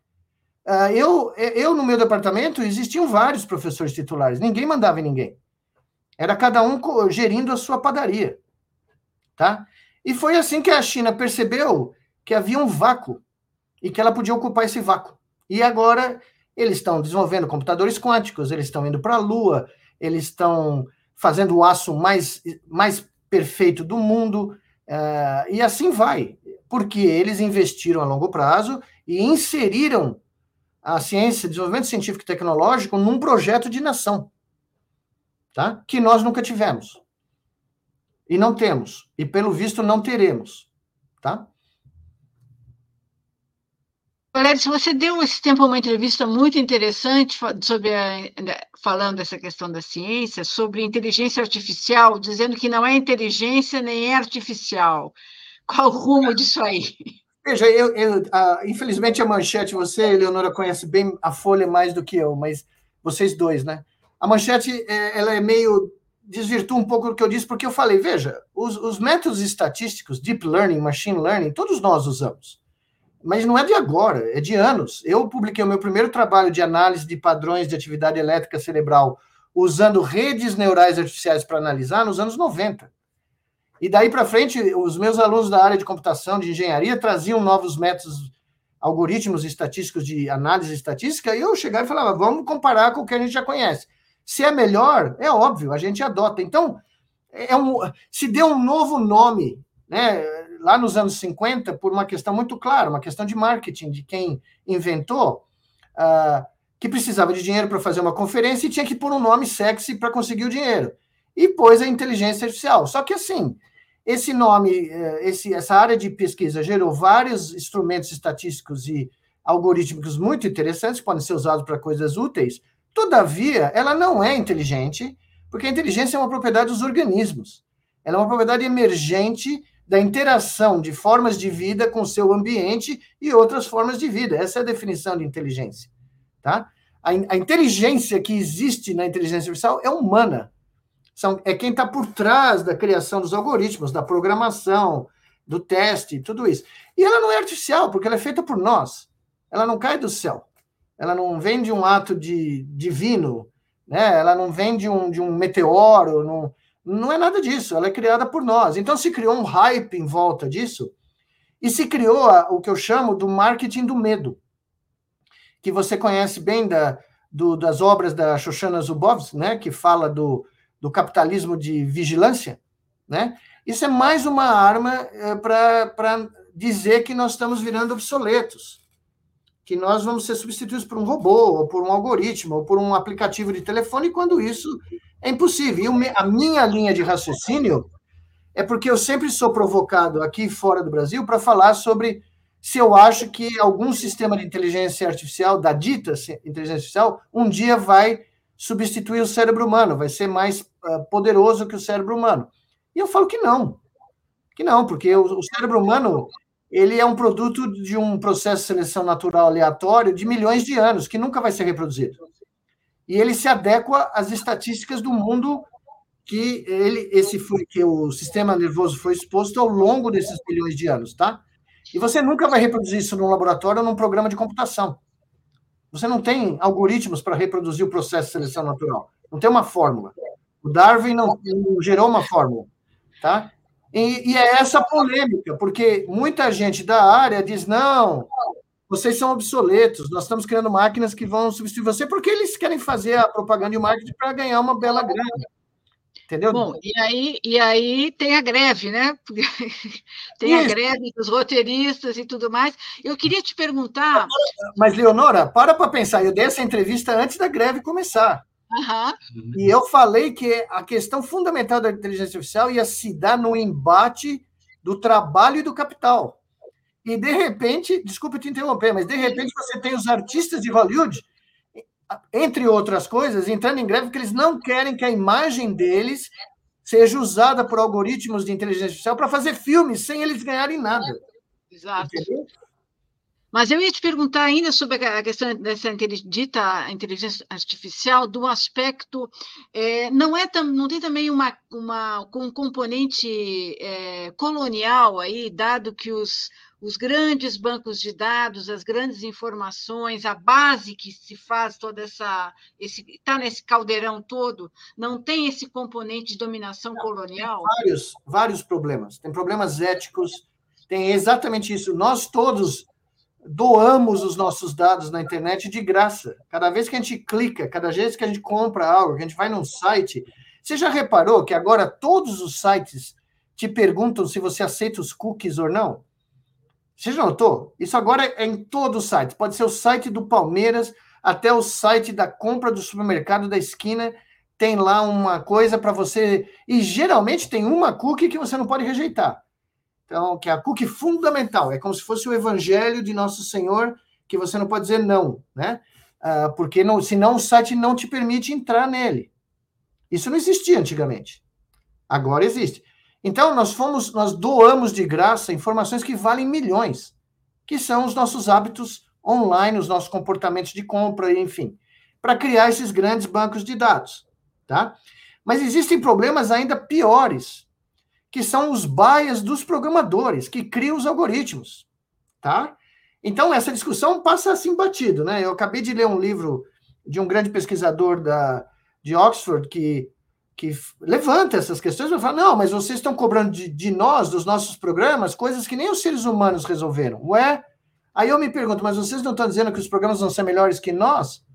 Uh, 0.69 0.91
eu, 0.91 1.33
eu, 1.35 1.73
no 1.73 1.83
meu 1.83 1.97
departamento, 1.97 2.61
existiam 2.61 3.07
vários 3.07 3.43
professores 3.43 3.91
titulares, 3.91 4.39
ninguém 4.39 4.67
mandava 4.67 4.99
em 4.99 5.03
ninguém. 5.03 5.35
Era 6.15 6.35
cada 6.35 6.61
um 6.61 6.79
gerindo 7.09 7.51
a 7.51 7.57
sua 7.57 7.81
padaria. 7.81 8.37
Tá? 9.35 9.65
E 10.05 10.13
foi 10.13 10.37
assim 10.37 10.61
que 10.61 10.69
a 10.69 10.79
China 10.79 11.11
percebeu 11.11 11.95
que 12.23 12.35
havia 12.35 12.59
um 12.59 12.67
vácuo 12.67 13.19
e 13.81 13.89
que 13.89 13.99
ela 13.99 14.11
podia 14.11 14.35
ocupar 14.35 14.65
esse 14.65 14.79
vácuo. 14.79 15.17
E 15.49 15.63
agora 15.63 16.21
eles 16.55 16.77
estão 16.77 17.01
desenvolvendo 17.01 17.47
computadores 17.47 17.97
quânticos, 17.97 18.51
eles 18.51 18.65
estão 18.65 18.85
indo 18.85 18.99
para 18.99 19.15
a 19.15 19.19
Lua, 19.19 19.67
eles 19.99 20.25
estão 20.25 20.85
fazendo 21.15 21.55
o 21.57 21.63
aço 21.63 21.95
mais, 21.95 22.43
mais 22.67 23.03
perfeito 23.27 23.83
do 23.83 23.97
mundo, 23.97 24.55
uh, 24.87 25.49
e 25.49 25.63
assim 25.63 25.89
vai, 25.89 26.37
porque 26.69 26.99
eles 26.99 27.39
investiram 27.39 28.01
a 28.01 28.05
longo 28.05 28.29
prazo 28.29 28.79
e 29.07 29.19
inseriram 29.19 30.19
a 30.81 30.99
ciência, 30.99 31.49
desenvolvimento 31.49 31.87
científico 31.87 32.23
e 32.23 32.25
tecnológico 32.25 32.97
num 32.97 33.19
projeto 33.19 33.69
de 33.69 33.79
nação, 33.79 34.31
tá? 35.53 35.83
que 35.87 35.99
nós 35.99 36.23
nunca 36.23 36.41
tivemos. 36.41 37.01
E 38.29 38.37
não 38.37 38.53
temos, 38.53 39.09
e 39.17 39.25
pelo 39.25 39.51
visto 39.51 39.81
não 39.81 40.01
teremos. 40.01 40.69
Tá? 41.21 41.47
Valério, 44.33 44.61
você 44.61 44.93
deu 44.93 45.21
esse 45.23 45.41
tempo 45.41 45.65
uma 45.65 45.77
entrevista 45.77 46.25
muito 46.25 46.57
interessante 46.57 47.37
sobre 47.61 47.93
a, 47.93 48.31
falando 48.81 49.17
dessa 49.17 49.39
questão 49.39 49.71
da 49.71 49.81
ciência, 49.81 50.43
sobre 50.43 50.83
inteligência 50.83 51.41
artificial, 51.41 52.19
dizendo 52.19 52.55
que 52.55 52.69
não 52.69 52.85
é 52.85 52.95
inteligência 52.95 53.81
nem 53.81 54.11
é 54.11 54.15
artificial. 54.15 55.13
Qual 55.65 55.87
o 55.87 55.91
rumo 55.91 56.33
disso 56.33 56.63
aí? 56.63 56.95
Veja, 57.49 57.65
eu, 57.65 57.95
eu 57.95 58.23
infelizmente 58.65 59.21
a 59.21 59.25
manchete, 59.25 59.73
você, 59.73 60.03
Eleonora, 60.03 60.51
conhece 60.51 60.85
bem 60.85 61.17
a 61.19 61.31
Folha 61.31 61.65
mais 61.65 61.93
do 61.93 62.03
que 62.03 62.15
eu, 62.15 62.35
mas 62.35 62.67
vocês 63.03 63.35
dois, 63.35 63.63
né? 63.63 63.83
A 64.19 64.27
manchete, 64.27 64.85
é, 64.87 65.17
ela 65.17 65.33
é 65.33 65.39
meio 65.39 65.91
desvirtua 66.23 66.77
um 66.77 66.85
pouco 66.85 67.09
do 67.09 67.15
que 67.15 67.23
eu 67.23 67.27
disse, 67.27 67.47
porque 67.47 67.65
eu 67.65 67.71
falei, 67.71 67.97
veja, 67.97 68.39
os, 68.53 68.77
os 68.77 68.99
métodos 68.99 69.41
estatísticos, 69.41 70.21
deep 70.21 70.45
learning, 70.45 70.79
machine 70.79 71.17
learning, 71.17 71.51
todos 71.51 71.81
nós 71.81 72.05
usamos 72.05 72.59
mas 73.23 73.45
não 73.45 73.57
é 73.57 73.65
de 73.65 73.73
agora, 73.73 74.31
é 74.31 74.39
de 74.39 74.55
anos. 74.55 75.01
Eu 75.05 75.27
publiquei 75.27 75.63
o 75.63 75.67
meu 75.67 75.77
primeiro 75.77 76.09
trabalho 76.09 76.49
de 76.49 76.61
análise 76.61 77.05
de 77.05 77.17
padrões 77.17 77.67
de 77.67 77.75
atividade 77.75 78.17
elétrica 78.17 78.59
cerebral 78.59 79.19
usando 79.53 80.01
redes 80.01 80.55
neurais 80.55 80.97
artificiais 80.97 81.43
para 81.43 81.57
analisar 81.57 82.05
nos 82.05 82.19
anos 82.19 82.37
90. 82.37 82.89
E 83.81 83.87
daí 83.87 84.09
para 84.09 84.25
frente, 84.25 84.59
os 84.75 84.97
meus 84.97 85.17
alunos 85.19 85.49
da 85.49 85.63
área 85.63 85.77
de 85.77 85.85
computação, 85.85 86.39
de 86.39 86.51
engenharia, 86.51 86.99
traziam 86.99 87.39
novos 87.41 87.77
métodos, 87.77 88.31
algoritmos 88.79 89.43
estatísticos 89.43 90.05
de 90.05 90.29
análise 90.29 90.73
estatística, 90.73 91.35
e 91.35 91.41
eu 91.41 91.55
chegava 91.55 91.85
e 91.85 91.87
falava, 91.87 92.17
vamos 92.17 92.45
comparar 92.45 92.91
com 92.91 93.01
o 93.01 93.05
que 93.05 93.13
a 93.13 93.19
gente 93.19 93.31
já 93.31 93.41
conhece. 93.41 93.87
Se 94.25 94.43
é 94.43 94.51
melhor, 94.51 95.15
é 95.19 95.31
óbvio, 95.31 95.71
a 95.71 95.77
gente 95.77 96.03
adota. 96.03 96.41
Então, 96.41 96.79
é 97.31 97.55
um, 97.55 97.77
se 98.11 98.27
deu 98.27 98.47
um 98.47 98.63
novo 98.63 98.99
nome, 98.99 99.59
né? 99.87 100.23
lá 100.59 100.77
nos 100.77 100.97
anos 100.97 101.19
50 101.19 101.73
por 101.77 101.91
uma 101.91 102.05
questão 102.05 102.33
muito 102.33 102.57
clara, 102.57 102.89
uma 102.89 102.99
questão 102.99 103.25
de 103.25 103.35
marketing, 103.35 103.91
de 103.91 104.03
quem 104.03 104.41
inventou, 104.67 105.45
uh, 105.97 106.45
que 106.79 106.89
precisava 106.89 107.33
de 107.33 107.41
dinheiro 107.41 107.67
para 107.67 107.79
fazer 107.79 108.01
uma 108.01 108.13
conferência 108.13 108.67
e 108.67 108.69
tinha 108.69 108.85
que 108.85 108.95
pôr 108.95 109.11
um 109.11 109.19
nome 109.19 109.45
sexy 109.45 109.95
para 109.95 110.11
conseguir 110.11 110.45
o 110.45 110.49
dinheiro. 110.49 110.91
E 111.35 111.47
pôs 111.49 111.81
a 111.81 111.87
inteligência 111.87 112.45
artificial. 112.45 112.85
Só 112.85 113.01
que 113.01 113.13
assim, 113.13 113.55
esse 114.09 114.33
nome, 114.33 114.89
eh, 114.89 115.29
esse, 115.29 115.53
essa 115.53 115.75
área 115.75 115.95
de 115.95 116.09
pesquisa 116.09 116.63
gerou 116.63 116.91
vários 116.91 117.53
instrumentos 117.53 118.11
estatísticos 118.11 118.87
e 118.87 119.07
algorítmicos 119.43 120.17
muito 120.17 120.47
interessantes, 120.47 120.99
que 120.99 121.05
podem 121.05 121.21
ser 121.21 121.33
usados 121.33 121.63
para 121.63 121.77
coisas 121.77 122.17
úteis. 122.17 122.59
Todavia, 122.91 123.71
ela 123.75 123.93
não 123.93 124.23
é 124.23 124.35
inteligente, 124.35 125.15
porque 125.51 125.67
a 125.67 125.69
inteligência 125.69 126.17
é 126.17 126.19
uma 126.19 126.27
propriedade 126.27 126.71
dos 126.71 126.81
organismos. 126.81 127.63
Ela 128.03 128.17
é 128.17 128.19
uma 128.19 128.27
propriedade 128.27 128.65
emergente 128.65 129.63
da 129.87 129.99
interação 129.99 130.81
de 130.81 130.91
formas 130.91 131.37
de 131.37 131.51
vida 131.51 131.87
com 131.87 132.03
seu 132.03 132.33
ambiente 132.33 132.99
e 133.21 133.31
outras 133.31 133.67
formas 133.67 133.99
de 133.99 134.07
vida. 134.07 134.35
Essa 134.35 134.57
é 134.57 134.61
a 134.63 134.65
definição 134.65 135.15
de 135.15 135.23
inteligência. 135.23 135.87
Tá? 136.41 136.67
A, 137.03 137.11
a 137.11 137.37
inteligência 137.37 138.19
que 138.19 138.33
existe 138.33 138.95
na 138.95 139.05
inteligência 139.05 139.51
artificial 139.51 139.79
é 139.83 139.89
humana. 139.89 140.51
São, 141.19 141.41
é 141.43 141.53
quem 141.53 141.71
está 141.71 141.85
por 141.85 142.05
trás 142.07 142.63
da 142.63 142.73
criação 142.73 143.19
dos 143.19 143.33
algoritmos, 143.33 143.91
da 143.91 144.01
programação, 144.01 145.09
do 145.45 145.59
teste, 145.59 146.21
tudo 146.21 146.47
isso. 146.47 146.63
E 146.97 147.03
ela 147.03 147.19
não 147.19 147.29
é 147.29 147.39
artificial, 147.39 147.91
porque 147.91 148.07
ela 148.07 148.15
é 148.15 148.19
feita 148.19 148.41
por 148.41 148.55
nós. 148.55 149.09
Ela 149.51 149.65
não 149.65 149.77
cai 149.77 149.97
do 149.97 150.07
céu. 150.07 150.47
Ela 150.97 151.13
não 151.13 151.37
vem 151.37 151.61
de 151.61 151.73
um 151.73 151.83
ato 151.83 152.15
de, 152.15 152.63
divino, 152.69 153.49
né? 153.85 154.17
ela 154.17 154.33
não 154.33 154.49
vem 154.49 154.77
de 154.77 154.87
um, 154.87 155.11
de 155.11 155.19
um 155.19 155.29
meteoro, 155.35 156.23
não, 156.23 156.55
não 156.85 157.11
é 157.11 157.17
nada 157.17 157.41
disso, 157.41 157.75
ela 157.75 157.87
é 157.87 157.91
criada 157.91 158.25
por 158.25 158.41
nós. 158.41 158.77
Então 158.77 158.95
se 158.95 159.11
criou 159.11 159.35
um 159.35 159.43
hype 159.43 159.95
em 159.95 160.05
volta 160.05 160.47
disso 160.47 160.89
e 161.61 161.69
se 161.69 161.87
criou 161.87 162.29
a, 162.29 162.47
o 162.49 162.61
que 162.61 162.69
eu 162.69 162.77
chamo 162.77 163.13
do 163.13 163.27
marketing 163.27 163.85
do 163.85 163.95
medo, 163.95 164.39
que 165.61 165.69
você 165.69 165.97
conhece 165.97 166.39
bem 166.39 166.65
da, 166.65 166.97
do, 167.29 167.57
das 167.57 167.81
obras 167.81 168.13
da 168.13 168.37
Shoshana 168.37 168.81
Zuboff, 168.81 169.35
né, 169.35 169.57
que 169.57 169.69
fala 169.69 170.09
do, 170.09 170.45
do 170.79 170.91
capitalismo 170.91 171.57
de 171.57 171.83
vigilância, 171.85 172.59
né? 173.07 173.35
Isso 173.65 173.85
é 173.85 173.87
mais 173.87 174.25
uma 174.25 174.45
arma 174.45 174.93
é, 175.11 175.35
para 175.35 176.27
dizer 176.55 177.03
que 177.03 177.13
nós 177.13 177.31
estamos 177.31 177.61
virando 177.61 177.93
obsoletos, 177.93 178.79
que 179.63 179.75
nós 179.75 180.03
vamos 180.03 180.25
ser 180.25 180.35
substituídos 180.35 180.85
por 180.85 180.97
um 180.97 181.03
robô, 181.03 181.57
ou 181.57 181.67
por 181.67 181.83
um 181.83 181.91
algoritmo, 181.91 182.55
ou 182.55 182.65
por 182.65 182.79
um 182.79 182.95
aplicativo 182.95 183.53
de 183.53 183.61
telefone, 183.61 184.09
quando 184.09 184.41
isso 184.41 184.67
é 185.21 185.29
impossível. 185.29 186.01
E 186.01 186.11
a 186.15 186.25
minha 186.25 186.65
linha 186.65 186.93
de 186.93 187.03
raciocínio 187.03 187.89
é 188.55 188.63
porque 188.63 188.89
eu 188.89 188.97
sempre 188.97 189.29
sou 189.29 189.53
provocado 189.53 190.23
aqui 190.23 190.49
fora 190.49 190.83
do 190.83 190.89
Brasil 190.89 191.25
para 191.25 191.39
falar 191.39 191.75
sobre 191.75 192.23
se 192.61 192.77
eu 192.77 192.95
acho 192.95 193.29
que 193.29 193.59
algum 193.59 193.93
sistema 193.93 194.35
de 194.35 194.45
inteligência 194.45 195.07
artificial, 195.07 195.59
da 195.59 195.71
dita 195.71 196.13
inteligência 196.43 196.75
artificial, 196.75 197.21
um 197.33 197.47
dia 197.47 197.77
vai 197.77 198.21
substituir 198.59 199.21
o 199.21 199.27
cérebro 199.27 199.65
humano, 199.65 199.97
vai 199.97 200.09
ser 200.09 200.27
mais 200.27 200.61
uh, 200.61 201.03
poderoso 201.09 201.65
que 201.65 201.75
o 201.75 201.79
cérebro 201.79 202.15
humano. 202.15 202.47
E 202.93 202.99
eu 202.99 203.07
falo 203.07 203.25
que 203.25 203.37
não. 203.37 203.79
Que 204.55 204.63
não, 204.63 204.85
porque 204.85 205.15
o, 205.15 205.23
o 205.23 205.43
cérebro 205.43 205.81
humano 205.81 206.27
ele 206.69 206.99
é 206.99 207.05
um 207.05 207.15
produto 207.15 207.71
de 207.71 207.97
um 207.97 208.19
processo 208.19 208.61
de 208.61 208.67
seleção 208.67 209.03
natural 209.03 209.47
aleatório 209.47 210.13
de 210.13 210.27
milhões 210.27 210.63
de 210.63 210.77
anos, 210.77 211.07
que 211.07 211.17
nunca 211.17 211.41
vai 211.41 211.51
ser 211.51 211.63
reproduzido 211.63 212.29
e 213.09 213.19
ele 213.19 213.33
se 213.33 213.47
adequa 213.47 214.11
às 214.13 214.31
estatísticas 214.31 215.01
do 215.01 215.11
mundo 215.11 215.63
que 216.23 216.63
ele 216.67 217.09
esse 217.11 217.39
foi 217.39 217.65
que 217.65 217.83
o 217.83 218.11
sistema 218.11 218.55
nervoso 218.55 218.99
foi 218.99 219.13
exposto 219.13 219.59
ao 219.59 219.67
longo 219.67 220.11
desses 220.11 220.39
milhões 220.47 220.75
de 220.75 220.87
anos, 220.87 221.15
tá? 221.15 221.41
E 221.91 221.97
você 221.97 222.21
nunca 222.21 222.47
vai 222.47 222.59
reproduzir 222.59 222.99
isso 222.99 223.17
num 223.17 223.25
laboratório 223.25 223.81
ou 223.81 223.85
num 223.85 223.95
programa 223.95 224.29
de 224.29 224.35
computação. 224.35 224.99
Você 225.91 226.07
não 226.07 226.21
tem 226.21 226.57
algoritmos 226.59 227.21
para 227.21 227.35
reproduzir 227.35 227.85
o 227.85 227.89
processo 227.89 228.27
de 228.27 228.33
seleção 228.33 228.63
natural. 228.63 229.11
Não 229.31 229.39
tem 229.39 229.49
uma 229.49 229.63
fórmula. 229.63 230.13
O 230.63 230.69
Darwin 230.69 231.13
não, 231.13 231.39
não 231.43 231.81
gerou 231.81 232.07
uma 232.07 232.23
fórmula, 232.23 232.65
tá? 233.21 233.51
E, 233.93 234.31
e, 234.31 234.37
é 234.37 234.61
essa 234.61 234.83
polêmica, 234.83 235.55
porque 235.57 236.05
muita 236.07 236.51
gente 236.51 236.83
da 236.83 237.03
área 237.03 237.41
diz 237.41 237.65
não, 237.65 238.27
vocês 238.87 239.17
são 239.17 239.31
obsoletos, 239.31 240.11
nós 240.11 240.23
estamos 240.23 240.45
criando 240.45 240.69
máquinas 240.69 241.13
que 241.13 241.25
vão 241.25 241.51
substituir 241.51 241.83
você, 241.83 242.05
porque 242.05 242.29
eles 242.29 242.55
querem 242.55 242.77
fazer 242.77 243.17
a 243.17 243.27
propaganda 243.27 243.73
e 243.73 243.77
o 243.77 243.81
marketing 243.81 244.13
para 244.17 244.33
ganhar 244.33 244.59
uma 244.59 244.79
bela 244.79 245.01
grana. 245.01 245.45
Entendeu? 246.29 246.53
Bom, 246.53 246.75
e 246.83 246.91
aí, 246.99 247.39
e 247.43 247.59
aí 247.59 248.11
tem 248.11 248.35
a 248.35 248.41
greve, 248.41 248.91
né? 248.91 249.17
tem 250.37 250.53
Isso. 250.53 250.63
a 250.63 250.67
greve 250.67 251.11
dos 251.17 251.27
roteiristas 251.27 252.17
e 252.17 252.23
tudo 252.23 252.51
mais. 252.51 252.77
Eu 253.03 253.17
queria 253.17 253.41
te 253.41 253.55
perguntar. 253.55 254.27
Mas, 254.77 254.95
Leonora, 254.95 255.47
para 255.47 255.73
para 255.73 255.89
pensar. 255.89 256.23
Eu 256.23 256.31
dei 256.31 256.45
essa 256.45 256.61
entrevista 256.61 257.19
antes 257.19 257.35
da 257.35 257.47
greve 257.47 257.81
começar. 257.81 258.45
Uhum. 258.71 259.53
E 259.57 259.67
eu 259.67 259.87
falei 259.87 260.31
que 260.31 260.53
a 260.69 260.83
questão 260.83 261.23
fundamental 261.23 261.81
da 261.81 261.89
inteligência 261.89 262.37
artificial 262.37 262.69
ia 262.69 262.85
se 262.85 263.11
dar 263.11 263.35
no 263.35 263.55
embate 263.55 264.45
do 264.83 264.99
trabalho 264.99 265.57
e 265.57 265.63
do 265.63 265.73
capital. 265.73 266.39
E 267.03 267.17
de 267.17 267.31
repente, 267.31 268.03
desculpe 268.03 268.37
te 268.37 268.49
interromper, 268.49 268.93
mas 268.93 269.07
de 269.07 269.15
repente 269.15 269.51
você 269.55 269.79
tem 269.79 269.95
os 269.95 270.05
artistas 270.05 270.61
de 270.61 270.69
Hollywood, 270.69 271.23
entre 272.33 272.67
outras 272.67 273.07
coisas, 273.07 273.47
entrando 273.47 273.79
em 273.79 273.85
greve 273.85 274.05
porque 274.05 274.17
eles 274.17 274.33
não 274.33 274.59
querem 274.59 274.95
que 274.95 275.05
a 275.05 275.11
imagem 275.11 275.73
deles 275.73 276.29
seja 276.83 277.19
usada 277.19 277.63
por 277.63 277.77
algoritmos 277.77 278.43
de 278.43 278.51
inteligência 278.51 278.87
artificial 278.87 279.15
para 279.15 279.27
fazer 279.27 279.53
filmes 279.53 280.01
sem 280.01 280.23
eles 280.23 280.41
ganharem 280.41 280.79
nada. 280.79 281.05
Exato. 281.71 282.09
Entendeu? 282.13 282.47
Mas 283.51 283.71
eu 283.71 283.81
ia 283.81 283.91
te 283.91 283.99
perguntar 283.99 284.43
ainda 284.43 284.71
sobre 284.71 285.03
a 285.03 285.23
questão 285.23 285.55
dessa 285.55 285.95
dita 285.95 286.89
inteligência 286.91 287.45
artificial, 287.49 288.27
do 288.27 288.45
aspecto, 288.45 289.29
é, 289.73 290.11
não, 290.11 290.37
é, 290.37 290.47
não 290.63 290.87
tem 290.87 290.99
também 290.99 291.31
uma, 291.31 291.57
uma, 291.71 292.27
um 292.35 292.51
componente 292.51 293.27
é, 293.79 294.31
colonial 294.31 295.19
aí, 295.19 295.49
dado 295.49 295.95
que 295.95 296.11
os, 296.11 296.49
os 296.81 296.95
grandes 296.95 297.57
bancos 297.57 297.99
de 297.99 298.13
dados, 298.13 298.69
as 298.69 298.83
grandes 298.83 299.23
informações, 299.23 300.25
a 300.25 300.33
base 300.33 300.95
que 300.95 301.11
se 301.11 301.35
faz 301.35 301.77
toda 301.77 302.03
essa 302.03 302.53
esse 302.79 303.05
está 303.09 303.37
nesse 303.37 303.63
caldeirão 303.63 304.21
todo, 304.21 304.71
não 304.97 305.21
tem 305.21 305.47
esse 305.47 305.69
componente 305.69 306.33
de 306.33 306.37
dominação 306.37 306.95
colonial? 306.95 307.63
Vários, 307.63 308.13
vários 308.25 308.63
problemas. 308.63 309.17
Tem 309.17 309.31
problemas 309.31 309.81
éticos, 309.81 310.47
tem 310.87 311.11
exatamente 311.11 311.73
isso. 311.73 311.93
Nós 311.93 312.27
todos 312.27 312.87
doamos 313.45 314.23
os 314.23 314.35
nossos 314.35 314.73
dados 314.73 315.11
na 315.11 315.21
internet 315.21 315.69
de 315.69 315.81
graça. 315.81 316.35
Cada 316.49 316.69
vez 316.69 316.87
que 316.87 316.95
a 316.95 317.01
gente 317.01 317.17
clica, 317.17 317.67
cada 317.67 317.91
vez 317.91 318.15
que 318.15 318.23
a 318.23 318.27
gente 318.27 318.41
compra 318.41 318.89
algo, 318.89 319.15
que 319.15 319.23
a 319.23 319.27
gente 319.27 319.37
vai 319.37 319.49
num 319.49 319.65
site, 319.65 320.23
você 320.63 320.77
já 320.77 320.89
reparou 320.89 321.43
que 321.43 321.53
agora 321.53 321.87
todos 321.87 322.41
os 322.41 322.59
sites 322.59 323.15
te 323.55 323.67
perguntam 323.67 324.25
se 324.25 324.39
você 324.39 324.63
aceita 324.63 325.01
os 325.01 325.11
cookies 325.11 325.57
ou 325.57 325.69
não? 325.69 326.03
Você 326.99 327.13
já 327.13 327.25
notou? 327.25 327.73
Isso 327.79 327.95
agora 327.95 328.25
é 328.25 328.45
em 328.45 328.61
todos 328.61 329.05
os 329.05 329.09
sites. 329.09 329.33
Pode 329.33 329.55
ser 329.55 329.63
o 329.63 329.69
site 329.69 330.09
do 330.09 330.27
Palmeiras 330.27 330.93
até 331.23 331.51
o 331.53 331.61
site 331.61 332.11
da 332.11 332.27
compra 332.27 332.73
do 332.73 332.81
supermercado 332.81 333.47
da 333.47 333.57
esquina. 333.57 334.13
Tem 334.57 334.75
lá 334.75 335.01
uma 335.01 335.39
coisa 335.39 335.77
para 335.77 335.93
você. 335.93 336.45
E 336.67 336.81
geralmente 336.81 337.49
tem 337.49 337.63
uma 337.63 337.93
cookie 337.93 338.27
que 338.27 338.37
você 338.37 338.57
não 338.57 338.67
pode 338.67 338.83
rejeitar. 338.83 339.41
Então, 340.03 340.37
que 340.37 340.49
é 340.49 340.51
a 340.51 340.61
cookie 340.61 340.85
fundamental. 340.85 341.71
É 341.71 341.79
como 341.79 341.93
se 341.93 342.01
fosse 342.01 342.27
o 342.27 342.33
evangelho 342.33 343.01
de 343.01 343.13
Nosso 343.13 343.45
Senhor, 343.45 343.95
que 344.27 344.37
você 344.37 344.57
não 344.57 344.67
pode 344.67 344.81
dizer 344.81 344.99
não, 344.99 345.41
né? 345.55 345.79
Uh, 346.21 346.53
porque 346.57 346.83
não, 346.83 347.01
senão 347.01 347.37
o 347.37 347.39
site 347.39 347.75
não 347.75 347.95
te 347.95 348.07
permite 348.07 348.51
entrar 348.51 348.85
nele. 348.85 349.31
Isso 350.11 350.29
não 350.29 350.35
existia 350.35 350.77
antigamente. 350.77 351.41
Agora 352.09 352.43
existe. 352.43 352.83
Então, 353.23 353.53
nós 353.53 353.73
fomos, 353.73 354.13
nós 354.13 354.33
doamos 354.33 354.93
de 354.93 355.05
graça 355.05 355.51
informações 355.51 356.03
que 356.03 356.15
valem 356.15 356.47
milhões, 356.47 357.13
que 357.67 357.77
são 357.77 358.05
os 358.05 358.15
nossos 358.15 358.47
hábitos 358.47 359.05
online, 359.25 359.77
os 359.77 359.87
nossos 359.87 360.09
comportamentos 360.09 360.71
de 360.71 360.83
compra, 360.83 361.31
enfim, 361.31 361.77
para 362.21 362.35
criar 362.35 362.69
esses 362.69 362.91
grandes 362.91 363.25
bancos 363.25 363.63
de 363.63 363.75
dados, 363.75 364.27
tá? 364.65 364.95
Mas 365.43 365.61
existem 365.61 365.99
problemas 365.99 366.51
ainda 366.51 366.75
piores, 366.75 367.67
que 368.31 368.43
são 368.43 368.71
os 368.71 368.85
bias 368.85 369.41
dos 369.41 369.63
programadores 369.63 370.47
que 370.47 370.63
criam 370.63 370.95
os 370.95 371.05
algoritmos, 371.05 371.87
tá? 372.41 372.77
Então, 373.23 373.53
essa 373.53 373.71
discussão 373.71 374.21
passa 374.21 374.51
assim 374.51 374.75
batido, 374.75 375.25
né? 375.25 375.43
Eu 375.43 375.51
acabei 375.51 375.81
de 375.81 375.93
ler 375.93 376.07
um 376.07 376.19
livro 376.19 376.63
de 377.05 377.19
um 377.19 377.27
grande 377.27 377.49
pesquisador 377.49 378.21
da, 378.21 378.65
de 379.03 379.15
Oxford 379.15 379.67
que 379.67 380.09
que 380.59 380.77
levanta 380.99 381.55
essas 381.55 381.79
questões 381.79 382.11
e 382.11 382.19
fala: 382.19 382.43
não, 382.43 382.55
mas 382.57 382.71
vocês 382.71 382.99
estão 382.99 383.15
cobrando 383.15 383.49
de, 383.49 383.69
de, 383.69 383.91
nós, 383.91 384.27
dos 384.27 384.43
nossos 384.43 384.75
programas, 384.75 385.33
coisas 385.33 385.65
que 385.65 385.75
nem 385.77 385.89
os 385.89 386.01
seres 386.01 386.25
humanos 386.25 386.65
resolveram. 386.65 387.25
Ué? 387.27 387.63
Aí 388.13 388.27
eu 388.27 388.37
me 388.37 388.49
pergunto, 388.49 388.83
mas 388.83 388.97
vocês 388.97 389.23
não 389.23 389.31
estão 389.31 389.47
dizendo 389.47 389.71
que 389.71 389.79
os 389.79 389.87
programas 389.87 390.19
vão 390.19 390.29
ser 390.29 390.43
melhores 390.43 390.77
que 390.77 390.91
nós? 390.91 391.45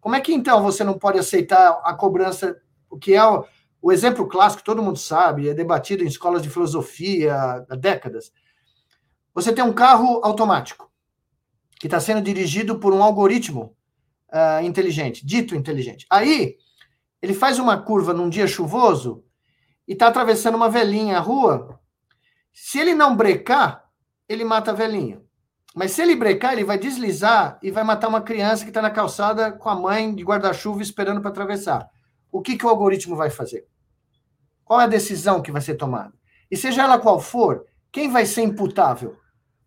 Como 0.00 0.14
é 0.14 0.20
que 0.20 0.32
então 0.32 0.62
você 0.62 0.84
não 0.84 0.96
pode 0.96 1.18
aceitar 1.18 1.80
a 1.82 1.94
cobrança, 1.94 2.56
o 2.88 2.96
que 2.96 3.12
é 3.12 3.26
o, 3.26 3.44
o 3.80 3.90
exemplo 3.90 4.28
clássico, 4.28 4.62
todo 4.62 4.84
mundo 4.84 5.00
sabe, 5.00 5.48
é 5.48 5.54
debatido 5.54 6.04
em 6.04 6.06
escolas 6.06 6.42
de 6.42 6.48
filosofia 6.48 7.34
há 7.68 7.74
décadas. 7.74 8.30
Você 9.34 9.52
tem 9.52 9.64
um 9.64 9.72
carro 9.72 10.20
automático 10.22 10.88
que 11.80 11.88
está 11.88 11.98
sendo 11.98 12.22
dirigido 12.22 12.78
por 12.78 12.92
um 12.94 13.02
algoritmo 13.02 13.76
uh, 14.32 14.64
inteligente, 14.64 15.26
dito 15.26 15.56
inteligente. 15.56 16.06
Aí 16.08 16.56
ele 17.22 17.32
faz 17.32 17.60
uma 17.60 17.80
curva 17.80 18.12
num 18.12 18.28
dia 18.28 18.48
chuvoso 18.48 19.24
e 19.86 19.92
está 19.92 20.08
atravessando 20.08 20.56
uma 20.56 20.68
velhinha 20.68 21.18
a 21.18 21.20
rua. 21.20 21.78
Se 22.52 22.80
ele 22.80 22.94
não 22.94 23.16
brecar, 23.16 23.88
ele 24.28 24.44
mata 24.44 24.72
a 24.72 24.74
velhinha. 24.74 25.22
Mas 25.74 25.92
se 25.92 26.02
ele 26.02 26.16
brecar, 26.16 26.52
ele 26.52 26.64
vai 26.64 26.76
deslizar 26.76 27.58
e 27.62 27.70
vai 27.70 27.84
matar 27.84 28.08
uma 28.08 28.20
criança 28.20 28.64
que 28.64 28.70
está 28.70 28.82
na 28.82 28.90
calçada 28.90 29.52
com 29.52 29.68
a 29.68 29.74
mãe 29.74 30.14
de 30.14 30.22
guarda-chuva 30.22 30.82
esperando 30.82 31.20
para 31.20 31.30
atravessar. 31.30 31.88
O 32.30 32.42
que, 32.42 32.56
que 32.56 32.66
o 32.66 32.68
algoritmo 32.68 33.14
vai 33.14 33.30
fazer? 33.30 33.66
Qual 34.64 34.80
é 34.80 34.84
a 34.84 34.88
decisão 34.88 35.40
que 35.40 35.52
vai 35.52 35.62
ser 35.62 35.76
tomada? 35.76 36.12
E 36.50 36.56
seja 36.56 36.82
ela 36.82 36.98
qual 36.98 37.20
for, 37.20 37.64
quem 37.90 38.10
vai 38.10 38.26
ser 38.26 38.42
imputável? 38.42 39.16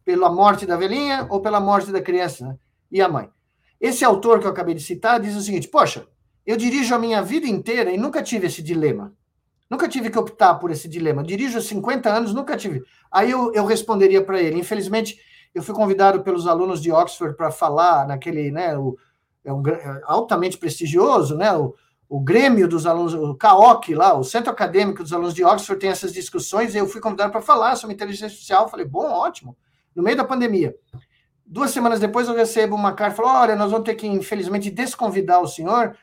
Pela 0.04 0.32
morte 0.32 0.66
da 0.66 0.78
velhinha 0.78 1.26
ou 1.30 1.42
pela 1.42 1.60
morte 1.60 1.92
da 1.92 2.02
criança 2.02 2.46
né? 2.46 2.58
e 2.92 3.02
a 3.02 3.08
mãe? 3.08 3.30
Esse 3.80 4.06
autor 4.06 4.40
que 4.40 4.46
eu 4.46 4.52
acabei 4.52 4.76
de 4.76 4.82
citar 4.82 5.20
diz 5.20 5.36
o 5.36 5.42
seguinte: 5.42 5.68
poxa, 5.68 6.08
eu 6.46 6.58
dirijo 6.58 6.94
a 6.94 7.00
minha 7.00 7.22
vida 7.22 7.48
inteira 7.48 7.92
e 7.92 7.98
nunca 7.98 8.22
tive 8.22 8.48
esse 8.48 8.62
dilema. 8.62 9.14
Nunca 9.70 9.88
tive 9.88 10.10
que 10.10 10.20
optar 10.20 10.56
por 10.56 10.70
esse 10.70 10.88
dilema. 10.88 11.24
Dirijo 11.24 11.58
há 11.58 11.62
50 11.62 12.10
anos, 12.10 12.34
nunca 12.34 12.56
tive. 12.56 12.84
Aí 13.12 13.32
eu, 13.32 13.52
eu 13.54 13.66
responderia 13.66 14.24
para 14.24 14.40
ele. 14.40 14.60
Infelizmente, 14.60 15.20
eu 15.56 15.64
fui 15.64 15.74
convidado 15.74 16.22
pelos 16.22 16.46
alunos 16.46 16.82
de 16.82 16.92
Oxford 16.92 17.36
para 17.36 17.50
falar 17.50 18.06
naquele, 18.08 18.52
né, 18.52 18.78
o, 18.78 18.96
é 19.44 19.52
um 19.52 19.66
é 19.68 20.02
altamente 20.04 20.58
prestigioso, 20.58 21.36
né, 21.36 21.52
o, 21.54 21.74
o 22.10 22.20
Grêmio 22.20 22.68
dos 22.68 22.86
alunos, 22.86 23.14
o 23.14 23.34
CAOC 23.36 23.96
lá, 23.96 24.14
o 24.14 24.24
Centro 24.24 24.52
Acadêmico 24.52 25.02
dos 25.02 25.14
Alunos 25.14 25.34
de 25.34 25.44
Oxford 25.44 25.80
tem 25.80 25.90
essas 25.90 26.14
discussões, 26.14 26.76
e 26.76 26.78
eu 26.78 26.88
fui 26.88 27.02
convidado 27.02 27.32
para 27.32 27.42
falar 27.42 27.76
sobre 27.76 27.96
inteligência 27.96 28.28
artificial. 28.28 28.68
Falei, 28.70 28.86
bom, 28.86 29.10
ótimo, 29.10 29.58
no 29.96 30.04
meio 30.04 30.18
da 30.18 30.24
pandemia. 30.24 30.76
Duas 31.46 31.72
semanas 31.72 32.00
depois 32.00 32.28
eu 32.28 32.36
recebo 32.36 32.76
uma 32.76 32.94
carta, 32.94 33.16
falou, 33.16 33.32
olha, 33.32 33.56
nós 33.56 33.72
vamos 33.72 33.86
ter 33.86 33.96
que, 33.96 34.06
infelizmente, 34.06 34.70
desconvidar 34.70 35.40
o 35.42 35.48
senhor, 35.48 35.96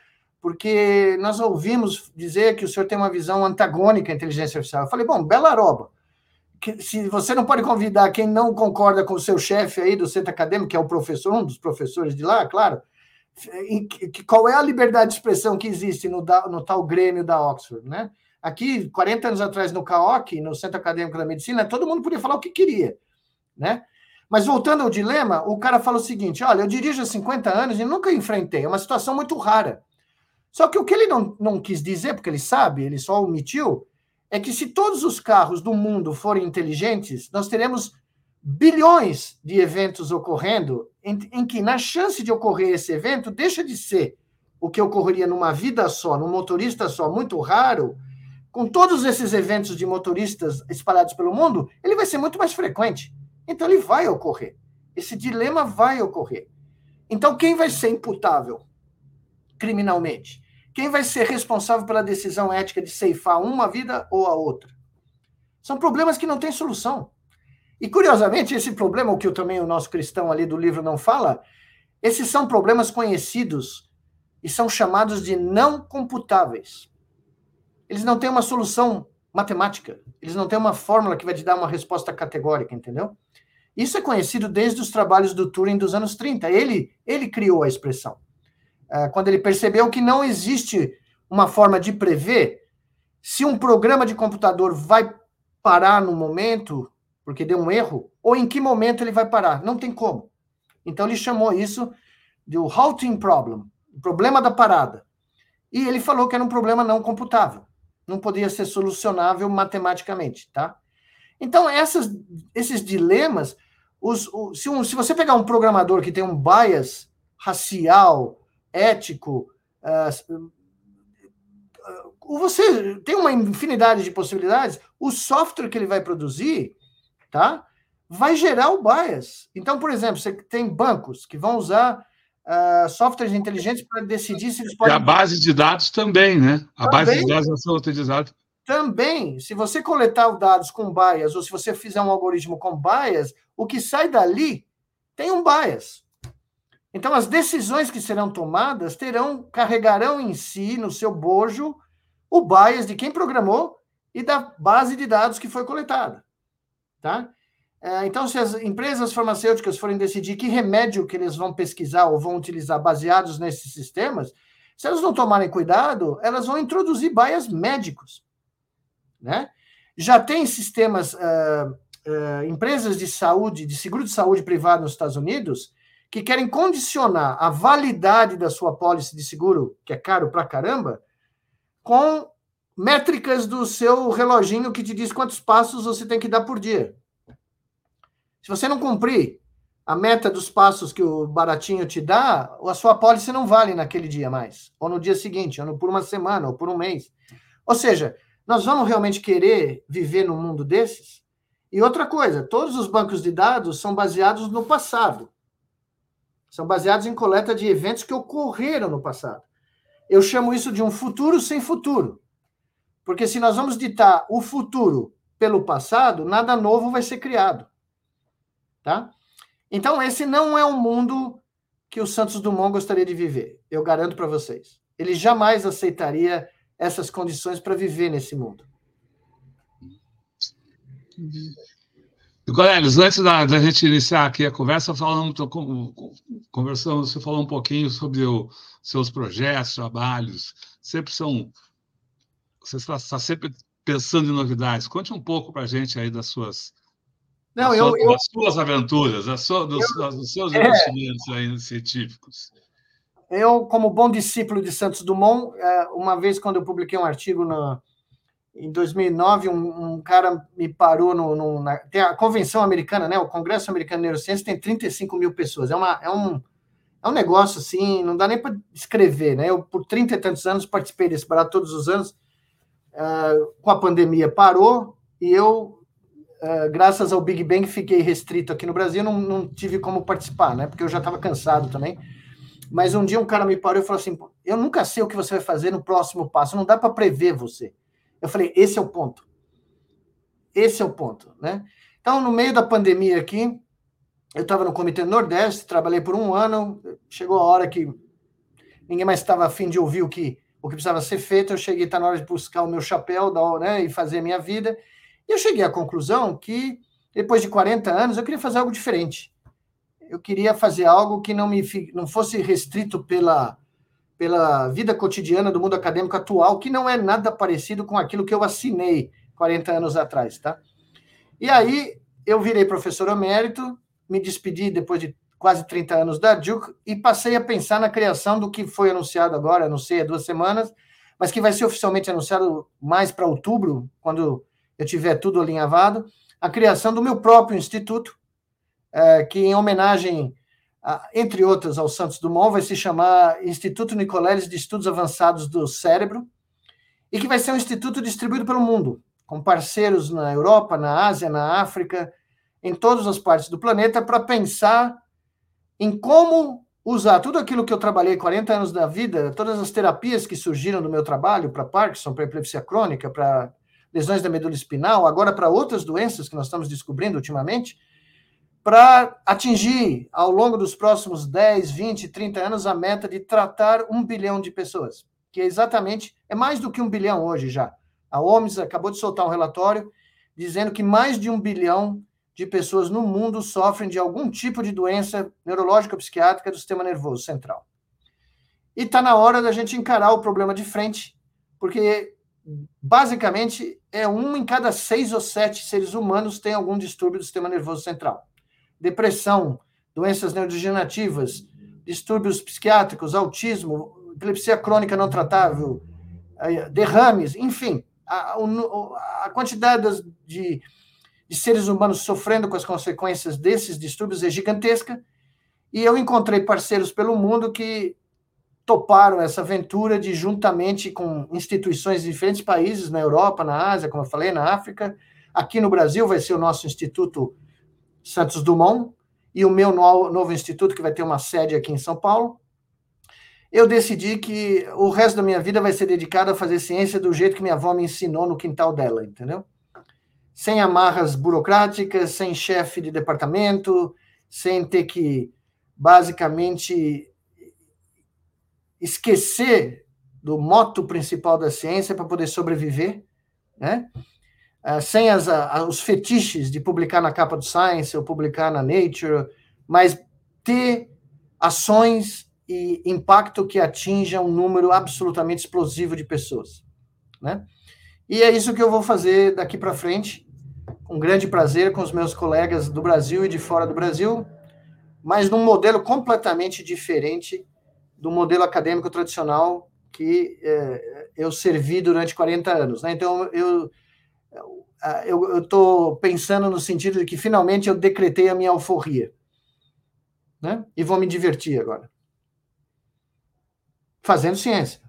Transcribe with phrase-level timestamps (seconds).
[0.43, 4.83] porque nós ouvimos dizer que o senhor tem uma visão antagônica à inteligência artificial.
[4.83, 5.89] Eu falei, bom, bela roba.
[6.81, 10.31] Se você não pode convidar quem não concorda com o seu chefe aí do centro
[10.31, 12.81] acadêmico, que é o professor, um dos professores de lá, claro,
[14.27, 16.17] qual é a liberdade de expressão que existe no,
[16.49, 18.11] no tal Grêmio da Oxford, né?
[18.41, 22.35] Aqui, 40 anos atrás, no CAOC, no Centro Acadêmico da Medicina, todo mundo podia falar
[22.35, 22.97] o que queria,
[23.55, 23.83] né?
[24.29, 27.79] Mas voltando ao dilema, o cara fala o seguinte: olha, eu dirijo há 50 anos
[27.79, 29.81] e nunca enfrentei, é uma situação muito rara.
[30.53, 33.87] Só que o que ele não, não quis dizer, porque ele sabe, ele só omitiu,
[34.29, 37.93] é que se todos os carros do mundo forem inteligentes, nós teremos
[38.39, 43.75] bilhões de eventos ocorrendo, em, em, que na chance de ocorrer esse evento, deixa de
[43.75, 44.15] ser
[44.61, 47.97] o que ocorreria numa vida só, num motorista só, muito raro,
[48.51, 53.11] com todos esses eventos de motoristas espalhados pelo mundo, ele vai ser muito mais frequente.
[53.47, 54.55] Então ele vai ocorrer.
[54.95, 56.47] Esse dilema vai ocorrer.
[57.09, 58.61] Então quem vai ser imputável
[59.57, 60.42] criminalmente?
[60.73, 64.73] Quem vai ser responsável pela decisão ética de ceifar uma vida ou a outra?
[65.61, 67.11] São problemas que não têm solução.
[67.79, 70.97] E, curiosamente, esse problema, o que eu, também o nosso cristão ali do livro não
[70.97, 71.43] fala,
[72.01, 73.89] esses são problemas conhecidos
[74.41, 76.91] e são chamados de não computáveis.
[77.87, 81.55] Eles não têm uma solução matemática, eles não têm uma fórmula que vai te dar
[81.55, 83.15] uma resposta categórica, entendeu?
[83.75, 86.49] Isso é conhecido desde os trabalhos do Turing dos anos 30.
[86.49, 88.17] Ele, ele criou a expressão.
[88.89, 90.93] É, quando ele percebeu que não existe
[91.29, 92.63] uma forma de prever
[93.21, 95.13] se um programa de computador vai
[95.61, 96.91] parar no momento,
[97.23, 99.63] porque deu um erro, ou em que momento ele vai parar.
[99.63, 100.29] Não tem como.
[100.85, 101.91] Então ele chamou isso
[102.45, 105.05] de o halting problem, o problema da parada.
[105.71, 107.65] E ele falou que era um problema não computável,
[108.05, 110.77] não podia ser solucionável matematicamente, tá?
[111.39, 112.11] Então essas,
[112.53, 113.55] esses dilemas,
[113.99, 118.42] os, o, se, um, se você pegar um programador que tem um bias racial,
[118.73, 119.47] ético.
[119.83, 120.51] Uh,
[122.39, 124.79] você tem uma infinidade de possibilidades.
[124.99, 126.75] O software que ele vai produzir,
[127.29, 127.65] tá?
[128.09, 129.49] Vai gerar o bias.
[129.55, 132.03] Então, por exemplo, você tem bancos que vão usar
[132.45, 134.93] uh, softwares inteligentes para decidir se eles podem.
[134.93, 136.65] E a base de dados também, né?
[136.75, 138.31] A também, base de dados vai ser utilizada.
[138.65, 142.79] Também, se você coletar os dados com bias, ou se você fizer um algoritmo com
[142.79, 144.65] bias, o que sai dali
[145.15, 146.02] tem um bias.
[146.93, 151.75] Então, as decisões que serão tomadas terão, carregarão em si, no seu bojo,
[152.29, 153.79] o bias de quem programou
[154.13, 156.23] e da base de dados que foi coletada.
[157.01, 157.29] Tá?
[157.81, 162.19] É, então, se as empresas farmacêuticas forem decidir que remédio que eles vão pesquisar ou
[162.19, 164.31] vão utilizar baseados nesses sistemas,
[164.77, 168.23] se elas não tomarem cuidado, elas vão introduzir bias médicos.
[169.19, 169.49] Né?
[169.97, 171.17] Já tem sistemas, uh,
[172.07, 175.73] uh, empresas de saúde, de seguro de saúde privado nos Estados Unidos,
[176.13, 181.01] que querem condicionar a validade da sua pólice de seguro, que é caro pra caramba,
[181.81, 182.29] com
[182.77, 186.95] métricas do seu reloginho que te diz quantos passos você tem que dar por dia.
[188.43, 189.39] Se você não cumprir
[189.87, 194.07] a meta dos passos que o baratinho te dá, a sua pólice não vale naquele
[194.07, 197.11] dia mais, ou no dia seguinte, ou por uma semana, ou por um mês.
[197.65, 198.15] Ou seja,
[198.45, 201.23] nós vamos realmente querer viver num mundo desses?
[201.71, 205.33] E outra coisa, todos os bancos de dados são baseados no passado.
[206.53, 209.41] São baseados em coleta de eventos que ocorreram no passado.
[210.07, 212.21] Eu chamo isso de um futuro sem futuro.
[213.03, 217.65] Porque se nós vamos ditar o futuro pelo passado, nada novo vai ser criado.
[218.83, 219.09] Tá?
[219.71, 221.41] Então, esse não é um mundo
[221.89, 223.59] que o Santos Dumont gostaria de viver.
[223.67, 224.79] Eu garanto para vocês.
[224.95, 226.47] Ele jamais aceitaria
[226.77, 228.63] essas condições para viver nesse mundo.
[232.51, 235.33] Colegas, antes da, da, gente iniciar aqui a conversa, falando,
[236.51, 241.49] conversando, você falou um pouquinho sobre os seus projetos, trabalhos, sempre são.
[242.61, 243.49] Você está, está, sempre
[243.85, 244.87] pensando em novidades.
[244.87, 246.73] Conte um pouco para a gente aí das suas,
[247.55, 250.59] Não, das, eu, suas, eu, das suas aventuras, das suas, dos, eu, dos, seus é,
[250.59, 252.51] investimentos aí científicos.
[253.31, 257.45] Eu, como bom discípulo de Santos Dumont, é, uma vez quando eu publiquei um artigo
[257.45, 257.81] na
[258.55, 263.17] em 2009, um, um cara me parou no, no na, tem a convenção americana, né?
[263.17, 265.71] O Congresso Americano de Neurociência tem 35 mil pessoas.
[265.71, 266.41] É, uma, é, um,
[267.01, 269.49] é um negócio assim, não dá nem para escrever, né?
[269.49, 272.11] Eu, por 30 e tantos anos, participei desse barato todos os anos.
[272.93, 275.79] Uh, com a pandemia parou e eu,
[276.43, 280.55] uh, graças ao Big Bang, fiquei restrito aqui no Brasil, não, não tive como participar,
[280.55, 280.67] né?
[280.67, 281.97] Porque eu já estava cansado também.
[282.69, 285.15] Mas um dia um cara me parou e falou assim: Eu nunca sei o que
[285.15, 287.73] você vai fazer no próximo passo, não dá para prever você.
[288.23, 289.27] Eu falei, esse é o ponto.
[290.55, 291.61] Esse é o ponto, né?
[291.99, 293.59] Então, no meio da pandemia aqui,
[294.33, 297.93] eu estava no Comitê Nordeste, trabalhei por um ano, chegou a hora que
[298.87, 301.83] ninguém mais estava afim de ouvir o que, o que precisava ser feito, eu cheguei,
[301.83, 303.29] está na hora de buscar o meu chapéu
[303.59, 304.77] né, e fazer a minha vida,
[305.27, 306.79] e eu cheguei à conclusão que,
[307.13, 309.33] depois de 40 anos, eu queria fazer algo diferente.
[309.99, 311.61] Eu queria fazer algo que não, me,
[311.93, 313.57] não fosse restrito pela,
[314.23, 318.33] pela vida cotidiana do mundo acadêmico atual, que não é nada parecido com aquilo que
[318.33, 320.57] eu assinei 40 anos atrás, tá?
[321.41, 323.77] E aí eu virei professor emérito,
[324.07, 328.39] me despedi depois de quase 30 anos da Duke e passei a pensar na criação
[328.39, 330.73] do que foi anunciado agora, não sei, há duas semanas,
[331.19, 334.45] mas que vai ser oficialmente anunciado mais para outubro, quando
[334.79, 336.05] eu tiver tudo alinhavado,
[336.39, 338.17] a criação do meu próprio instituto,
[338.89, 340.33] é, que em homenagem
[341.13, 346.27] entre outras, ao Santos Dumont, vai se chamar Instituto Nicoleles de Estudos Avançados do Cérebro,
[347.11, 351.29] e que vai ser um instituto distribuído pelo mundo, com parceiros na Europa, na Ásia,
[351.29, 352.11] na África,
[352.61, 354.97] em todas as partes do planeta, para pensar
[355.79, 360.27] em como usar tudo aquilo que eu trabalhei 40 anos da vida, todas as terapias
[360.27, 363.53] que surgiram do meu trabalho para Parkinson, para epilepsia crônica, para
[363.93, 367.77] lesões da medula espinal, agora para outras doenças que nós estamos descobrindo ultimamente,
[368.63, 374.01] para atingir, ao longo dos próximos 10, 20, 30 anos, a meta de tratar um
[374.01, 377.73] bilhão de pessoas, que é exatamente, é mais do que um bilhão hoje já.
[378.09, 379.91] A OMS acabou de soltar um relatório
[380.35, 382.01] dizendo que mais de um bilhão
[382.33, 386.83] de pessoas no mundo sofrem de algum tipo de doença neurológica ou psiquiátrica do sistema
[386.83, 387.67] nervoso central.
[388.75, 391.15] E está na hora da gente encarar o problema de frente,
[391.59, 392.15] porque
[392.81, 397.49] basicamente é um em cada seis ou sete seres humanos tem algum distúrbio do sistema
[397.49, 398.27] nervoso central
[398.83, 399.61] depressão,
[399.95, 401.47] doenças neurodegenerativas,
[401.85, 405.81] distúrbios psiquiátricos, autismo, epilepsia crônica não tratável,
[406.69, 408.35] derrames, enfim, a,
[409.23, 410.61] a quantidade de,
[411.29, 415.01] de seres humanos sofrendo com as consequências desses distúrbios é gigantesca.
[415.71, 417.95] E eu encontrei parceiros pelo mundo que
[418.65, 424.03] toparam essa aventura de, juntamente com instituições de diferentes países, na Europa, na Ásia, como
[424.03, 424.97] eu falei, na África,
[425.33, 427.33] aqui no Brasil vai ser o nosso Instituto
[428.03, 428.93] Santos Dumont
[429.33, 432.39] e o meu novo instituto, que vai ter uma sede aqui em São Paulo,
[433.51, 437.13] eu decidi que o resto da minha vida vai ser dedicado a fazer ciência do
[437.13, 439.45] jeito que minha avó me ensinou no quintal dela, entendeu?
[440.33, 443.95] Sem amarras burocráticas, sem chefe de departamento,
[444.27, 445.31] sem ter que,
[445.75, 447.07] basicamente,
[448.81, 449.85] esquecer
[450.21, 453.05] do moto principal da ciência para poder sobreviver,
[453.55, 453.89] né?
[454.65, 455.27] Uh, sem as,
[455.67, 459.27] os fetiches de publicar na capa do Science ou publicar na Nature,
[459.67, 459.99] mas
[460.43, 460.89] ter
[461.39, 466.63] ações e impacto que atinja um número absolutamente explosivo de pessoas,
[467.21, 467.45] né?
[468.07, 470.27] E é isso que eu vou fazer daqui para frente,
[470.83, 474.25] com grande prazer com os meus colegas do Brasil e de fora do Brasil,
[475.03, 477.45] mas num modelo completamente diferente
[477.97, 482.81] do modelo acadêmico tradicional que é, eu servi durante 40 anos.
[482.83, 482.91] Né?
[482.91, 483.69] Então, eu
[485.05, 489.13] eu estou pensando no sentido de que finalmente eu decretei a minha alforria.
[490.41, 490.65] Né?
[490.75, 491.89] E vou me divertir agora.
[494.01, 494.81] Fazendo ciência.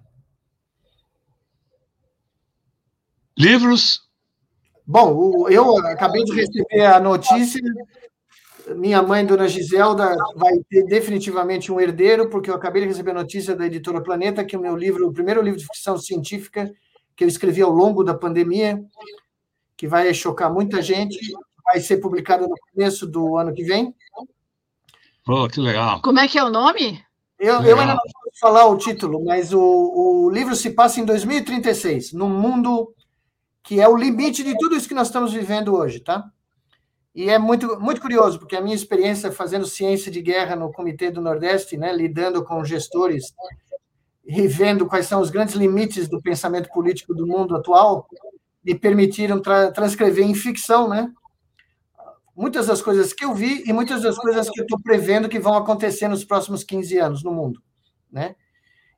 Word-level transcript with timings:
Livros? 3.37 4.01
Bom, 4.85 5.49
eu 5.49 5.77
acabei 5.87 6.23
de 6.23 6.33
receber 6.33 6.85
a 6.85 6.99
notícia 6.99 7.61
minha 8.73 9.01
mãe, 9.01 9.25
dona 9.25 9.47
Giselda, 9.47 10.15
vai 10.35 10.53
ter 10.69 10.85
definitivamente 10.85 11.71
um 11.71 11.79
herdeiro, 11.79 12.29
porque 12.29 12.49
eu 12.49 12.55
acabei 12.55 12.81
de 12.81 12.87
receber 12.87 13.11
a 13.11 13.15
notícia 13.15 13.55
da 13.55 13.65
editora 13.65 14.01
Planeta 14.01 14.43
que 14.43 14.57
o 14.57 14.61
meu 14.61 14.75
livro, 14.75 15.07
o 15.07 15.13
primeiro 15.13 15.41
livro 15.41 15.59
de 15.59 15.65
ficção 15.65 15.97
científica 15.97 16.71
que 17.15 17.23
eu 17.23 17.27
escrevi 17.27 17.61
ao 17.61 17.69
longo 17.69 18.03
da 18.03 18.13
pandemia, 18.13 18.81
que 19.77 19.87
vai 19.87 20.13
chocar 20.13 20.51
muita 20.51 20.81
gente, 20.81 21.19
vai 21.63 21.79
ser 21.79 21.97
publicado 21.97 22.47
no 22.47 22.55
começo 22.71 23.05
do 23.05 23.37
ano 23.37 23.53
que 23.53 23.63
vem. 23.63 23.93
Oh, 25.27 25.47
que 25.47 25.59
legal. 25.59 26.01
Como 26.01 26.19
é 26.19 26.27
que 26.27 26.37
é 26.37 26.43
o 26.43 26.49
nome? 26.49 27.03
Eu, 27.39 27.61
eu 27.63 27.79
ainda 27.79 27.95
não 27.95 28.01
posso 28.01 28.39
falar 28.39 28.65
o 28.67 28.77
título, 28.77 29.23
mas 29.23 29.51
o, 29.51 29.59
o 29.59 30.29
livro 30.29 30.55
se 30.55 30.69
passa 30.69 30.99
em 30.99 31.05
2036, 31.05 32.13
num 32.13 32.29
mundo 32.29 32.93
que 33.63 33.81
é 33.81 33.87
o 33.87 33.97
limite 33.97 34.43
de 34.43 34.55
tudo 34.57 34.75
isso 34.75 34.87
que 34.87 34.93
nós 34.93 35.07
estamos 35.07 35.33
vivendo 35.33 35.75
hoje, 35.75 35.99
tá? 35.99 36.29
E 37.15 37.29
é 37.29 37.39
muito, 37.39 37.79
muito 37.79 38.01
curioso, 38.01 38.37
porque 38.37 38.55
a 38.55 38.61
minha 38.61 38.75
experiência 38.75 39.31
fazendo 39.31 39.65
ciência 39.65 40.11
de 40.11 40.21
guerra 40.21 40.55
no 40.55 40.71
Comitê 40.71 41.09
do 41.09 41.21
Nordeste, 41.21 41.77
né, 41.77 41.91
lidando 41.91 42.43
com 42.43 42.63
gestores 42.63 43.33
e 44.25 44.47
vendo 44.47 44.85
quais 44.85 45.07
são 45.07 45.21
os 45.21 45.29
grandes 45.29 45.55
limites 45.55 46.07
do 46.07 46.21
pensamento 46.21 46.69
político 46.69 47.13
do 47.15 47.25
mundo 47.25 47.55
atual, 47.55 48.07
me 48.65 48.73
permitiram 48.73 49.39
tra 49.39 49.71
transcrever 49.71 50.25
em 50.25 50.33
ficção, 50.33 50.89
né? 50.89 51.13
Muitas 52.35 52.67
das 52.67 52.81
coisas 52.81 53.13
que 53.13 53.23
eu 53.23 53.33
vi 53.33 53.63
e 53.65 53.71
muitas 53.71 54.01
das 54.01 54.17
coisas 54.17 54.49
que 54.49 54.59
eu 54.59 54.63
estou 54.63 54.81
prevendo 54.81 55.29
que 55.29 55.39
vão 55.39 55.55
acontecer 55.55 56.07
nos 56.07 56.25
próximos 56.25 56.63
15 56.63 56.97
anos 56.97 57.23
no 57.23 57.31
mundo, 57.31 57.61
né? 58.11 58.35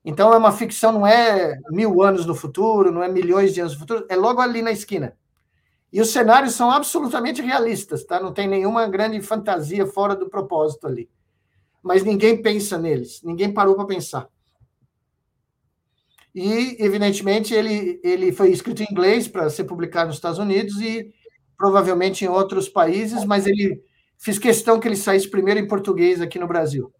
Então, 0.04 0.34
é 0.34 0.38
uma 0.38 0.54
ficção, 0.54 0.94
não 0.94 1.06
é 1.06 1.60
mil 1.70 2.02
anos 2.02 2.26
no 2.26 2.34
futuro, 2.34 2.92
não 2.92 3.04
é 3.04 3.10
milhões 3.10 3.54
de 3.54 3.60
anos 3.60 3.74
no 3.74 3.80
futuro, 3.80 4.06
é 4.08 4.16
logo 4.16 4.40
ali 4.40 4.62
na 4.62 4.72
esquina. 4.72 5.18
E 5.92 6.00
os 6.00 6.12
cenários 6.12 6.54
são 6.54 6.72
absolutamente 6.72 7.42
realistas, 7.42 8.06
tá? 8.06 8.18
Não 8.18 8.34
tem 8.34 8.48
nenhuma 8.48 8.88
grande 8.88 9.22
fantasia 9.22 9.86
fora 9.86 10.16
do 10.16 10.30
propósito 10.30 10.88
ali. 10.88 11.10
Mas 11.84 12.06
ninguém 12.06 12.42
pensa 12.42 12.78
neles, 12.78 13.22
ninguém 13.22 13.54
parou 13.54 13.76
para 13.76 13.86
pensar. 13.86 14.30
E, 16.40 16.78
evidentemente, 16.78 17.52
ele, 17.52 18.00
ele 18.04 18.32
foi 18.32 18.52
escrito 18.52 18.84
em 18.84 18.88
inglês 18.92 19.28
para 19.28 19.50
ser 19.50 19.64
publicado 19.64 20.10
nos 20.10 20.18
Estados 20.18 20.38
Unidos 20.38 20.80
e 20.80 21.12
provavelmente 21.58 22.24
em 22.24 22.28
outros 22.28 22.70
países, 22.70 23.26
mas 23.26 23.48
ele 23.48 23.82
fiz 24.20 24.38
questão 24.38 24.80
que 24.80 24.88
ele 24.88 24.96
saísse 24.96 25.28
primeiro 25.28 25.60
em 25.60 25.68
português 25.68 26.22
aqui 26.22 26.38
no 26.38 26.48
Brasil. 26.48 26.94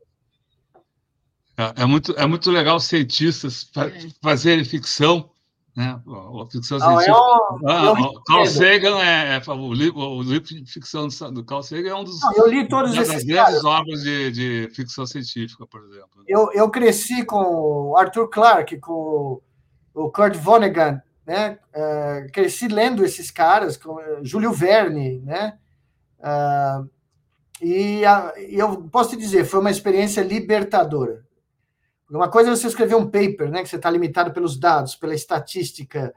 É, 1.56 1.84
é 1.84 1.86
muito, 1.86 2.14
é 2.14 2.26
muito 2.26 2.50
legal 2.50 2.80
cientistas 2.80 3.70
é. 3.78 4.10
fazerem 4.24 4.66
ficção 4.66 5.30
né? 5.78 6.02
A 6.08 6.52
ficção 6.52 6.80
Não, 6.80 6.88
científica. 6.88 7.12
Eu, 7.12 7.70
ah, 7.70 7.86
eu 7.86 8.22
Carl 8.24 8.46
Sagan 8.48 9.00
é, 9.00 9.36
é, 9.36 9.52
o, 9.52 9.74
livro, 9.74 10.00
o 10.00 10.24
livro 10.24 10.48
de 10.48 10.66
ficção 10.66 11.08
do 11.32 11.46
Carl 11.46 11.62
Sagan 11.62 11.90
é 11.92 11.96
um 11.96 12.04
dos 12.04 12.20
Não, 12.20 12.34
eu 12.34 12.48
li 12.48 12.68
todos 12.68 12.94
uma 12.94 13.06
das 13.06 13.24
grandes 13.24 13.64
obras 13.64 14.02
de, 14.02 14.32
de, 14.32 14.70
ficção 14.74 15.06
científica, 15.06 15.68
por 15.68 15.84
exemplo. 15.84 16.24
Eu, 16.28 16.52
eu 16.52 16.68
cresci 16.72 17.24
com 17.24 17.44
o 17.92 17.96
Arthur 17.96 18.28
Clarke, 18.28 18.80
com 18.80 19.40
o 19.94 20.10
Kurt 20.10 20.36
Vonnegut, 20.36 21.00
né? 21.24 21.60
Uh, 21.76 22.32
cresci 22.32 22.68
lendo 22.68 23.06
esses 23.06 23.30
caras, 23.30 23.78
com 23.78 23.98
uh, 23.98 24.26
Júlio 24.26 24.52
Verne, 24.52 25.20
né? 25.20 25.60
Uh, 26.18 26.90
e, 27.62 28.04
a, 28.04 28.34
eu 28.36 28.82
posso 28.92 29.12
te 29.12 29.18
dizer, 29.18 29.46
foi 29.46 29.60
uma 29.60 29.70
experiência 29.70 30.22
libertadora. 30.22 31.27
Uma 32.10 32.30
coisa 32.30 32.52
é 32.52 32.56
você 32.56 32.68
escrever 32.68 32.96
um 32.96 33.06
paper, 33.06 33.52
né, 33.52 33.62
que 33.62 33.70
você 33.70 33.76
está 33.76 33.90
limitado 33.90 34.32
pelos 34.32 34.58
dados, 34.58 34.96
pela 34.96 35.14
estatística, 35.14 36.14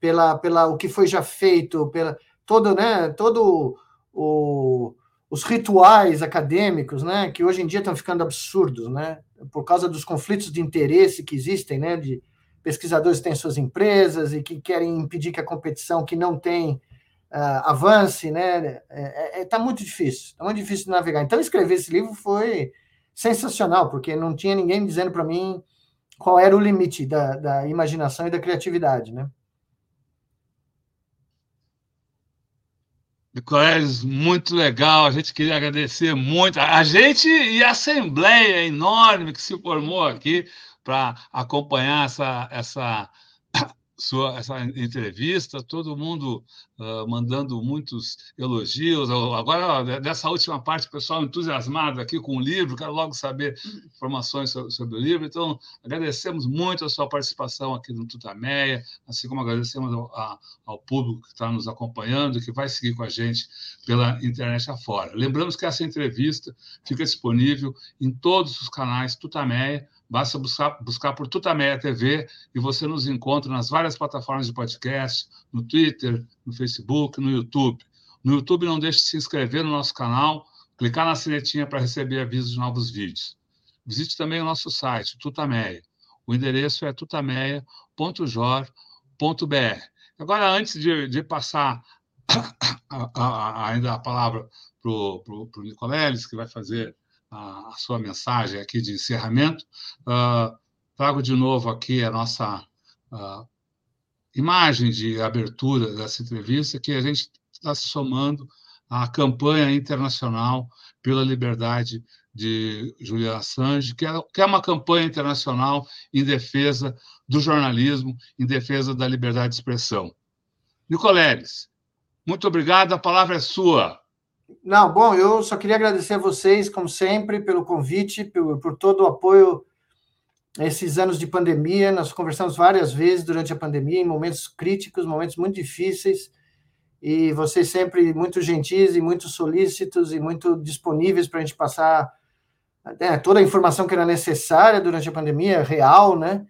pela, 0.00 0.38
pela 0.38 0.66
o 0.66 0.76
que 0.76 0.88
foi 0.88 1.06
já 1.06 1.22
feito, 1.22 1.88
pela 1.88 2.16
todo, 2.46 2.74
né, 2.74 3.10
todo 3.10 3.76
o, 4.12 4.94
os 5.28 5.42
rituais 5.42 6.22
acadêmicos, 6.22 7.02
né, 7.02 7.30
que 7.30 7.44
hoje 7.44 7.60
em 7.60 7.66
dia 7.66 7.80
estão 7.80 7.94
ficando 7.94 8.22
absurdos, 8.22 8.88
né, 8.90 9.18
por 9.52 9.64
causa 9.64 9.88
dos 9.88 10.04
conflitos 10.04 10.50
de 10.50 10.60
interesse 10.60 11.22
que 11.22 11.36
existem, 11.36 11.78
né, 11.78 11.96
de 11.96 12.22
pesquisadores 12.62 13.18
que 13.18 13.24
têm 13.24 13.34
suas 13.34 13.58
empresas 13.58 14.32
e 14.32 14.42
que 14.42 14.60
querem 14.60 14.98
impedir 14.98 15.32
que 15.32 15.40
a 15.40 15.44
competição 15.44 16.04
que 16.04 16.16
não 16.16 16.38
tem 16.38 16.80
uh, 17.30 17.62
avance, 17.64 18.30
né, 18.30 18.58
está 18.58 18.82
é, 18.90 19.38
é, 19.38 19.40
é 19.42 19.44
tá 19.44 19.58
muito 19.58 19.84
difícil, 19.84 20.28
está 20.28 20.42
muito 20.42 20.56
difícil 20.56 20.86
de 20.86 20.90
navegar. 20.90 21.22
Então 21.22 21.38
escrever 21.38 21.74
esse 21.74 21.92
livro 21.92 22.14
foi 22.14 22.72
sensacional, 23.16 23.88
porque 23.88 24.14
não 24.14 24.36
tinha 24.36 24.54
ninguém 24.54 24.84
dizendo 24.84 25.10
para 25.10 25.24
mim 25.24 25.62
qual 26.18 26.38
era 26.38 26.54
o 26.54 26.60
limite 26.60 27.06
da, 27.06 27.34
da 27.36 27.66
imaginação 27.66 28.26
e 28.26 28.30
da 28.30 28.38
criatividade, 28.38 29.10
né? 29.10 29.28
Nicoleles, 33.34 34.02
muito 34.02 34.54
legal. 34.54 35.06
A 35.06 35.10
gente 35.10 35.32
queria 35.32 35.56
agradecer 35.56 36.14
muito. 36.14 36.58
A 36.58 36.82
gente 36.84 37.28
e 37.28 37.62
a 37.64 37.70
Assembleia 37.70 38.66
enorme 38.66 39.32
que 39.32 39.40
se 39.40 39.58
formou 39.60 40.04
aqui 40.04 40.46
para 40.84 41.14
acompanhar 41.32 42.06
essa, 42.06 42.48
essa 42.50 43.10
sua 43.98 44.38
essa 44.38 44.60
entrevista, 44.60 45.62
todo 45.62 45.96
mundo 45.96 46.44
uh, 46.78 47.08
mandando 47.08 47.62
muitos 47.62 48.18
elogios. 48.36 49.08
Agora, 49.10 50.00
dessa 50.00 50.28
última 50.28 50.62
parte, 50.62 50.86
o 50.86 50.90
pessoal 50.90 51.22
entusiasmado 51.22 52.00
aqui 52.00 52.20
com 52.20 52.36
o 52.36 52.40
livro, 52.40 52.76
quero 52.76 52.92
logo 52.92 53.14
saber 53.14 53.58
informações 53.86 54.50
sobre, 54.50 54.70
sobre, 54.70 54.96
o 54.96 55.00
livro. 55.00 55.26
Então, 55.26 55.58
agradecemos 55.82 56.46
muito 56.46 56.84
a 56.84 56.90
sua 56.90 57.08
participação 57.08 57.74
aqui 57.74 57.92
no 57.92 58.06
Tutameia, 58.06 58.82
assim 59.08 59.28
como 59.28 59.40
agradecemos 59.40 59.92
ao, 59.92 60.14
a, 60.14 60.38
ao 60.66 60.78
público 60.78 61.22
que 61.22 61.28
está 61.28 61.50
nos 61.50 61.66
acompanhando, 61.66 62.40
que 62.40 62.52
vai 62.52 62.68
seguir 62.68 62.94
com 62.94 63.02
a 63.02 63.08
gente 63.08 63.48
pela 63.86 64.22
internet 64.22 64.70
afora. 64.70 65.12
Lembramos 65.14 65.56
que 65.56 65.64
essa 65.64 65.82
entrevista 65.82 66.54
fica 66.84 67.02
disponível 67.02 67.74
em 67.98 68.12
todos 68.12 68.60
os 68.60 68.68
canais 68.68 69.16
Tutameia, 69.16 69.88
Basta 70.08 70.38
buscar, 70.38 70.78
buscar 70.82 71.12
por 71.14 71.26
Tutameia 71.26 71.78
TV 71.78 72.28
e 72.54 72.60
você 72.60 72.86
nos 72.86 73.08
encontra 73.08 73.50
nas 73.50 73.68
várias 73.68 73.98
plataformas 73.98 74.46
de 74.46 74.52
podcast, 74.52 75.28
no 75.52 75.62
Twitter, 75.62 76.24
no 76.44 76.52
Facebook, 76.52 77.20
no 77.20 77.30
YouTube. 77.30 77.84
No 78.22 78.34
YouTube, 78.34 78.66
não 78.66 78.78
deixe 78.78 78.98
de 78.98 79.04
se 79.04 79.16
inscrever 79.16 79.64
no 79.64 79.70
nosso 79.70 79.92
canal, 79.94 80.46
clicar 80.76 81.06
na 81.06 81.14
sinetinha 81.14 81.66
para 81.66 81.80
receber 81.80 82.20
avisos 82.20 82.52
de 82.52 82.58
novos 82.58 82.90
vídeos. 82.90 83.36
Visite 83.84 84.16
também 84.16 84.40
o 84.40 84.44
nosso 84.44 84.70
site, 84.70 85.18
Tutameia. 85.18 85.82
O 86.26 86.34
endereço 86.34 86.84
é 86.86 86.92
tutameia.jor.br. 86.92 88.66
Agora, 90.18 90.50
antes 90.50 90.80
de, 90.80 91.08
de 91.08 91.22
passar 91.22 91.82
a, 92.90 93.10
a, 93.14 93.68
ainda 93.68 93.92
a 93.94 93.98
palavra 93.98 94.48
para 94.82 94.90
o 94.90 95.50
Nicoleles, 95.58 96.26
que 96.26 96.36
vai 96.36 96.48
fazer 96.48 96.96
a, 97.30 97.72
sua 97.76 97.98
mensagem 97.98 98.60
aqui 98.60 98.80
de 98.80 98.92
encerramento. 98.92 99.64
Uh, 100.02 100.56
trago 100.96 101.22
de 101.22 101.34
novo 101.34 101.68
aqui 101.68 102.02
a 102.02 102.10
nossa 102.10 102.64
uh, 103.12 103.48
imagem 104.34 104.90
de 104.90 105.20
abertura 105.20 105.94
dessa 105.94 106.22
entrevista, 106.22 106.80
que 106.80 106.92
a 106.92 107.00
gente 107.00 107.30
está 107.52 107.74
se 107.74 107.88
somando 107.88 108.46
à 108.88 109.08
campanha 109.08 109.70
internacional 109.70 110.68
pela 111.02 111.24
liberdade 111.24 112.02
de 112.34 112.94
Julian 113.00 113.36
Assange, 113.36 113.94
que 113.94 114.04
é, 114.04 114.10
que 114.32 114.42
é 114.42 114.44
uma 114.44 114.60
campanha 114.60 115.06
internacional 115.06 115.86
em 116.12 116.22
defesa 116.22 116.94
do 117.26 117.40
jornalismo, 117.40 118.16
em 118.38 118.46
defesa 118.46 118.94
da 118.94 119.08
liberdade 119.08 119.50
de 119.50 119.54
expressão. 119.54 120.14
Nicoleles, 120.88 121.68
muito 122.26 122.46
obrigado, 122.46 122.92
a 122.92 122.98
palavra 122.98 123.36
é 123.36 123.40
sua. 123.40 123.98
Não, 124.62 124.92
bom, 124.92 125.14
eu 125.14 125.42
só 125.42 125.56
queria 125.56 125.76
agradecer 125.76 126.14
a 126.14 126.18
vocês, 126.18 126.68
como 126.68 126.88
sempre, 126.88 127.40
pelo 127.40 127.64
convite, 127.64 128.24
por, 128.24 128.58
por 128.60 128.76
todo 128.76 129.02
o 129.02 129.06
apoio 129.06 129.64
esses 130.58 130.98
anos 130.98 131.18
de 131.18 131.26
pandemia. 131.26 131.90
Nós 131.90 132.12
conversamos 132.12 132.56
várias 132.56 132.92
vezes 132.92 133.24
durante 133.24 133.52
a 133.52 133.56
pandemia, 133.56 134.00
em 134.00 134.06
momentos 134.06 134.46
críticos, 134.46 135.04
momentos 135.04 135.36
muito 135.36 135.56
difíceis, 135.56 136.30
e 137.02 137.32
vocês 137.32 137.68
sempre 137.68 138.14
muito 138.14 138.40
gentis 138.40 138.96
e 138.96 139.00
muito 139.00 139.28
solícitos 139.28 140.12
e 140.12 140.20
muito 140.20 140.56
disponíveis 140.62 141.28
para 141.28 141.40
a 141.40 141.44
gente 141.44 141.56
passar 141.56 142.10
né, 143.00 143.18
toda 143.18 143.40
a 143.40 143.42
informação 143.42 143.86
que 143.86 143.94
era 143.94 144.06
necessária 144.06 144.80
durante 144.80 145.08
a 145.08 145.12
pandemia, 145.12 145.62
real, 145.62 146.16
né? 146.16 146.46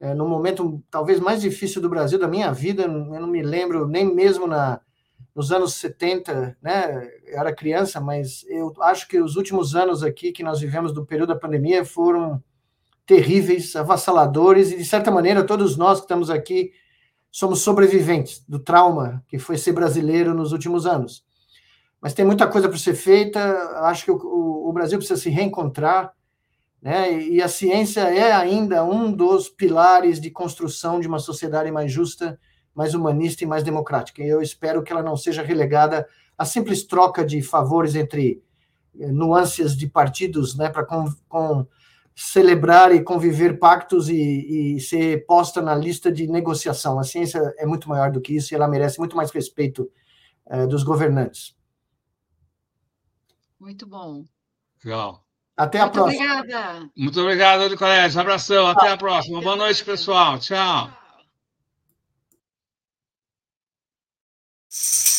É, 0.00 0.14
no 0.14 0.28
momento 0.28 0.82
talvez 0.90 1.18
mais 1.18 1.40
difícil 1.40 1.82
do 1.82 1.88
Brasil, 1.88 2.18
da 2.18 2.28
minha 2.28 2.52
vida, 2.52 2.84
eu 2.84 2.88
não 2.88 3.26
me 3.26 3.42
lembro 3.42 3.88
nem 3.88 4.14
mesmo 4.14 4.46
na 4.46 4.80
nos 5.38 5.52
anos 5.52 5.74
70, 5.74 6.58
né? 6.60 7.08
Eu 7.24 7.38
era 7.38 7.54
criança, 7.54 8.00
mas 8.00 8.44
eu 8.48 8.74
acho 8.80 9.06
que 9.06 9.20
os 9.20 9.36
últimos 9.36 9.76
anos 9.76 10.02
aqui 10.02 10.32
que 10.32 10.42
nós 10.42 10.58
vivemos 10.58 10.92
do 10.92 11.06
período 11.06 11.28
da 11.28 11.38
pandemia 11.38 11.84
foram 11.84 12.42
terríveis, 13.06 13.76
avassaladores, 13.76 14.72
e 14.72 14.78
de 14.78 14.84
certa 14.84 15.12
maneira 15.12 15.46
todos 15.46 15.76
nós 15.76 16.00
que 16.00 16.06
estamos 16.06 16.28
aqui 16.28 16.72
somos 17.30 17.60
sobreviventes 17.60 18.44
do 18.48 18.58
trauma 18.58 19.24
que 19.28 19.38
foi 19.38 19.56
ser 19.56 19.70
brasileiro 19.70 20.34
nos 20.34 20.50
últimos 20.50 20.86
anos. 20.86 21.24
Mas 22.00 22.12
tem 22.12 22.24
muita 22.24 22.48
coisa 22.48 22.68
para 22.68 22.76
ser 22.76 22.94
feita, 22.94 23.40
acho 23.84 24.06
que 24.06 24.10
o, 24.10 24.16
o, 24.16 24.70
o 24.70 24.72
Brasil 24.72 24.98
precisa 24.98 25.20
se 25.20 25.30
reencontrar, 25.30 26.14
né? 26.82 27.16
E 27.16 27.40
a 27.40 27.46
ciência 27.46 28.00
é 28.00 28.32
ainda 28.32 28.84
um 28.84 29.12
dos 29.12 29.48
pilares 29.48 30.20
de 30.20 30.32
construção 30.32 30.98
de 30.98 31.06
uma 31.06 31.20
sociedade 31.20 31.70
mais 31.70 31.92
justa 31.92 32.36
mais 32.78 32.94
humanista 32.94 33.42
e 33.42 33.46
mais 33.46 33.64
democrática. 33.64 34.22
E 34.22 34.28
eu 34.28 34.40
espero 34.40 34.84
que 34.84 34.92
ela 34.92 35.02
não 35.02 35.16
seja 35.16 35.42
relegada 35.42 36.06
à 36.38 36.44
simples 36.44 36.84
troca 36.84 37.24
de 37.24 37.42
favores 37.42 37.96
entre 37.96 38.40
eh, 38.96 39.10
nuances 39.10 39.76
de 39.76 39.88
partidos, 39.88 40.56
né, 40.56 40.68
para 40.68 40.84
com, 40.84 41.12
com, 41.28 41.66
celebrar 42.14 42.94
e 42.94 43.02
conviver 43.02 43.58
pactos 43.58 44.08
e, 44.08 44.76
e, 44.76 44.80
ser 44.80 45.26
posta 45.26 45.60
na 45.60 45.74
lista 45.74 46.12
de 46.12 46.28
negociação. 46.28 47.00
A 47.00 47.02
ciência 47.02 47.52
é 47.58 47.66
muito 47.66 47.88
maior 47.88 48.12
do 48.12 48.20
que 48.20 48.36
isso 48.36 48.54
e 48.54 48.56
ela 48.56 48.68
merece 48.68 49.00
muito 49.00 49.16
mais 49.16 49.32
respeito 49.32 49.90
eh, 50.46 50.68
dos 50.68 50.84
governantes. 50.84 51.56
Muito 53.58 53.88
bom. 53.88 54.24
Legal. 54.84 55.24
Até 55.56 55.80
muito 55.80 55.98
a 55.98 56.04
próxima. 56.04 56.34
Obrigada. 56.36 56.90
Muito 56.96 57.20
obrigado, 57.20 57.68
Nicolés. 57.68 58.16
Abração. 58.16 58.68
Até 58.68 58.92
a 58.92 58.96
próxima. 58.96 59.42
Boa 59.42 59.56
noite, 59.56 59.84
pessoal. 59.84 60.38
Tchau. 60.38 61.07
Thank 64.80 65.12
you. 65.12 65.17